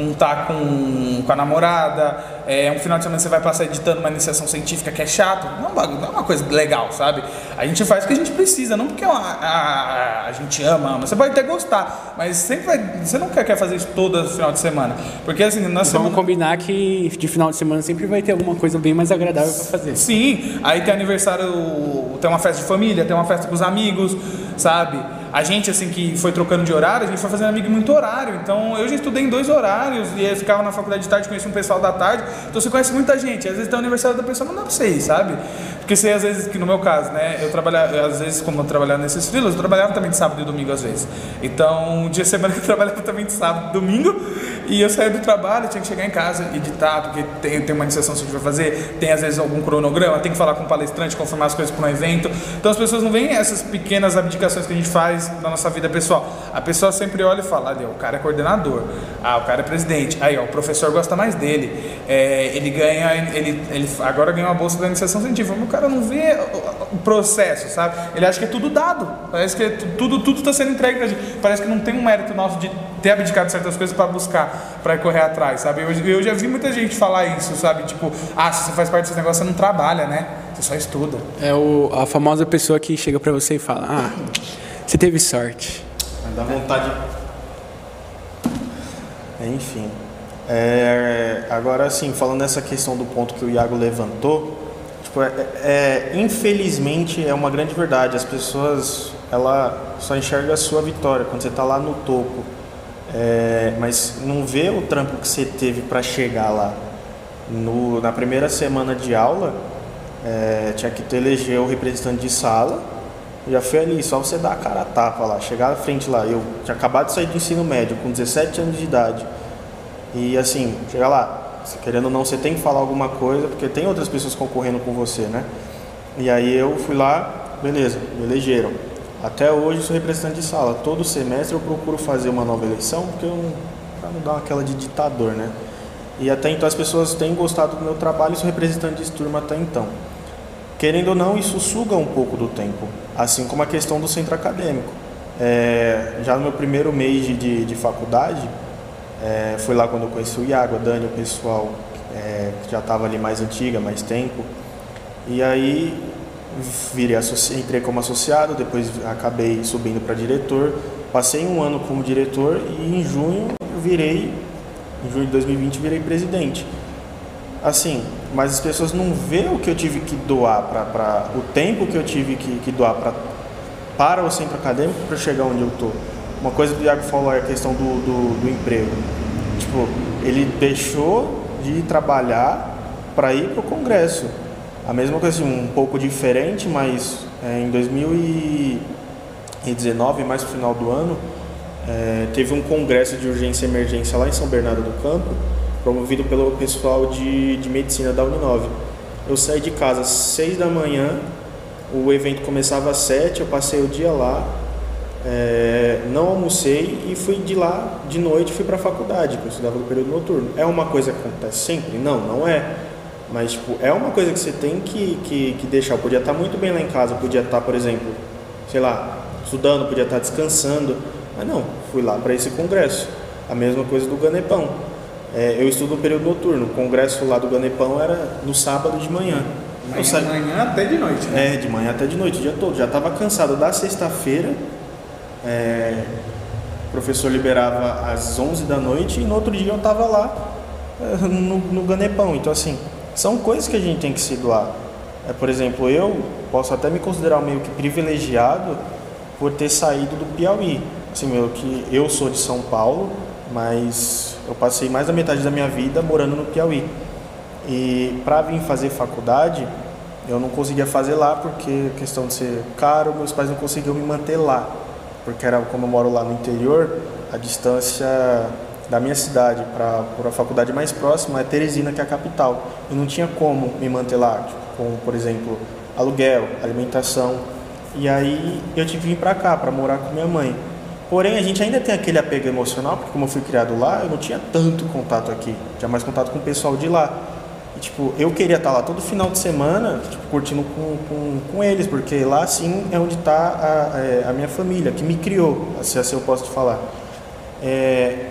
não 0.08 0.14
tá 0.14 0.46
com, 0.48 1.22
com 1.26 1.32
a 1.32 1.36
namorada, 1.36 2.24
é 2.48 2.72
um 2.72 2.80
final 2.80 2.98
de 2.98 3.04
semana 3.04 3.20
você 3.20 3.30
vai 3.30 3.42
passar 3.42 3.66
editando 3.66 4.00
uma 4.00 4.10
iniciação 4.10 4.48
científica 4.48 4.92
que 4.92 5.02
é 5.02 5.06
chato, 5.06 5.46
não 5.62 5.70
é 5.84 5.88
não 5.88 6.06
é 6.06 6.10
uma 6.10 6.24
coisa 6.24 6.46
legal, 6.50 6.92
sabe? 6.92 7.24
A 7.58 7.66
gente 7.68 7.84
faz 7.86 8.04
o 8.04 8.08
que 8.08 8.14
a 8.14 8.16
gente 8.16 8.32
precisa, 8.32 8.76
não 8.78 8.88
porque 8.88 9.04
é 9.04 9.08
uma- 9.08 9.20
a, 9.42 10.26
a 10.28 10.32
gente 10.32 10.64
ama, 10.64 10.90
ama. 10.96 11.06
Você 11.08 11.16
pode 11.16 11.32
até 11.32 11.44
gostar, 11.44 12.16
mas 12.18 12.38
sempre 12.38 12.66
vai, 12.66 12.78
você 13.04 13.18
não 13.18 13.30
quer, 13.30 13.44
quer 13.44 13.58
fazer 13.58 13.76
isso 13.76 13.88
todo 13.96 14.28
final 14.30 14.52
de 14.52 14.60
semana. 14.60 14.96
Porque 15.26 15.44
assim, 15.44 15.60
na 15.62 15.68
Vamos 15.68 15.88
semana. 15.90 16.16
combinar 16.16 16.58
que 16.58 17.10
de 17.18 17.28
final 17.28 17.50
de 17.52 17.58
semana 17.58 17.82
sempre 17.82 18.06
vai 18.06 18.22
ter 18.22 18.32
alguma 18.32 18.56
coisa 18.56 18.80
bem 18.80 18.94
mais 18.94 19.12
agradável 19.12 19.52
para 19.54 19.64
fazer. 19.66 19.96
Sim, 19.98 20.60
aí 20.64 20.82
tem 20.82 20.94
aniversário, 20.94 22.18
tem 22.22 22.30
uma 22.30 22.40
festa 22.40 22.62
de 22.62 22.68
família, 22.68 23.04
tem 23.06 23.16
uma 23.16 23.26
festa 23.26 23.48
com 23.48 23.54
os 23.54 23.62
amigos, 23.62 24.16
sabe? 24.56 24.98
A 25.38 25.44
gente, 25.44 25.70
assim, 25.70 25.90
que 25.90 26.18
foi 26.18 26.32
trocando 26.32 26.64
de 26.64 26.74
horário, 26.74 27.06
a 27.06 27.10
gente 27.12 27.20
foi 27.20 27.30
fazendo 27.30 27.50
amigo 27.50 27.70
muito 27.70 27.94
horário. 27.94 28.40
Então, 28.42 28.76
eu 28.76 28.90
já 28.90 28.96
estudei 28.96 29.22
em 29.22 29.30
dois 29.30 29.50
horários 29.50 30.08
e 30.18 30.36
ficava 30.36 30.64
na 30.64 30.72
faculdade 30.72 31.04
de 31.04 31.10
tarde, 31.10 31.28
conheci 31.28 31.48
um 31.48 31.52
pessoal 31.52 31.80
da 31.80 31.92
tarde. 31.92 32.24
Então, 32.50 32.60
você 32.60 32.72
conhece 32.72 32.92
muita 32.92 33.20
gente. 33.20 33.48
Às 33.48 33.54
vezes 33.54 33.68
tem 33.68 33.76
o 33.76 33.80
aniversário 33.80 34.18
da 34.18 34.24
pessoa, 34.24 34.48
não 34.48 34.56
dá 34.56 34.62
pra 34.64 34.72
você 34.72 34.88
ir, 34.88 35.00
sabe? 35.00 35.38
Porque 35.88 35.96
você, 35.96 36.10
às 36.10 36.22
vezes, 36.22 36.50
que 36.50 36.58
no 36.58 36.66
meu 36.66 36.80
caso, 36.80 37.14
né? 37.14 37.38
Eu 37.42 37.50
trabalhava, 37.50 38.08
às 38.08 38.20
vezes, 38.20 38.42
como 38.42 38.60
eu 38.60 38.66
trabalhava 38.66 39.02
nesses 39.02 39.30
filas, 39.30 39.54
eu 39.54 39.58
trabalhava 39.58 39.94
também 39.94 40.10
de 40.10 40.18
sábado 40.18 40.42
e 40.42 40.44
domingo, 40.44 40.70
às 40.74 40.84
vezes. 40.84 41.08
Então, 41.42 42.00
um 42.00 42.10
dia 42.10 42.26
de 42.26 42.30
semana 42.30 42.54
que 42.54 42.60
eu 42.60 42.66
trabalhava 42.66 43.02
também 43.04 43.24
de 43.24 43.32
sábado 43.32 43.70
e 43.70 43.72
domingo. 43.72 44.14
E 44.68 44.82
eu 44.82 44.90
saía 44.90 45.10
do 45.10 45.20
trabalho, 45.20 45.70
tinha 45.70 45.80
que 45.80 45.88
chegar 45.88 46.06
em 46.06 46.10
casa, 46.10 46.50
editar, 46.54 47.04
porque 47.04 47.24
tem, 47.42 47.62
tem 47.62 47.74
uma 47.74 47.86
iniciação 47.86 48.14
que 48.14 48.24
vai 48.26 48.42
fazer, 48.42 48.98
tem 49.00 49.14
às 49.14 49.22
vezes 49.22 49.40
algum 49.40 49.62
cronograma, 49.62 50.20
tem 50.20 50.30
que 50.30 50.38
falar 50.38 50.56
com 50.56 50.64
o 50.64 50.68
palestrante, 50.68 51.16
confirmar 51.16 51.48
as 51.48 51.56
coisas 51.56 51.74
para 51.74 51.86
um 51.86 51.90
evento. 51.90 52.30
Então 52.60 52.70
as 52.70 52.78
pessoas 52.78 53.02
não 53.02 53.10
veem 53.10 53.30
essas 53.30 53.62
pequenas 53.62 54.18
abdicações 54.18 54.68
que 54.68 54.74
a 54.74 54.76
gente 54.76 54.90
faz 54.90 55.32
na 55.42 55.50
nossa 55.50 55.70
vida 55.70 55.88
pessoal. 55.88 56.30
A 56.54 56.60
pessoa 56.60 56.92
sempre 56.92 57.24
olha 57.24 57.40
e 57.40 57.44
fala, 57.44 57.70
ali, 57.70 57.86
ó, 57.86 57.92
o 57.92 57.96
cara 57.96 58.18
é 58.18 58.20
coordenador, 58.20 58.84
ah, 59.24 59.38
o 59.38 59.46
cara 59.46 59.62
é 59.62 59.64
presidente, 59.64 60.18
aí 60.20 60.38
ó, 60.38 60.44
o 60.44 60.48
professor 60.48 60.92
gosta 60.92 61.16
mais 61.16 61.34
dele, 61.34 61.98
é, 62.06 62.52
ele 62.54 62.70
ganha, 62.70 63.32
ele, 63.34 63.64
ele 63.72 63.90
agora 64.02 64.34
ganha 64.34 64.48
uma 64.48 64.54
bolsa 64.54 64.78
da 64.78 64.88
iniciação 64.88 65.22
científica, 65.22 65.56
mas 65.58 65.66
o 65.66 65.72
cara 65.78 65.90
não 65.90 66.02
vê 66.02 66.38
o, 66.92 66.98
processo, 66.98 67.70
sabe? 67.70 67.96
Ele 68.16 68.26
acha 68.26 68.40
que 68.40 68.46
é 68.46 68.48
tudo 68.48 68.70
dado, 68.70 69.08
parece 69.32 69.56
que 69.56 69.64
é 69.64 69.70
tu- 69.70 69.86
tudo 69.98 70.20
tudo 70.24 70.40
está 70.40 70.52
sendo 70.52 70.72
entregue 70.72 70.98
pra 71.00 71.08
gente, 71.08 71.38
parece 71.42 71.62
que 71.62 71.68
não 71.68 71.80
tem 71.80 71.94
um 71.96 72.04
mérito 72.04 72.34
nosso 72.34 72.58
de 72.60 72.70
ter 73.02 73.12
abdicado 73.12 73.52
certas 73.52 73.78
coisas 73.78 73.96
para 73.96 74.08
buscar, 74.08 74.80
para 74.82 74.98
correr 74.98 75.22
atrás, 75.22 75.62
sabe? 75.62 75.82
Eu, 75.82 75.92
eu 75.92 76.24
já 76.24 76.34
vi 76.34 76.48
muita 76.48 76.72
gente 76.74 76.96
falar 76.96 77.38
isso, 77.38 77.56
sabe? 77.56 77.84
Tipo, 77.84 78.12
ah, 78.36 78.52
se 78.52 78.66
você 78.66 78.72
faz 78.72 78.90
parte 78.90 79.04
desse 79.06 79.16
negócio, 79.16 79.44
você 79.44 79.50
não 79.50 79.56
trabalha, 79.56 80.08
né? 80.08 80.28
Você 80.56 80.64
só 80.64 80.76
estuda. 80.76 81.18
É 81.42 81.54
o, 81.54 81.92
a 81.94 82.06
famosa 82.06 82.46
pessoa 82.46 82.80
que 82.80 82.98
chega 82.98 83.20
pra 83.20 83.32
você 83.32 83.56
e 83.56 83.60
fala: 83.60 83.88
Ah, 83.90 84.12
você 84.86 84.98
teve 84.98 85.20
sorte. 85.20 85.86
Dá 86.36 86.44
vontade. 86.44 86.92
Enfim. 89.42 89.90
É, 90.50 91.44
agora, 91.50 91.86
assim, 91.86 92.14
falando 92.14 92.40
nessa 92.40 92.62
questão 92.62 92.96
do 92.96 93.06
ponto 93.06 93.34
que 93.34 93.44
o 93.44 93.50
Iago 93.50 93.76
levantou, 93.76 94.57
tipo, 95.18 95.22
é, 95.24 95.32
é- 95.64 96.12
infelizmente 96.16 97.26
é 97.26 97.34
uma 97.34 97.50
grande 97.50 97.74
verdade. 97.74 98.16
As 98.16 98.24
pessoas 98.24 99.12
ela 99.32 99.96
só 100.00 100.16
enxerga 100.16 100.54
a 100.54 100.58
sua 100.58 100.82
vitória 100.82 101.26
quando 101.26 101.42
você 101.42 101.48
está 101.50 101.64
lá 101.64 101.80
no 101.80 101.94
topo, 102.06 102.44
É, 103.16 103.74
mas 103.80 104.16
não 104.26 104.46
vê 104.46 104.70
o 104.70 104.82
trampo 104.82 105.16
que 105.16 105.26
você 105.26 105.46
teve 105.46 105.82
para 105.82 106.02
chegar 106.04 106.50
lá. 106.50 106.74
No, 107.50 108.02
na 108.02 108.12
primeira 108.12 108.50
semana 108.50 108.94
de 108.94 109.16
aula, 109.16 109.54
é, 110.26 110.74
tinha 110.76 110.92
que 110.92 111.02
ter 111.04 111.16
eleger 111.18 111.58
o 111.58 111.66
representante 111.66 112.18
de 112.24 112.30
sala. 112.30 112.82
Já 113.50 113.62
foi 113.62 113.80
ali, 113.80 114.04
só 114.04 114.18
você 114.20 114.38
dar 114.38 114.52
a 114.52 114.56
cara 114.58 114.82
a 114.82 114.86
tapa 114.86 115.24
lá, 115.26 115.40
chegar 115.40 115.70
na 115.70 115.78
frente 115.78 116.10
lá. 116.10 116.26
Eu 116.26 116.42
tinha 116.66 116.76
acabado 116.76 117.06
de 117.06 117.14
sair 117.14 117.28
do 117.28 117.38
ensino 117.38 117.64
médio, 117.64 117.96
com 118.04 118.12
17 118.12 118.60
anos 118.60 118.78
de 118.78 118.84
idade. 118.84 119.26
E 120.14 120.38
assim, 120.38 120.76
chegar 120.92 121.08
lá, 121.08 121.47
querendo 121.82 122.06
ou 122.06 122.12
não, 122.12 122.24
você 122.24 122.38
tem 122.38 122.54
que 122.54 122.62
falar 122.62 122.80
alguma 122.80 123.10
coisa, 123.10 123.48
porque 123.48 123.68
tem 123.68 123.88
outras 123.88 124.08
pessoas 124.08 124.36
concorrendo 124.36 124.80
com 124.80 124.94
você, 124.94 125.24
né? 125.24 125.44
E 126.18 126.30
aí 126.30 126.56
eu 126.56 126.78
fui 126.78 126.96
lá, 126.96 127.58
beleza, 127.62 128.00
me 128.18 128.26
elegeram. 128.26 128.72
Até 129.24 129.52
hoje 129.52 129.82
sou 129.82 129.94
representante 129.94 130.36
de 130.36 130.44
sala. 130.44 130.76
Todo 130.76 131.04
semestre 131.04 131.56
eu 131.56 131.60
procuro 131.60 131.98
fazer 131.98 132.30
uma 132.30 132.46
nova 132.46 132.66
eleição, 132.66 133.08
porque 133.08 133.26
eu 133.26 133.52
pra 134.00 134.10
não 134.12 134.22
dar 134.22 134.38
aquela 134.38 134.64
de 134.64 134.74
ditador, 134.74 135.34
né? 135.34 135.50
E 136.20 136.30
até 136.30 136.50
então 136.50 136.68
as 136.68 136.74
pessoas 136.74 137.14
têm 137.14 137.36
gostado 137.36 137.76
do 137.76 137.84
meu 137.84 137.96
trabalho 137.96 138.34
e 138.34 138.38
sou 138.38 138.46
representante 138.46 139.04
de 139.04 139.12
turma 139.12 139.40
até 139.40 139.56
então. 139.56 139.88
Querendo 140.80 141.10
ou 141.10 141.16
não, 141.16 141.38
isso 141.38 141.60
suga 141.60 141.96
um 141.96 142.06
pouco 142.06 142.38
do 142.38 142.48
tempo, 142.48 142.88
assim 143.16 143.48
como 143.48 143.64
a 143.64 143.66
questão 143.66 144.00
do 144.00 144.08
centro 144.08 144.34
acadêmico. 144.34 144.92
É, 145.40 146.22
já 146.24 146.36
no 146.36 146.42
meu 146.42 146.52
primeiro 146.52 146.92
mês 146.92 147.26
de, 147.26 147.36
de, 147.36 147.66
de 147.66 147.76
faculdade, 147.76 148.48
é, 149.24 149.56
foi 149.60 149.76
lá 149.76 149.88
quando 149.88 150.04
eu 150.04 150.10
conheci 150.10 150.40
o 150.40 150.46
Iago, 150.46 150.76
a 150.76 150.80
Dani, 150.80 151.06
o 151.06 151.10
pessoal 151.10 151.72
é, 152.16 152.52
que 152.64 152.72
já 152.72 152.80
estava 152.80 153.06
ali 153.06 153.18
mais 153.18 153.42
antiga, 153.42 153.80
mais 153.80 154.02
tempo. 154.02 154.44
E 155.28 155.42
aí 155.42 155.94
virei 156.94 157.18
entrei 157.58 157.82
como 157.82 158.00
associado, 158.00 158.56
depois 158.56 158.90
acabei 159.06 159.64
subindo 159.64 160.04
para 160.06 160.16
diretor. 160.16 160.74
Passei 161.12 161.46
um 161.46 161.62
ano 161.62 161.80
como 161.80 162.04
diretor 162.04 162.62
e 162.80 163.00
em 163.00 163.04
junho 163.04 163.48
virei, 163.82 164.34
em 165.06 165.12
junho 165.12 165.26
de 165.26 165.32
2020 165.32 165.80
virei 165.80 166.00
presidente. 166.00 166.66
Assim, 167.64 168.04
mas 168.34 168.54
as 168.54 168.60
pessoas 168.60 168.94
não 168.94 169.14
vê 169.14 169.48
o 169.52 169.58
que 169.58 169.70
eu 169.70 169.76
tive 169.76 170.00
que 170.02 170.16
doar 170.16 170.64
para 170.64 171.32
o 171.36 171.42
tempo 171.54 171.88
que 171.88 171.96
eu 171.96 172.04
tive 172.04 172.36
que, 172.36 172.60
que 172.60 172.72
doar 172.72 172.94
pra, 172.96 173.14
para 173.98 174.24
o 174.24 174.30
centro 174.30 174.56
acadêmico 174.56 175.00
para 175.08 175.18
chegar 175.18 175.44
onde 175.46 175.62
eu 175.62 175.72
tô. 175.80 175.92
Uma 176.42 176.52
coisa 176.52 176.76
que 176.76 176.82
o 176.82 176.86
Iago 176.86 177.04
falou 177.04 177.34
é 177.34 177.40
a 177.40 177.42
questão 177.42 177.74
do, 177.74 178.06
do, 178.06 178.42
do 178.42 178.50
emprego. 178.50 178.92
Tipo, 179.60 179.88
ele 180.24 180.46
deixou 180.60 181.44
de 181.64 181.82
trabalhar 181.84 182.76
para 183.16 183.34
ir 183.34 183.50
para 183.50 183.62
o 183.62 183.64
congresso. 183.64 184.26
A 184.88 184.94
mesma 184.94 185.20
coisa, 185.20 185.42
assim, 185.42 185.64
um 185.64 185.68
pouco 185.68 185.98
diferente, 185.98 186.68
mas 186.68 187.26
é, 187.44 187.62
em 187.62 187.72
2019, 187.72 190.24
mais 190.24 190.44
no 190.44 190.50
final 190.50 190.74
do 190.74 190.92
ano, 190.92 191.18
é, 191.88 192.28
teve 192.34 192.54
um 192.54 192.62
congresso 192.62 193.16
de 193.18 193.28
urgência 193.28 193.66
e 193.66 193.70
emergência 193.70 194.18
lá 194.18 194.28
em 194.28 194.32
São 194.32 194.48
Bernardo 194.48 194.82
do 194.82 195.02
Campo, 195.02 195.34
promovido 195.84 196.24
pelo 196.26 196.52
pessoal 196.52 197.08
de, 197.08 197.58
de 197.58 197.70
medicina 197.70 198.14
da 198.14 198.24
Uninove. 198.24 198.70
Eu 199.28 199.36
saí 199.36 199.60
de 199.60 199.72
casa 199.72 200.02
às 200.02 200.08
6 200.08 200.58
da 200.58 200.68
manhã, 200.68 201.20
o 201.94 202.14
evento 202.14 202.44
começava 202.44 202.92
às 202.92 202.98
7, 202.98 203.42
eu 203.42 203.48
passei 203.48 203.82
o 203.82 203.88
dia 203.88 204.12
lá, 204.12 204.46
é, 205.30 206.04
não 206.14 206.28
almocei 206.28 207.06
e 207.12 207.14
fui 207.16 207.36
de 207.36 207.54
lá 207.54 208.00
de 208.08 208.18
noite 208.18 208.54
fui 208.54 208.64
para 208.64 208.78
a 208.78 208.80
faculdade, 208.80 209.36
porque 209.36 209.50
eu 209.50 209.52
estudava 209.52 209.78
no 209.78 209.84
período 209.84 210.10
noturno. 210.10 210.52
É 210.56 210.66
uma 210.66 210.86
coisa 210.86 211.12
que 211.12 211.20
acontece 211.20 211.58
sempre? 211.58 211.98
Não, 211.98 212.18
não 212.22 212.48
é. 212.48 212.64
Mas 213.34 213.52
tipo, 213.52 213.76
é 213.82 213.92
uma 213.92 214.12
coisa 214.12 214.32
que 214.32 214.40
você 214.40 214.54
tem 214.54 214.80
que, 214.80 215.20
que, 215.26 215.58
que 215.60 215.68
deixar. 215.68 215.96
Eu 215.96 215.98
podia 215.98 216.20
estar 216.20 216.32
muito 216.32 216.58
bem 216.58 216.72
lá 216.72 216.80
em 216.80 216.88
casa, 216.88 217.14
podia 217.16 217.42
estar, 217.42 217.60
por 217.60 217.76
exemplo, 217.76 218.08
sei 218.72 218.80
lá, 218.80 219.18
estudando, 219.44 219.90
podia 219.90 220.06
estar 220.06 220.20
descansando. 220.20 220.96
Mas 221.38 221.46
não, 221.46 221.62
fui 221.92 222.02
lá 222.02 222.14
para 222.18 222.34
esse 222.34 222.52
congresso. 222.52 223.10
A 223.50 223.54
mesma 223.54 223.84
coisa 223.84 224.08
do 224.08 224.16
Ganepão. 224.16 224.70
É, 225.36 225.58
eu 225.60 225.68
estudo 225.68 225.96
no 225.96 226.02
período 226.02 226.24
noturno. 226.24 226.68
O 226.68 226.70
congresso 226.70 227.26
lá 227.26 227.38
do 227.38 227.50
Ganepão 227.50 228.02
era 228.02 228.40
no 228.46 228.56
sábado 228.56 228.98
de 228.98 229.12
manhã. 229.12 229.44
De 229.94 230.08
saí- 230.08 230.24
manhã 230.24 230.64
até 230.64 230.86
de 230.86 230.98
noite, 230.98 231.28
né? 231.28 231.56
é, 231.56 231.58
de 231.58 231.70
manhã 231.70 231.92
até 231.92 232.06
de 232.06 232.16
noite, 232.16 232.40
o 232.40 232.42
dia 232.42 232.54
todo. 232.58 232.78
Já 232.78 232.86
estava 232.86 233.12
cansado 233.12 233.58
da 233.58 233.74
sexta-feira. 233.74 234.54
É, 235.48 236.04
o 236.90 236.92
professor 236.92 237.32
liberava 237.32 238.12
às 238.12 238.38
11 238.38 238.66
da 238.66 238.78
noite 238.78 239.22
e 239.22 239.24
no 239.24 239.36
outro 239.36 239.52
dia 239.52 239.72
eu 239.72 239.78
estava 239.78 240.06
lá 240.06 240.36
é, 241.00 241.26
no, 241.26 241.58
no 241.58 241.84
Ganepão. 241.84 242.36
Então, 242.36 242.52
assim, 242.52 242.78
são 243.16 243.38
coisas 243.38 243.68
que 243.68 243.78
a 243.78 243.80
gente 243.80 244.00
tem 244.00 244.12
que 244.12 244.20
se 244.20 244.36
doar. 244.36 244.72
É, 245.28 245.34
por 245.34 245.48
exemplo, 245.48 245.90
eu 245.90 246.22
posso 246.52 246.74
até 246.74 246.90
me 246.90 247.00
considerar 247.00 247.42
meio 247.42 247.62
que 247.62 247.70
privilegiado 247.70 248.78
por 249.40 249.54
ter 249.54 249.70
saído 249.70 250.16
do 250.18 250.36
Piauí. 250.36 250.82
Assim, 251.14 251.28
meio 251.28 251.50
que 251.50 251.86
eu 251.92 252.10
sou 252.10 252.30
de 252.30 252.38
São 252.38 252.62
Paulo, 252.62 253.10
mas 253.54 254.36
eu 254.48 254.54
passei 254.54 254.90
mais 254.90 255.08
da 255.08 255.14
metade 255.14 255.42
da 255.42 255.52
minha 255.52 255.68
vida 255.68 256.02
morando 256.02 256.36
no 256.36 256.46
Piauí. 256.46 256.86
E 257.70 258.22
para 258.26 258.42
vir 258.42 258.60
fazer 258.62 258.90
faculdade, 258.90 259.68
eu 260.28 260.40
não 260.40 260.50
conseguia 260.50 260.86
fazer 260.86 261.16
lá 261.16 261.36
porque 261.36 261.90
questão 261.98 262.28
de 262.28 262.34
ser 262.34 262.64
caro, 262.76 263.14
meus 263.14 263.32
pais 263.32 263.50
não 263.50 263.56
conseguiam 263.56 263.96
me 263.96 264.06
manter 264.06 264.38
lá. 264.38 264.87
Porque 265.28 265.46
era 265.46 265.60
como 265.60 265.86
eu 265.86 265.90
moro 265.90 266.10
lá 266.10 266.24
no 266.24 266.32
interior, 266.32 267.02
a 267.34 267.36
distância 267.36 268.08
da 268.90 268.98
minha 268.98 269.14
cidade 269.14 269.62
para 269.76 270.06
a 270.26 270.32
faculdade 270.32 270.72
mais 270.72 270.90
próxima 270.90 271.42
é 271.42 271.44
Teresina, 271.44 271.92
que 271.92 272.00
é 272.00 272.04
a 272.06 272.08
capital. 272.08 272.66
Eu 272.90 272.96
não 272.96 273.06
tinha 273.06 273.28
como 273.28 273.74
me 273.78 273.90
manter 273.90 274.16
lá, 274.16 274.46
tipo, 274.48 274.58
com, 274.78 274.96
por 275.04 275.14
exemplo, 275.14 275.58
aluguel, 275.98 276.48
alimentação. 276.64 277.42
E 277.94 278.08
aí 278.08 278.64
eu 278.74 278.86
tive 278.86 279.02
que 279.02 279.08
vir 279.08 279.18
para 279.18 279.36
cá 279.36 279.58
para 279.58 279.70
morar 279.70 279.98
com 279.98 280.14
minha 280.14 280.28
mãe. 280.28 280.56
Porém, 281.10 281.38
a 281.38 281.42
gente 281.42 281.62
ainda 281.62 281.82
tem 281.82 281.94
aquele 281.94 282.18
apego 282.18 282.48
emocional, 282.48 282.96
porque 282.96 283.12
como 283.12 283.26
eu 283.26 283.30
fui 283.30 283.42
criado 283.42 283.78
lá, 283.78 284.04
eu 284.04 284.10
não 284.10 284.18
tinha 284.18 284.40
tanto 284.54 284.86
contato 284.86 285.30
aqui. 285.30 285.54
Tinha 285.78 285.90
mais 285.90 286.04
contato 286.04 286.32
com 286.32 286.40
o 286.40 286.42
pessoal 286.42 286.78
de 286.78 286.88
lá. 286.88 287.12
E, 287.78 287.80
tipo, 287.80 288.12
eu 288.18 288.32
queria 288.32 288.58
estar 288.58 288.72
lá 288.72 288.82
todo 288.82 289.00
final 289.00 289.30
de 289.30 289.38
semana, 289.38 290.02
tipo, 290.10 290.28
curtindo 290.32 290.64
com, 290.64 290.98
com, 291.08 291.40
com 291.52 291.64
eles, 291.64 291.86
porque 291.86 292.26
lá 292.26 292.48
sim 292.48 292.86
é 292.92 293.00
onde 293.00 293.14
está 293.14 293.92
a, 293.94 294.00
é, 294.00 294.26
a 294.28 294.34
minha 294.34 294.48
família, 294.48 294.92
que 294.92 295.04
me 295.04 295.16
criou, 295.16 295.68
se 295.84 296.00
assim 296.00 296.16
eu 296.16 296.22
posso 296.24 296.46
te 296.46 296.50
falar. 296.50 296.80
É, 297.62 298.30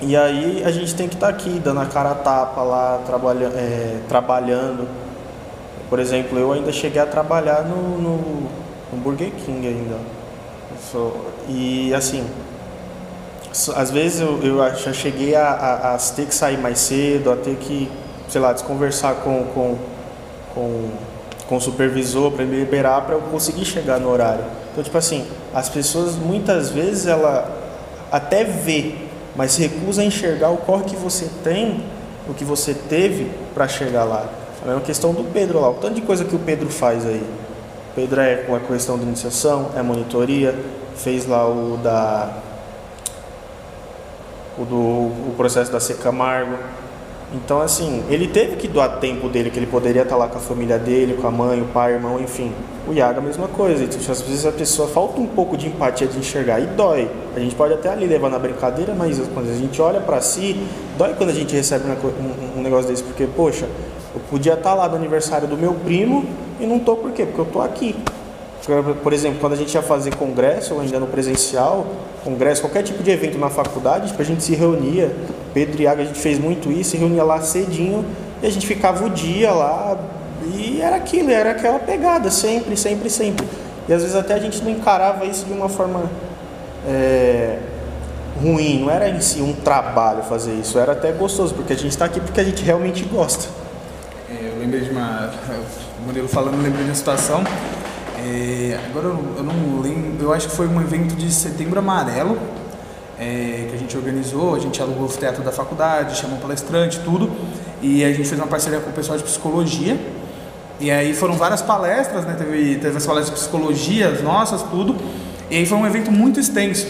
e 0.00 0.16
aí 0.16 0.62
a 0.64 0.70
gente 0.70 0.94
tem 0.94 1.08
que 1.08 1.14
estar 1.14 1.28
aqui, 1.28 1.60
dando 1.62 1.80
a 1.80 1.86
cara 1.86 2.12
a 2.12 2.14
tapa 2.14 2.62
lá, 2.62 3.00
trabalha, 3.04 3.46
é, 3.46 3.98
trabalhando. 4.08 4.88
Por 5.88 5.98
exemplo, 5.98 6.38
eu 6.38 6.52
ainda 6.52 6.70
cheguei 6.70 7.02
a 7.02 7.06
trabalhar 7.06 7.64
no, 7.64 7.98
no, 7.98 8.16
no 8.92 8.98
Burger 9.02 9.32
King 9.32 9.66
ainda. 9.66 9.96
E 11.48 11.92
assim, 11.92 12.24
às 13.74 13.90
vezes 13.90 14.20
eu, 14.20 14.40
eu 14.42 14.76
já 14.76 14.92
cheguei 14.92 15.34
a, 15.34 15.48
a, 15.48 15.94
a 15.96 15.98
ter 15.98 16.26
que 16.26 16.34
sair 16.34 16.56
mais 16.56 16.78
cedo, 16.78 17.32
a 17.32 17.36
ter 17.36 17.56
que, 17.56 17.90
sei 18.30 18.40
lá, 18.40 18.52
desconversar 18.52 19.16
com, 19.16 19.44
com, 19.52 19.76
com, 20.54 20.88
com 21.48 21.56
o 21.56 21.60
supervisor 21.60 22.30
para 22.30 22.44
me 22.44 22.56
liberar 22.56 23.02
para 23.02 23.16
eu 23.16 23.20
conseguir 23.22 23.64
chegar 23.64 23.98
no 23.98 24.08
horário. 24.08 24.44
Então, 24.70 24.84
tipo 24.84 24.96
assim, 24.96 25.26
as 25.52 25.68
pessoas 25.68 26.14
muitas 26.14 26.70
vezes 26.70 27.06
ela 27.06 27.50
até 28.10 28.44
vê, 28.44 28.94
mas 29.36 29.56
recusa 29.56 30.02
a 30.02 30.04
enxergar 30.04 30.50
o 30.50 30.58
corre 30.58 30.84
que 30.84 30.96
você 30.96 31.28
tem, 31.42 31.84
o 32.28 32.34
que 32.34 32.44
você 32.44 32.72
teve 32.72 33.30
para 33.52 33.66
chegar 33.66 34.04
lá. 34.04 34.26
A 34.62 34.66
mesma 34.66 34.82
questão 34.82 35.12
do 35.12 35.24
Pedro 35.24 35.60
lá, 35.60 35.70
o 35.70 35.74
tanto 35.74 35.94
de 35.94 36.02
coisa 36.02 36.24
que 36.24 36.36
o 36.36 36.38
Pedro 36.38 36.68
faz 36.68 37.04
aí. 37.06 37.22
O 37.90 37.94
Pedro 37.94 38.20
é 38.20 38.36
com 38.36 38.54
a 38.54 38.60
questão 38.60 38.96
de 38.96 39.04
iniciação, 39.04 39.70
é 39.76 39.82
monitoria, 39.82 40.54
fez 40.96 41.26
lá 41.26 41.48
o 41.48 41.78
da 41.82 42.30
o 44.58 44.64
do 44.64 44.76
o 44.76 45.34
processo 45.36 45.72
da 45.72 45.80
C 45.80 45.94
Camargo. 45.94 46.56
Então 47.32 47.60
assim, 47.60 48.02
ele 48.10 48.26
teve 48.26 48.56
que 48.56 48.66
doar 48.66 48.98
tempo 48.98 49.28
dele, 49.28 49.50
que 49.50 49.58
ele 49.58 49.66
poderia 49.66 50.02
estar 50.02 50.16
lá 50.16 50.26
com 50.26 50.38
a 50.38 50.40
família 50.40 50.78
dele, 50.78 51.14
com 51.14 51.28
a 51.28 51.30
mãe, 51.30 51.60
o 51.60 51.66
pai, 51.66 51.92
o 51.92 51.94
irmão, 51.96 52.20
enfim. 52.20 52.52
O 52.88 52.92
Iago 52.92 53.20
a 53.20 53.22
mesma 53.22 53.46
coisa. 53.46 53.84
Então, 53.84 53.98
às 54.10 54.20
vezes 54.22 54.44
a 54.44 54.50
pessoa 54.50 54.88
falta 54.88 55.20
um 55.20 55.26
pouco 55.26 55.56
de 55.56 55.68
empatia 55.68 56.08
de 56.08 56.18
enxergar 56.18 56.58
e 56.58 56.66
dói. 56.66 57.08
A 57.36 57.38
gente 57.38 57.54
pode 57.54 57.72
até 57.72 57.88
ali 57.88 58.06
levar 58.06 58.30
na 58.30 58.38
brincadeira, 58.38 58.94
mas 58.94 59.20
quando 59.32 59.48
a 59.48 59.54
gente 59.54 59.80
olha 59.80 60.00
pra 60.00 60.20
si, 60.20 60.60
dói 60.98 61.14
quando 61.14 61.30
a 61.30 61.34
gente 61.34 61.54
recebe 61.54 61.84
um, 61.88 62.58
um 62.58 62.62
negócio 62.62 62.88
desse, 62.88 63.04
porque 63.04 63.26
poxa, 63.26 63.68
eu 64.12 64.20
podia 64.28 64.54
estar 64.54 64.74
lá 64.74 64.88
no 64.88 64.96
aniversário 64.96 65.46
do 65.46 65.56
meu 65.56 65.74
primo 65.74 66.24
e 66.58 66.66
não 66.66 66.80
tô 66.80 66.96
por 66.96 67.12
quê? 67.12 67.24
Porque 67.24 67.40
eu 67.40 67.46
tô 67.46 67.60
aqui. 67.60 67.94
Por 69.02 69.12
exemplo, 69.12 69.38
quando 69.40 69.54
a 69.54 69.56
gente 69.56 69.74
ia 69.74 69.82
fazer 69.82 70.14
congresso, 70.14 70.74
ou 70.74 70.80
ainda 70.80 71.00
no 71.00 71.06
presencial, 71.06 71.86
congresso, 72.22 72.60
qualquer 72.60 72.82
tipo 72.82 73.02
de 73.02 73.10
evento 73.10 73.38
na 73.38 73.48
faculdade, 73.48 74.08
tipo, 74.08 74.20
a 74.20 74.24
gente 74.24 74.42
se 74.42 74.54
reunia, 74.54 75.10
Pedro 75.54 75.80
e 75.80 75.84
Iago, 75.84 76.02
a 76.02 76.04
gente 76.04 76.18
fez 76.18 76.38
muito 76.38 76.70
isso, 76.70 76.90
se 76.90 76.96
reunia 76.96 77.24
lá 77.24 77.40
cedinho 77.40 78.04
e 78.42 78.46
a 78.46 78.50
gente 78.50 78.66
ficava 78.66 79.04
o 79.04 79.10
dia 79.10 79.50
lá 79.50 79.96
e 80.54 80.80
era 80.80 80.96
aquilo, 80.96 81.30
era 81.30 81.52
aquela 81.52 81.78
pegada, 81.78 82.30
sempre, 82.30 82.76
sempre, 82.76 83.10
sempre. 83.10 83.46
E 83.88 83.92
às 83.92 84.02
vezes 84.02 84.16
até 84.16 84.34
a 84.34 84.38
gente 84.38 84.62
não 84.62 84.70
encarava 84.70 85.24
isso 85.24 85.46
de 85.46 85.52
uma 85.52 85.68
forma 85.68 86.10
é, 86.86 87.58
ruim, 88.40 88.80
não 88.80 88.90
era 88.90 89.08
em 89.08 89.20
si 89.20 89.40
um 89.40 89.52
trabalho 89.52 90.22
fazer 90.22 90.52
isso, 90.52 90.78
era 90.78 90.92
até 90.92 91.12
gostoso, 91.12 91.54
porque 91.54 91.72
a 91.72 91.76
gente 91.76 91.90
está 91.90 92.04
aqui 92.04 92.20
porque 92.20 92.40
a 92.40 92.44
gente 92.44 92.62
realmente 92.62 93.04
gosta. 93.04 93.48
É, 94.30 94.48
Eu 94.48 94.60
lembrei 94.60 94.82
de 94.82 94.90
uma. 94.90 95.30
O 95.98 96.06
Murilo 96.06 96.28
falando, 96.28 96.56
lembrei 96.62 96.84
de 96.84 96.90
uma 96.90 96.94
situação. 96.94 97.42
É, 98.22 98.78
agora 98.90 99.06
eu, 99.06 99.14
não- 99.14 99.36
eu 99.38 99.42
não 99.42 99.80
lembro. 99.80 100.24
Eu 100.26 100.32
acho 100.32 100.48
que 100.48 100.56
foi 100.56 100.66
um 100.66 100.80
evento 100.80 101.14
de 101.14 101.32
setembro 101.32 101.78
amarelo 101.78 102.38
é, 103.18 103.66
que 103.70 103.74
a 103.74 103.78
gente 103.78 103.96
organizou. 103.96 104.54
A 104.54 104.58
gente 104.58 104.80
alugou 104.82 105.06
o 105.06 105.08
teatro 105.08 105.42
da 105.42 105.52
faculdade, 105.52 106.16
chamou 106.18 106.36
um 106.36 106.40
palestrante, 106.40 107.00
tudo. 107.00 107.30
E 107.82 108.04
a 108.04 108.08
gente 108.12 108.28
fez 108.28 108.38
uma 108.40 108.46
parceria 108.46 108.80
com 108.80 108.90
o 108.90 108.92
pessoal 108.92 109.16
de 109.16 109.24
psicologia. 109.24 109.96
E 110.78 110.90
aí 110.90 111.12
foram 111.14 111.34
várias 111.34 111.60
palestras, 111.62 112.24
né? 112.24 112.34
Teve, 112.38 112.76
teve 112.76 112.96
as 112.96 113.06
palestras 113.06 113.38
de 113.38 113.44
psicologia, 113.46 114.08
as 114.08 114.22
nossas, 114.22 114.62
tudo. 114.62 114.96
E 115.50 115.56
aí 115.56 115.66
foi 115.66 115.78
um 115.78 115.86
evento 115.86 116.10
muito 116.10 116.38
extenso. 116.40 116.86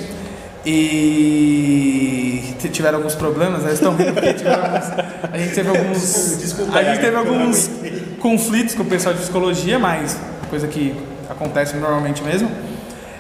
E 0.64 2.54
tiveram 2.72 2.98
alguns 2.98 3.14
problemas, 3.14 3.62
né? 3.62 3.72
Estão 3.72 3.94
vendo 3.96 4.12
porque 4.14 4.34
tiveram 4.34 4.62
alguns, 4.64 4.84
a 5.32 5.38
gente 5.38 5.54
teve 5.54 5.68
alguns 5.68 6.38
Desculpa, 6.38 6.78
a 6.78 6.82
gente 6.84 7.00
teve 7.00 7.16
alguns 7.16 7.70
conflitos 8.20 8.74
com 8.74 8.82
o 8.82 8.86
pessoal 8.86 9.14
de 9.14 9.20
psicologia, 9.22 9.78
mas 9.78 10.16
coisa 10.48 10.68
que 10.68 10.94
acontece 11.30 11.76
normalmente 11.76 12.22
mesmo. 12.22 12.50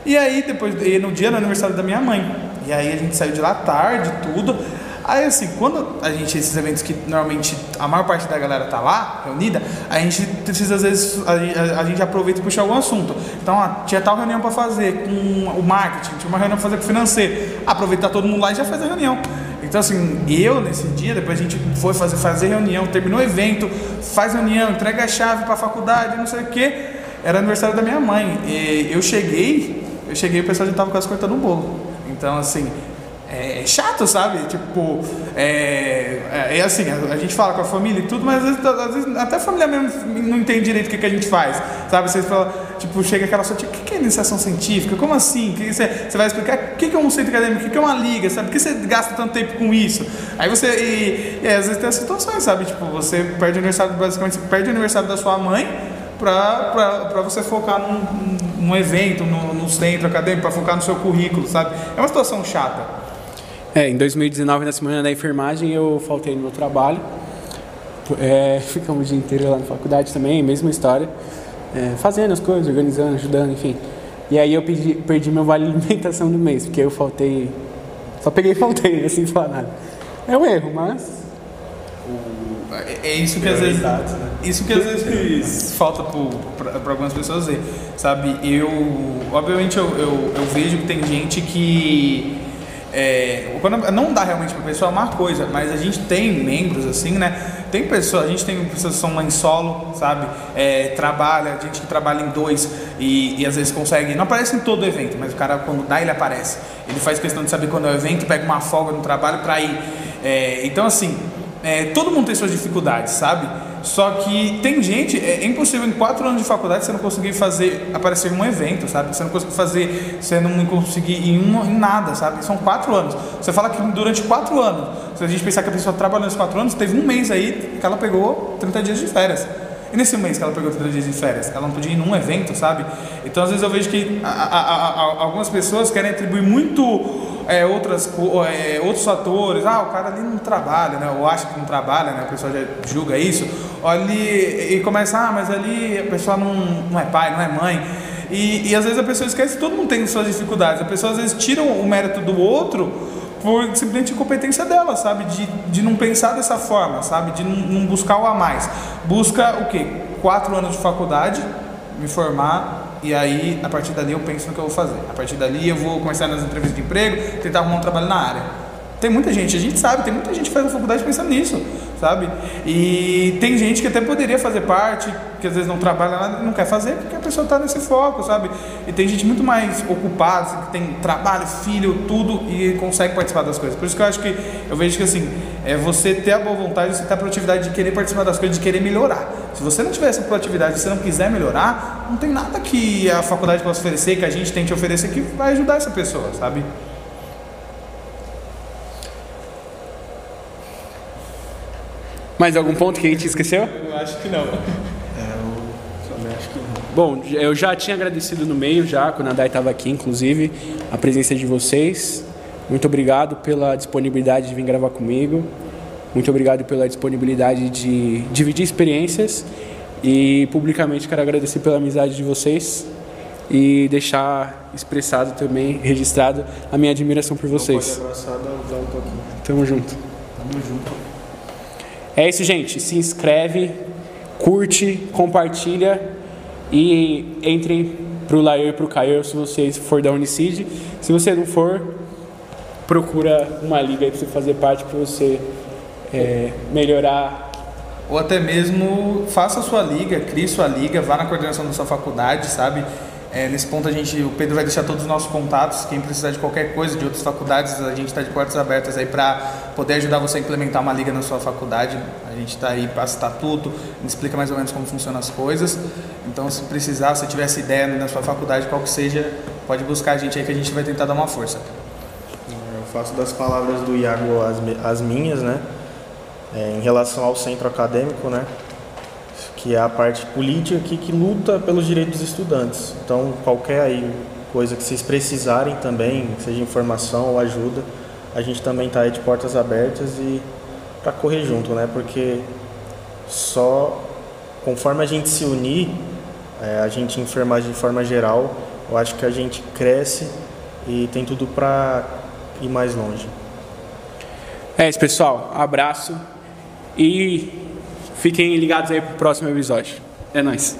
E 0.04 0.16
aí 0.16 0.42
depois 0.46 0.74
e 0.86 0.98
no 0.98 1.12
dia 1.12 1.30
do 1.30 1.36
aniversário 1.36 1.76
da 1.76 1.82
minha 1.82 2.00
mãe. 2.00 2.34
E 2.66 2.72
aí 2.72 2.92
a 2.92 2.96
gente 2.96 3.14
saiu 3.16 3.32
de 3.32 3.40
lá 3.40 3.54
tarde, 3.54 4.10
tudo. 4.22 4.56
Aí 5.02 5.24
assim, 5.24 5.48
quando 5.58 5.96
a 6.02 6.10
gente 6.10 6.38
esses 6.38 6.56
eventos 6.56 6.82
que 6.82 6.94
normalmente 7.08 7.56
a 7.78 7.88
maior 7.88 8.04
parte 8.04 8.28
da 8.28 8.38
galera 8.38 8.66
tá 8.66 8.80
lá, 8.80 9.22
reunida, 9.24 9.60
a 9.88 9.98
gente 9.98 10.22
precisa 10.44 10.76
às 10.76 10.82
vezes 10.82 11.20
a, 11.26 11.32
a- 11.32 11.80
a 11.80 11.84
gente 11.84 12.00
aproveita 12.02 12.38
e 12.40 12.42
puxa 12.42 12.60
algum 12.60 12.74
assunto. 12.76 13.14
Então, 13.42 13.56
ó, 13.56 13.84
tinha 13.86 14.00
tal 14.00 14.16
reunião 14.16 14.40
para 14.40 14.50
fazer 14.50 15.04
com 15.04 15.10
o 15.58 15.62
marketing, 15.62 16.16
tinha 16.18 16.28
uma 16.28 16.38
reunião 16.38 16.56
para 16.58 16.62
fazer 16.62 16.76
com 16.76 16.84
o 16.84 16.86
financeiro. 16.86 17.58
Aproveitar 17.66 18.10
todo 18.10 18.28
mundo 18.28 18.40
lá 18.42 18.52
e 18.52 18.54
já 18.54 18.64
faz 18.64 18.82
a 18.82 18.86
reunião. 18.86 19.18
Então 19.62 19.80
assim, 19.80 20.24
eu 20.28 20.60
nesse 20.60 20.86
dia, 20.88 21.14
depois 21.14 21.38
a 21.38 21.42
gente 21.42 21.58
foi 21.76 21.92
fazer, 21.94 22.16
fazer 22.16 22.48
reunião, 22.48 22.86
terminou 22.86 23.20
o 23.20 23.22
evento, 23.22 23.68
faz 24.02 24.32
reunião, 24.34 24.70
entrega 24.70 25.04
a 25.04 25.08
chave 25.08 25.44
para 25.44 25.54
a 25.54 25.56
faculdade, 25.56 26.16
não 26.16 26.26
sei 26.26 26.40
o 26.40 26.46
que. 26.46 26.99
Era 27.24 27.38
aniversário 27.38 27.76
da 27.76 27.82
minha 27.82 28.00
mãe. 28.00 28.38
E 28.46 28.90
eu 28.92 29.02
cheguei, 29.02 29.84
eu 30.08 30.16
cheguei 30.16 30.40
e 30.40 30.42
o 30.42 30.46
pessoal 30.46 30.68
já 30.68 30.74
tava 30.74 30.90
quase 30.90 31.08
cortando 31.08 31.32
o 31.32 31.36
bolo. 31.36 31.80
Então 32.10 32.36
assim, 32.38 32.70
é 33.32 33.62
chato, 33.64 34.06
sabe? 34.08 34.38
Tipo, 34.48 35.04
é, 35.36 36.20
é, 36.32 36.58
é 36.58 36.62
assim, 36.62 36.84
a, 36.90 37.14
a 37.14 37.16
gente 37.16 37.32
fala 37.32 37.54
com 37.54 37.60
a 37.60 37.64
família 37.64 38.00
e 38.00 38.06
tudo, 38.06 38.24
mas 38.24 38.44
às 38.44 38.56
vezes, 38.56 38.66
às 38.66 38.94
vezes 38.94 39.16
até 39.16 39.36
a 39.36 39.40
família 39.40 39.68
mesmo 39.68 40.04
não 40.04 40.38
entende 40.38 40.62
direito 40.62 40.88
o 40.88 40.90
que, 40.90 40.98
que 40.98 41.06
a 41.06 41.08
gente 41.08 41.28
faz, 41.28 41.62
sabe? 41.88 42.10
Você 42.10 42.22
fala, 42.22 42.52
tipo, 42.80 43.04
chega 43.04 43.26
aquela 43.26 43.44
sua, 43.44 43.54
tipo, 43.54 43.70
o 43.70 43.74
que, 43.74 43.84
que 43.84 43.94
é 43.94 43.98
iniciação 43.98 44.36
científica? 44.36 44.96
Como 44.96 45.14
assim? 45.14 45.54
Que 45.56 45.72
você, 45.72 45.86
você 46.08 46.18
vai 46.18 46.26
explicar 46.26 46.72
o 46.72 46.76
que, 46.76 46.90
que 46.90 46.96
é 46.96 46.98
um 46.98 47.08
centro 47.08 47.30
acadêmico, 47.30 47.60
o 47.60 47.64
que, 47.64 47.70
que 47.70 47.78
é 47.78 47.80
uma 47.80 47.94
liga, 47.94 48.28
sabe? 48.28 48.48
Por 48.48 48.52
que 48.52 48.58
você 48.58 48.74
gasta 48.86 49.14
tanto 49.14 49.32
tempo 49.32 49.58
com 49.58 49.72
isso? 49.72 50.04
Aí 50.36 50.48
você, 50.48 50.66
e, 50.66 51.40
e 51.44 51.48
às 51.48 51.66
vezes 51.66 51.76
tem 51.76 51.88
as 51.88 51.94
situações, 51.94 52.42
sabe? 52.42 52.64
Tipo, 52.64 52.86
você 52.86 53.22
perde 53.38 53.58
o 53.58 53.60
aniversário, 53.60 53.94
basicamente, 53.94 54.38
você 54.38 54.48
perde 54.48 54.68
o 54.68 54.70
aniversário 54.70 55.08
da 55.08 55.16
sua 55.16 55.38
mãe 55.38 55.89
pra 56.20 57.22
você 57.22 57.42
focar 57.42 57.80
num, 57.80 58.36
num 58.66 58.76
evento, 58.76 59.24
no, 59.24 59.54
no 59.54 59.68
centro 59.68 60.06
acadêmico, 60.06 60.42
pra 60.42 60.50
focar 60.50 60.76
no 60.76 60.82
seu 60.82 60.96
currículo, 60.96 61.46
sabe? 61.48 61.74
É 61.96 62.00
uma 62.00 62.08
situação 62.08 62.44
chata. 62.44 63.00
É, 63.74 63.88
em 63.88 63.96
2019, 63.96 64.64
na 64.64 64.72
semana 64.72 65.02
da 65.02 65.10
enfermagem, 65.10 65.70
eu 65.72 66.02
faltei 66.06 66.34
no 66.34 66.42
meu 66.42 66.50
trabalho. 66.50 67.00
É, 68.20 68.60
ficamos 68.66 69.02
o 69.02 69.04
dia 69.08 69.18
inteiro 69.18 69.50
lá 69.50 69.58
na 69.58 69.64
faculdade 69.64 70.12
também, 70.12 70.42
mesma 70.42 70.70
história. 70.70 71.08
É, 71.74 71.94
fazendo 71.98 72.32
as 72.32 72.40
coisas, 72.40 72.66
organizando, 72.66 73.14
ajudando, 73.14 73.52
enfim. 73.52 73.76
E 74.30 74.38
aí 74.38 74.54
eu 74.54 74.62
pedi- 74.62 74.94
perdi 74.94 75.30
meu 75.30 75.44
vale 75.44 75.64
alimentação 75.66 76.30
do 76.30 76.38
mês, 76.38 76.66
porque 76.66 76.80
eu 76.80 76.90
faltei. 76.90 77.50
Só 78.22 78.30
peguei 78.30 78.52
e 78.52 78.54
faltei, 78.54 79.04
assim, 79.06 79.24
falar 79.26 79.48
nada. 79.48 79.68
É 80.28 80.36
um 80.36 80.44
erro, 80.44 80.72
mas. 80.74 81.20
É, 83.02 83.08
é 83.08 83.14
isso 83.14 83.40
que 83.40 83.48
às 83.48 83.60
vezes. 83.60 83.80
Né? 83.80 84.29
Isso 84.42 84.64
que 84.64 84.72
às 84.72 84.84
vezes 84.84 85.74
falta 85.74 86.02
para 86.02 86.92
algumas 86.92 87.12
pessoas 87.12 87.46
ver. 87.46 87.60
Sabe, 87.96 88.38
eu. 88.42 88.68
Obviamente 89.32 89.76
eu, 89.76 89.86
eu, 89.98 90.32
eu 90.34 90.46
vejo 90.52 90.78
que 90.78 90.86
tem 90.86 91.04
gente 91.06 91.40
que. 91.42 92.38
é, 92.92 93.58
quando 93.60 93.76
não 93.92 94.12
dá 94.12 94.24
realmente 94.24 94.54
para 94.54 94.62
a 94.62 94.66
pessoa 94.66 94.90
uma 94.90 95.08
coisa, 95.08 95.46
mas 95.52 95.70
a 95.70 95.76
gente 95.76 96.00
tem 96.00 96.32
membros 96.32 96.86
assim, 96.86 97.12
né? 97.12 97.64
Tem 97.70 97.86
pessoas, 97.86 98.24
a 98.24 98.28
gente 98.28 98.44
tem 98.44 98.64
pessoas 98.64 98.94
que 98.94 99.00
são 99.00 99.10
mãe 99.10 99.30
solo, 99.30 99.94
sabe? 99.94 100.26
É, 100.56 100.88
trabalha, 100.96 101.58
gente 101.62 101.80
que 101.80 101.86
trabalha 101.86 102.22
em 102.22 102.30
dois 102.30 102.68
e, 102.98 103.40
e, 103.40 103.46
às 103.46 103.54
vezes 103.56 103.70
consegue, 103.70 104.14
não 104.14 104.24
aparece 104.24 104.56
em 104.56 104.60
todo 104.60 104.84
evento, 104.84 105.16
mas 105.20 105.32
o 105.32 105.36
cara 105.36 105.58
quando 105.58 105.86
dá 105.86 106.00
ele 106.00 106.10
aparece. 106.10 106.58
Ele 106.88 106.98
faz 106.98 107.18
questão 107.18 107.44
de 107.44 107.50
saber 107.50 107.68
quando 107.68 107.86
é 107.86 107.92
o 107.92 107.94
evento, 107.94 108.26
pega 108.26 108.44
uma 108.44 108.60
folga 108.60 108.92
no 108.92 109.02
trabalho 109.02 109.40
para 109.42 109.60
ir. 109.60 109.78
É, 110.24 110.62
então 110.64 110.86
assim, 110.86 111.16
é, 111.62 111.84
todo 111.86 112.10
mundo 112.10 112.26
tem 112.26 112.34
suas 112.34 112.50
dificuldades, 112.50 113.12
sabe? 113.12 113.46
Só 113.82 114.10
que 114.12 114.60
tem 114.62 114.82
gente, 114.82 115.18
é 115.18 115.44
impossível 115.44 115.88
em 115.88 115.92
quatro 115.92 116.26
anos 116.26 116.42
de 116.42 116.46
faculdade 116.46 116.84
você 116.84 116.92
não 116.92 116.98
conseguir 116.98 117.32
fazer 117.32 117.90
aparecer 117.94 118.32
em 118.32 118.36
um 118.36 118.44
evento, 118.44 118.88
sabe? 118.88 119.14
Você 119.16 119.22
não 119.24 119.30
conseguir 119.30 119.52
fazer, 119.52 120.18
você 120.20 120.40
não 120.40 120.66
conseguir 120.66 121.28
em, 121.28 121.38
um, 121.38 121.64
em 121.64 121.78
nada, 121.78 122.14
sabe? 122.14 122.44
São 122.44 122.56
quatro 122.58 122.94
anos. 122.94 123.16
Você 123.40 123.52
fala 123.52 123.70
que 123.70 123.80
durante 123.92 124.22
quatro 124.22 124.60
anos, 124.60 124.88
se 125.16 125.24
a 125.24 125.26
gente 125.26 125.42
pensar 125.42 125.62
que 125.62 125.70
a 125.70 125.72
pessoa 125.72 125.94
trabalhou 125.94 126.24
nesses 126.24 126.36
quatro 126.36 126.60
anos, 126.60 126.74
teve 126.74 126.98
um 126.98 127.04
mês 127.04 127.30
aí 127.30 127.78
que 127.80 127.84
ela 127.84 127.96
pegou 127.96 128.56
30 128.60 128.82
dias 128.82 128.98
de 128.98 129.06
férias. 129.06 129.46
E 129.92 129.96
nesse 129.96 130.16
mês 130.16 130.38
que 130.38 130.44
ela 130.44 130.52
pegou 130.52 130.70
30 130.70 130.88
dias 130.90 131.04
de 131.04 131.12
férias, 131.12 131.50
ela 131.50 131.62
não 131.62 131.72
podia 131.72 131.92
ir 131.92 131.96
num 131.96 132.14
evento, 132.14 132.54
sabe? 132.54 132.84
Então 133.24 133.42
às 133.42 133.50
vezes 133.50 133.62
eu 133.62 133.70
vejo 133.70 133.88
que 133.88 134.20
a, 134.22 134.28
a, 134.28 134.60
a, 134.60 135.22
algumas 135.22 135.48
pessoas 135.48 135.90
querem 135.90 136.10
atribuir 136.10 136.42
muito 136.42 137.29
é, 137.50 137.66
outras, 137.66 138.08
é, 138.48 138.80
outros 138.80 139.04
fatores. 139.04 139.66
Ah, 139.66 139.82
o 139.82 139.86
cara 139.86 140.08
ali 140.08 140.20
não 140.20 140.38
trabalha, 140.38 140.98
né? 140.98 141.14
Ou 141.18 141.26
acha 141.26 141.46
que 141.48 141.58
não 141.58 141.66
trabalha, 141.66 142.12
né? 142.12 142.22
A 142.22 142.30
pessoa 142.30 142.52
já 142.52 142.64
julga 142.86 143.18
isso. 143.18 143.44
Ali, 143.84 144.76
e 144.76 144.80
começa, 144.80 145.18
ah, 145.18 145.32
mas 145.32 145.50
ali 145.50 145.98
a 145.98 146.04
pessoa 146.04 146.36
não, 146.36 146.54
não 146.54 147.00
é 147.00 147.04
pai, 147.06 147.32
não 147.32 147.40
é 147.40 147.48
mãe. 147.48 147.86
E, 148.30 148.70
e 148.70 148.76
às 148.76 148.84
vezes 148.84 148.98
a 148.98 149.02
pessoa 149.02 149.26
esquece 149.26 149.54
que 149.54 149.60
todo 149.60 149.74
mundo 149.74 149.88
tem 149.88 150.06
suas 150.06 150.28
dificuldades. 150.28 150.80
A 150.80 150.84
pessoa 150.84 151.10
às 151.10 151.18
vezes 151.18 151.44
tira 151.44 151.60
o 151.60 151.84
mérito 151.88 152.20
do 152.20 152.40
outro 152.40 152.92
por 153.42 153.64
simplesmente 153.76 154.12
incompetência 154.12 154.64
dela, 154.64 154.94
sabe? 154.94 155.24
De, 155.24 155.46
de 155.46 155.82
não 155.82 155.96
pensar 155.96 156.34
dessa 156.34 156.56
forma, 156.56 157.02
sabe? 157.02 157.32
De 157.32 157.42
não, 157.42 157.80
não 157.80 157.86
buscar 157.86 158.18
o 158.18 158.26
a 158.26 158.34
mais. 158.34 158.70
Busca 159.06 159.58
o 159.62 159.64
quê? 159.66 159.86
Quatro 160.22 160.54
anos 160.54 160.76
de 160.76 160.78
faculdade, 160.78 161.42
me 161.98 162.06
formar, 162.06 162.79
e 163.02 163.14
aí 163.14 163.60
a 163.62 163.68
partir 163.68 163.92
dali 163.92 164.12
eu 164.12 164.20
penso 164.20 164.48
no 164.48 164.52
que 164.52 164.58
eu 164.58 164.66
vou 164.66 164.74
fazer. 164.74 164.98
A 165.08 165.14
partir 165.14 165.34
dali 165.36 165.68
eu 165.68 165.76
vou 165.76 166.00
começar 166.00 166.28
nas 166.28 166.42
entrevistas 166.42 166.76
de 166.76 166.82
emprego, 166.82 167.40
tentar 167.42 167.60
arrumar 167.60 167.76
um 167.76 167.80
trabalho 167.80 168.06
na 168.06 168.16
área. 168.16 168.42
Tem 169.00 169.08
muita 169.08 169.32
gente, 169.32 169.56
a 169.56 169.60
gente 169.60 169.78
sabe, 169.78 170.04
tem 170.04 170.12
muita 170.12 170.32
gente 170.34 170.48
que 170.48 170.54
faz 170.54 170.70
faculdade 170.70 171.02
pensando 171.02 171.30
nisso, 171.30 171.62
sabe? 172.00 172.28
E 172.64 173.36
tem 173.40 173.58
gente 173.58 173.82
que 173.82 173.88
até 173.88 174.00
poderia 174.00 174.38
fazer 174.38 174.62
parte, 174.62 175.12
que 175.40 175.46
às 175.46 175.54
vezes 175.54 175.68
não 175.68 175.78
trabalha 175.78 176.18
nada, 176.18 176.42
não 176.42 176.52
quer 176.52 176.64
fazer, 176.64 176.92
porque 176.92 177.14
a 177.14 177.18
pessoa 177.18 177.44
está 177.44 177.58
nesse 177.58 177.78
foco, 177.80 178.22
sabe? 178.22 178.50
E 178.86 178.92
tem 178.92 179.06
gente 179.06 179.24
muito 179.26 179.44
mais 179.44 179.84
ocupada, 179.88 180.46
assim, 180.46 180.56
que 180.62 180.72
tem 180.72 180.96
trabalho, 181.02 181.46
filho, 181.46 182.04
tudo, 182.08 182.50
e 182.50 182.74
consegue 182.80 183.14
participar 183.14 183.42
das 183.42 183.58
coisas. 183.58 183.78
Por 183.78 183.84
isso 183.84 183.94
que 183.94 184.02
eu 184.02 184.06
acho 184.06 184.20
que, 184.20 184.36
eu 184.68 184.76
vejo 184.76 184.96
que 184.96 185.02
assim, 185.02 185.30
é 185.64 185.76
você 185.76 186.14
ter 186.14 186.32
a 186.32 186.38
boa 186.38 186.56
vontade, 186.56 186.96
você 186.96 187.04
ter 187.04 187.14
a 187.14 187.16
proatividade 187.16 187.68
de 187.68 187.74
querer 187.74 187.92
participar 187.92 188.24
das 188.24 188.38
coisas, 188.38 188.58
de 188.58 188.62
querer 188.62 188.80
melhorar. 188.80 189.30
Se 189.54 189.62
você 189.62 189.82
não 189.82 189.90
tiver 189.90 190.08
essa 190.08 190.22
proatividade, 190.22 190.78
se 190.78 190.84
você 190.84 190.90
não 190.90 190.98
quiser 190.98 191.30
melhorar, 191.30 192.06
não 192.10 192.16
tem 192.16 192.30
nada 192.30 192.58
que 192.60 193.10
a 193.10 193.22
faculdade 193.22 193.62
possa 193.62 193.80
oferecer, 193.80 194.16
que 194.16 194.24
a 194.24 194.30
gente 194.30 194.52
tente 194.52 194.72
oferecer, 194.72 195.08
que 195.08 195.20
vai 195.20 195.52
ajudar 195.52 195.76
essa 195.76 195.90
pessoa, 195.90 196.30
sabe? 196.38 196.64
Mais 202.40 202.56
algum 202.56 202.74
ponto 202.74 202.98
que 202.98 203.06
a 203.06 203.10
gente 203.10 203.26
esqueceu? 203.26 203.68
Eu 203.68 203.94
acho 203.98 204.18
que 204.22 204.30
não. 204.30 204.40
É, 204.40 204.44
eu 204.46 206.16
também 206.16 206.32
acho 206.34 206.48
que 206.48 206.58
não. 206.58 206.64
Bom, 206.94 207.22
eu 207.34 207.54
já 207.54 207.76
tinha 207.76 207.94
agradecido 207.94 208.46
no 208.46 208.54
meio, 208.54 208.86
já, 208.86 209.12
quando 209.12 209.28
a 209.28 209.34
Dai 209.34 209.48
estava 209.48 209.68
aqui, 209.68 209.90
inclusive, 209.90 210.50
a 210.90 210.96
presença 210.96 211.34
de 211.34 211.44
vocês. 211.44 212.24
Muito 212.70 212.86
obrigado 212.86 213.36
pela 213.36 213.76
disponibilidade 213.76 214.48
de 214.48 214.54
vir 214.54 214.62
gravar 214.62 214.88
comigo. 214.88 215.44
Muito 216.14 216.30
obrigado 216.30 216.64
pela 216.64 216.88
disponibilidade 216.88 217.68
de 217.68 218.20
dividir 218.32 218.62
experiências. 218.62 219.44
E 220.02 220.48
publicamente 220.50 221.06
quero 221.06 221.20
agradecer 221.20 221.58
pela 221.58 221.76
amizade 221.76 222.16
de 222.16 222.22
vocês 222.22 222.86
e 223.50 223.86
deixar 223.90 224.70
expressado 224.74 225.38
também, 225.38 225.78
registrado, 225.82 226.46
a 226.72 226.78
minha 226.78 226.92
admiração 226.92 227.36
por 227.36 227.50
vocês. 227.50 227.98
Não 227.98 228.06
pode 228.06 228.22
abraçar, 228.22 228.38
dá 228.38 228.76
um 228.78 228.86
pouquinho. 228.86 229.20
Tamo 229.44 229.66
junto. 229.66 229.94
Tamo 230.38 230.62
junto. 230.66 231.09
É 232.20 232.28
isso, 232.28 232.44
gente. 232.44 232.78
Se 232.80 232.98
inscreve, 232.98 233.70
curte, 234.38 235.08
compartilha 235.10 235.98
e 236.70 237.38
entre 237.42 237.96
pro 238.28 238.42
Lair 238.42 238.68
e 238.68 238.72
pro 238.74 238.86
Caio 238.86 239.24
se 239.24 239.34
você 239.34 239.72
for 239.72 240.02
da 240.02 240.12
Unicid. 240.12 240.66
Se 241.00 241.14
você 241.14 241.32
não 241.32 241.46
for, 241.46 241.94
procura 242.86 243.60
uma 243.62 243.80
liga 243.80 244.06
pra 244.06 244.18
você 244.18 244.26
fazer 244.26 244.52
parte 244.56 244.84
para 244.84 244.98
você 244.98 245.40
é, 246.12 246.50
melhorar. 246.70 247.52
Ou 248.10 248.18
até 248.18 248.38
mesmo 248.38 249.24
faça 249.28 249.62
sua 249.62 249.80
liga, 249.80 250.20
crie 250.20 250.46
sua 250.46 250.66
liga, 250.66 251.00
vá 251.00 251.16
na 251.16 251.24
coordenação 251.24 251.64
da 251.64 251.72
sua 251.72 251.86
faculdade, 251.86 252.48
sabe? 252.48 252.84
É, 253.32 253.48
nesse 253.48 253.68
ponto 253.68 253.86
a 253.86 253.92
gente, 253.92 254.20
o 254.22 254.30
Pedro 254.30 254.56
vai 254.56 254.64
deixar 254.64 254.82
todos 254.82 255.02
os 255.02 255.08
nossos 255.08 255.30
contatos. 255.30 255.84
Quem 255.84 256.00
precisar 256.00 256.32
de 256.32 256.38
qualquer 256.40 256.74
coisa 256.74 256.98
de 256.98 257.04
outras 257.04 257.22
faculdades, 257.22 257.80
a 257.80 257.94
gente 257.94 258.08
está 258.08 258.22
de 258.22 258.30
portas 258.30 258.56
abertas 258.56 258.98
aí 258.98 259.06
para 259.06 259.34
poder 259.76 259.94
ajudar 259.94 260.18
você 260.18 260.38
a 260.38 260.40
implementar 260.40 260.82
uma 260.82 260.92
liga 260.92 261.12
na 261.12 261.22
sua 261.22 261.38
faculdade. 261.38 261.96
A 262.28 262.34
gente 262.34 262.56
está 262.56 262.70
aí 262.70 262.88
para 262.88 263.04
estatuto, 263.04 263.72
explica 264.04 264.36
mais 264.36 264.50
ou 264.50 264.56
menos 264.56 264.72
como 264.72 264.84
funcionam 264.84 265.20
as 265.20 265.30
coisas. 265.30 265.78
Então, 266.26 266.50
se 266.50 266.62
precisar, 266.62 267.14
se 267.14 267.24
tiver 267.28 267.44
essa 267.44 267.60
ideia 267.60 267.86
na 267.86 268.08
sua 268.08 268.20
faculdade, 268.20 268.66
qual 268.66 268.82
que 268.82 268.90
seja, 268.90 269.32
pode 269.64 269.84
buscar 269.84 270.12
a 270.12 270.16
gente 270.16 270.36
aí 270.36 270.44
que 270.44 270.50
a 270.50 270.54
gente 270.54 270.72
vai 270.72 270.82
tentar 270.82 271.04
dar 271.04 271.14
uma 271.14 271.28
força. 271.28 271.58
Eu 272.48 272.82
faço 272.92 273.14
das 273.14 273.32
palavras 273.32 273.82
do 273.82 273.96
Iago 273.96 274.42
as, 274.42 274.84
as 274.84 275.00
minhas, 275.00 275.40
né? 275.40 275.60
É, 276.52 276.78
em 276.78 276.80
relação 276.80 277.22
ao 277.22 277.36
centro 277.36 277.68
acadêmico, 277.68 278.28
né? 278.28 278.44
Que 279.62 279.74
é 279.74 279.78
a 279.78 279.88
parte 279.88 280.24
política 280.26 280.80
que, 280.80 280.96
que 280.96 281.12
luta 281.12 281.58
pelos 281.58 281.86
direitos 281.86 282.20
dos 282.20 282.28
estudantes. 282.28 282.94
Então, 283.04 283.34
qualquer 283.44 283.82
aí 283.82 284.10
coisa 284.52 284.74
que 284.74 284.82
vocês 284.82 285.02
precisarem 285.02 285.76
também, 285.76 286.28
seja 286.38 286.60
informação 286.60 287.32
ou 287.32 287.38
ajuda, 287.38 287.82
a 288.34 288.40
gente 288.40 288.62
também 288.62 288.86
está 288.86 289.00
aí 289.00 289.10
de 289.10 289.20
portas 289.20 289.56
abertas 289.56 290.18
e 290.18 290.40
para 291.02 291.12
correr 291.12 291.44
junto, 291.44 291.72
né? 291.72 291.88
Porque 291.92 292.40
só 293.28 294.02
conforme 294.64 295.02
a 295.02 295.06
gente 295.06 295.28
se 295.28 295.44
unir, 295.44 295.90
é, 296.62 296.80
a 296.80 296.88
gente 296.88 297.20
enfermagem 297.20 297.70
de 297.70 297.76
forma 297.76 298.04
geral, 298.04 298.54
eu 298.90 298.96
acho 298.96 299.14
que 299.14 299.24
a 299.24 299.30
gente 299.30 299.62
cresce 299.74 300.28
e 300.86 301.08
tem 301.12 301.24
tudo 301.24 301.46
para 301.46 302.04
ir 302.60 302.68
mais 302.68 302.94
longe. 302.94 303.28
É 304.76 304.88
isso, 304.88 304.98
pessoal. 304.98 305.52
Abraço 305.54 306.16
e 306.96 307.59
Fiquem 308.20 308.54
ligados 308.56 308.90
aí 308.90 309.00
pro 309.00 309.14
próximo 309.14 309.48
episódio. 309.48 309.96
É 310.34 310.42
nóis. 310.42 310.78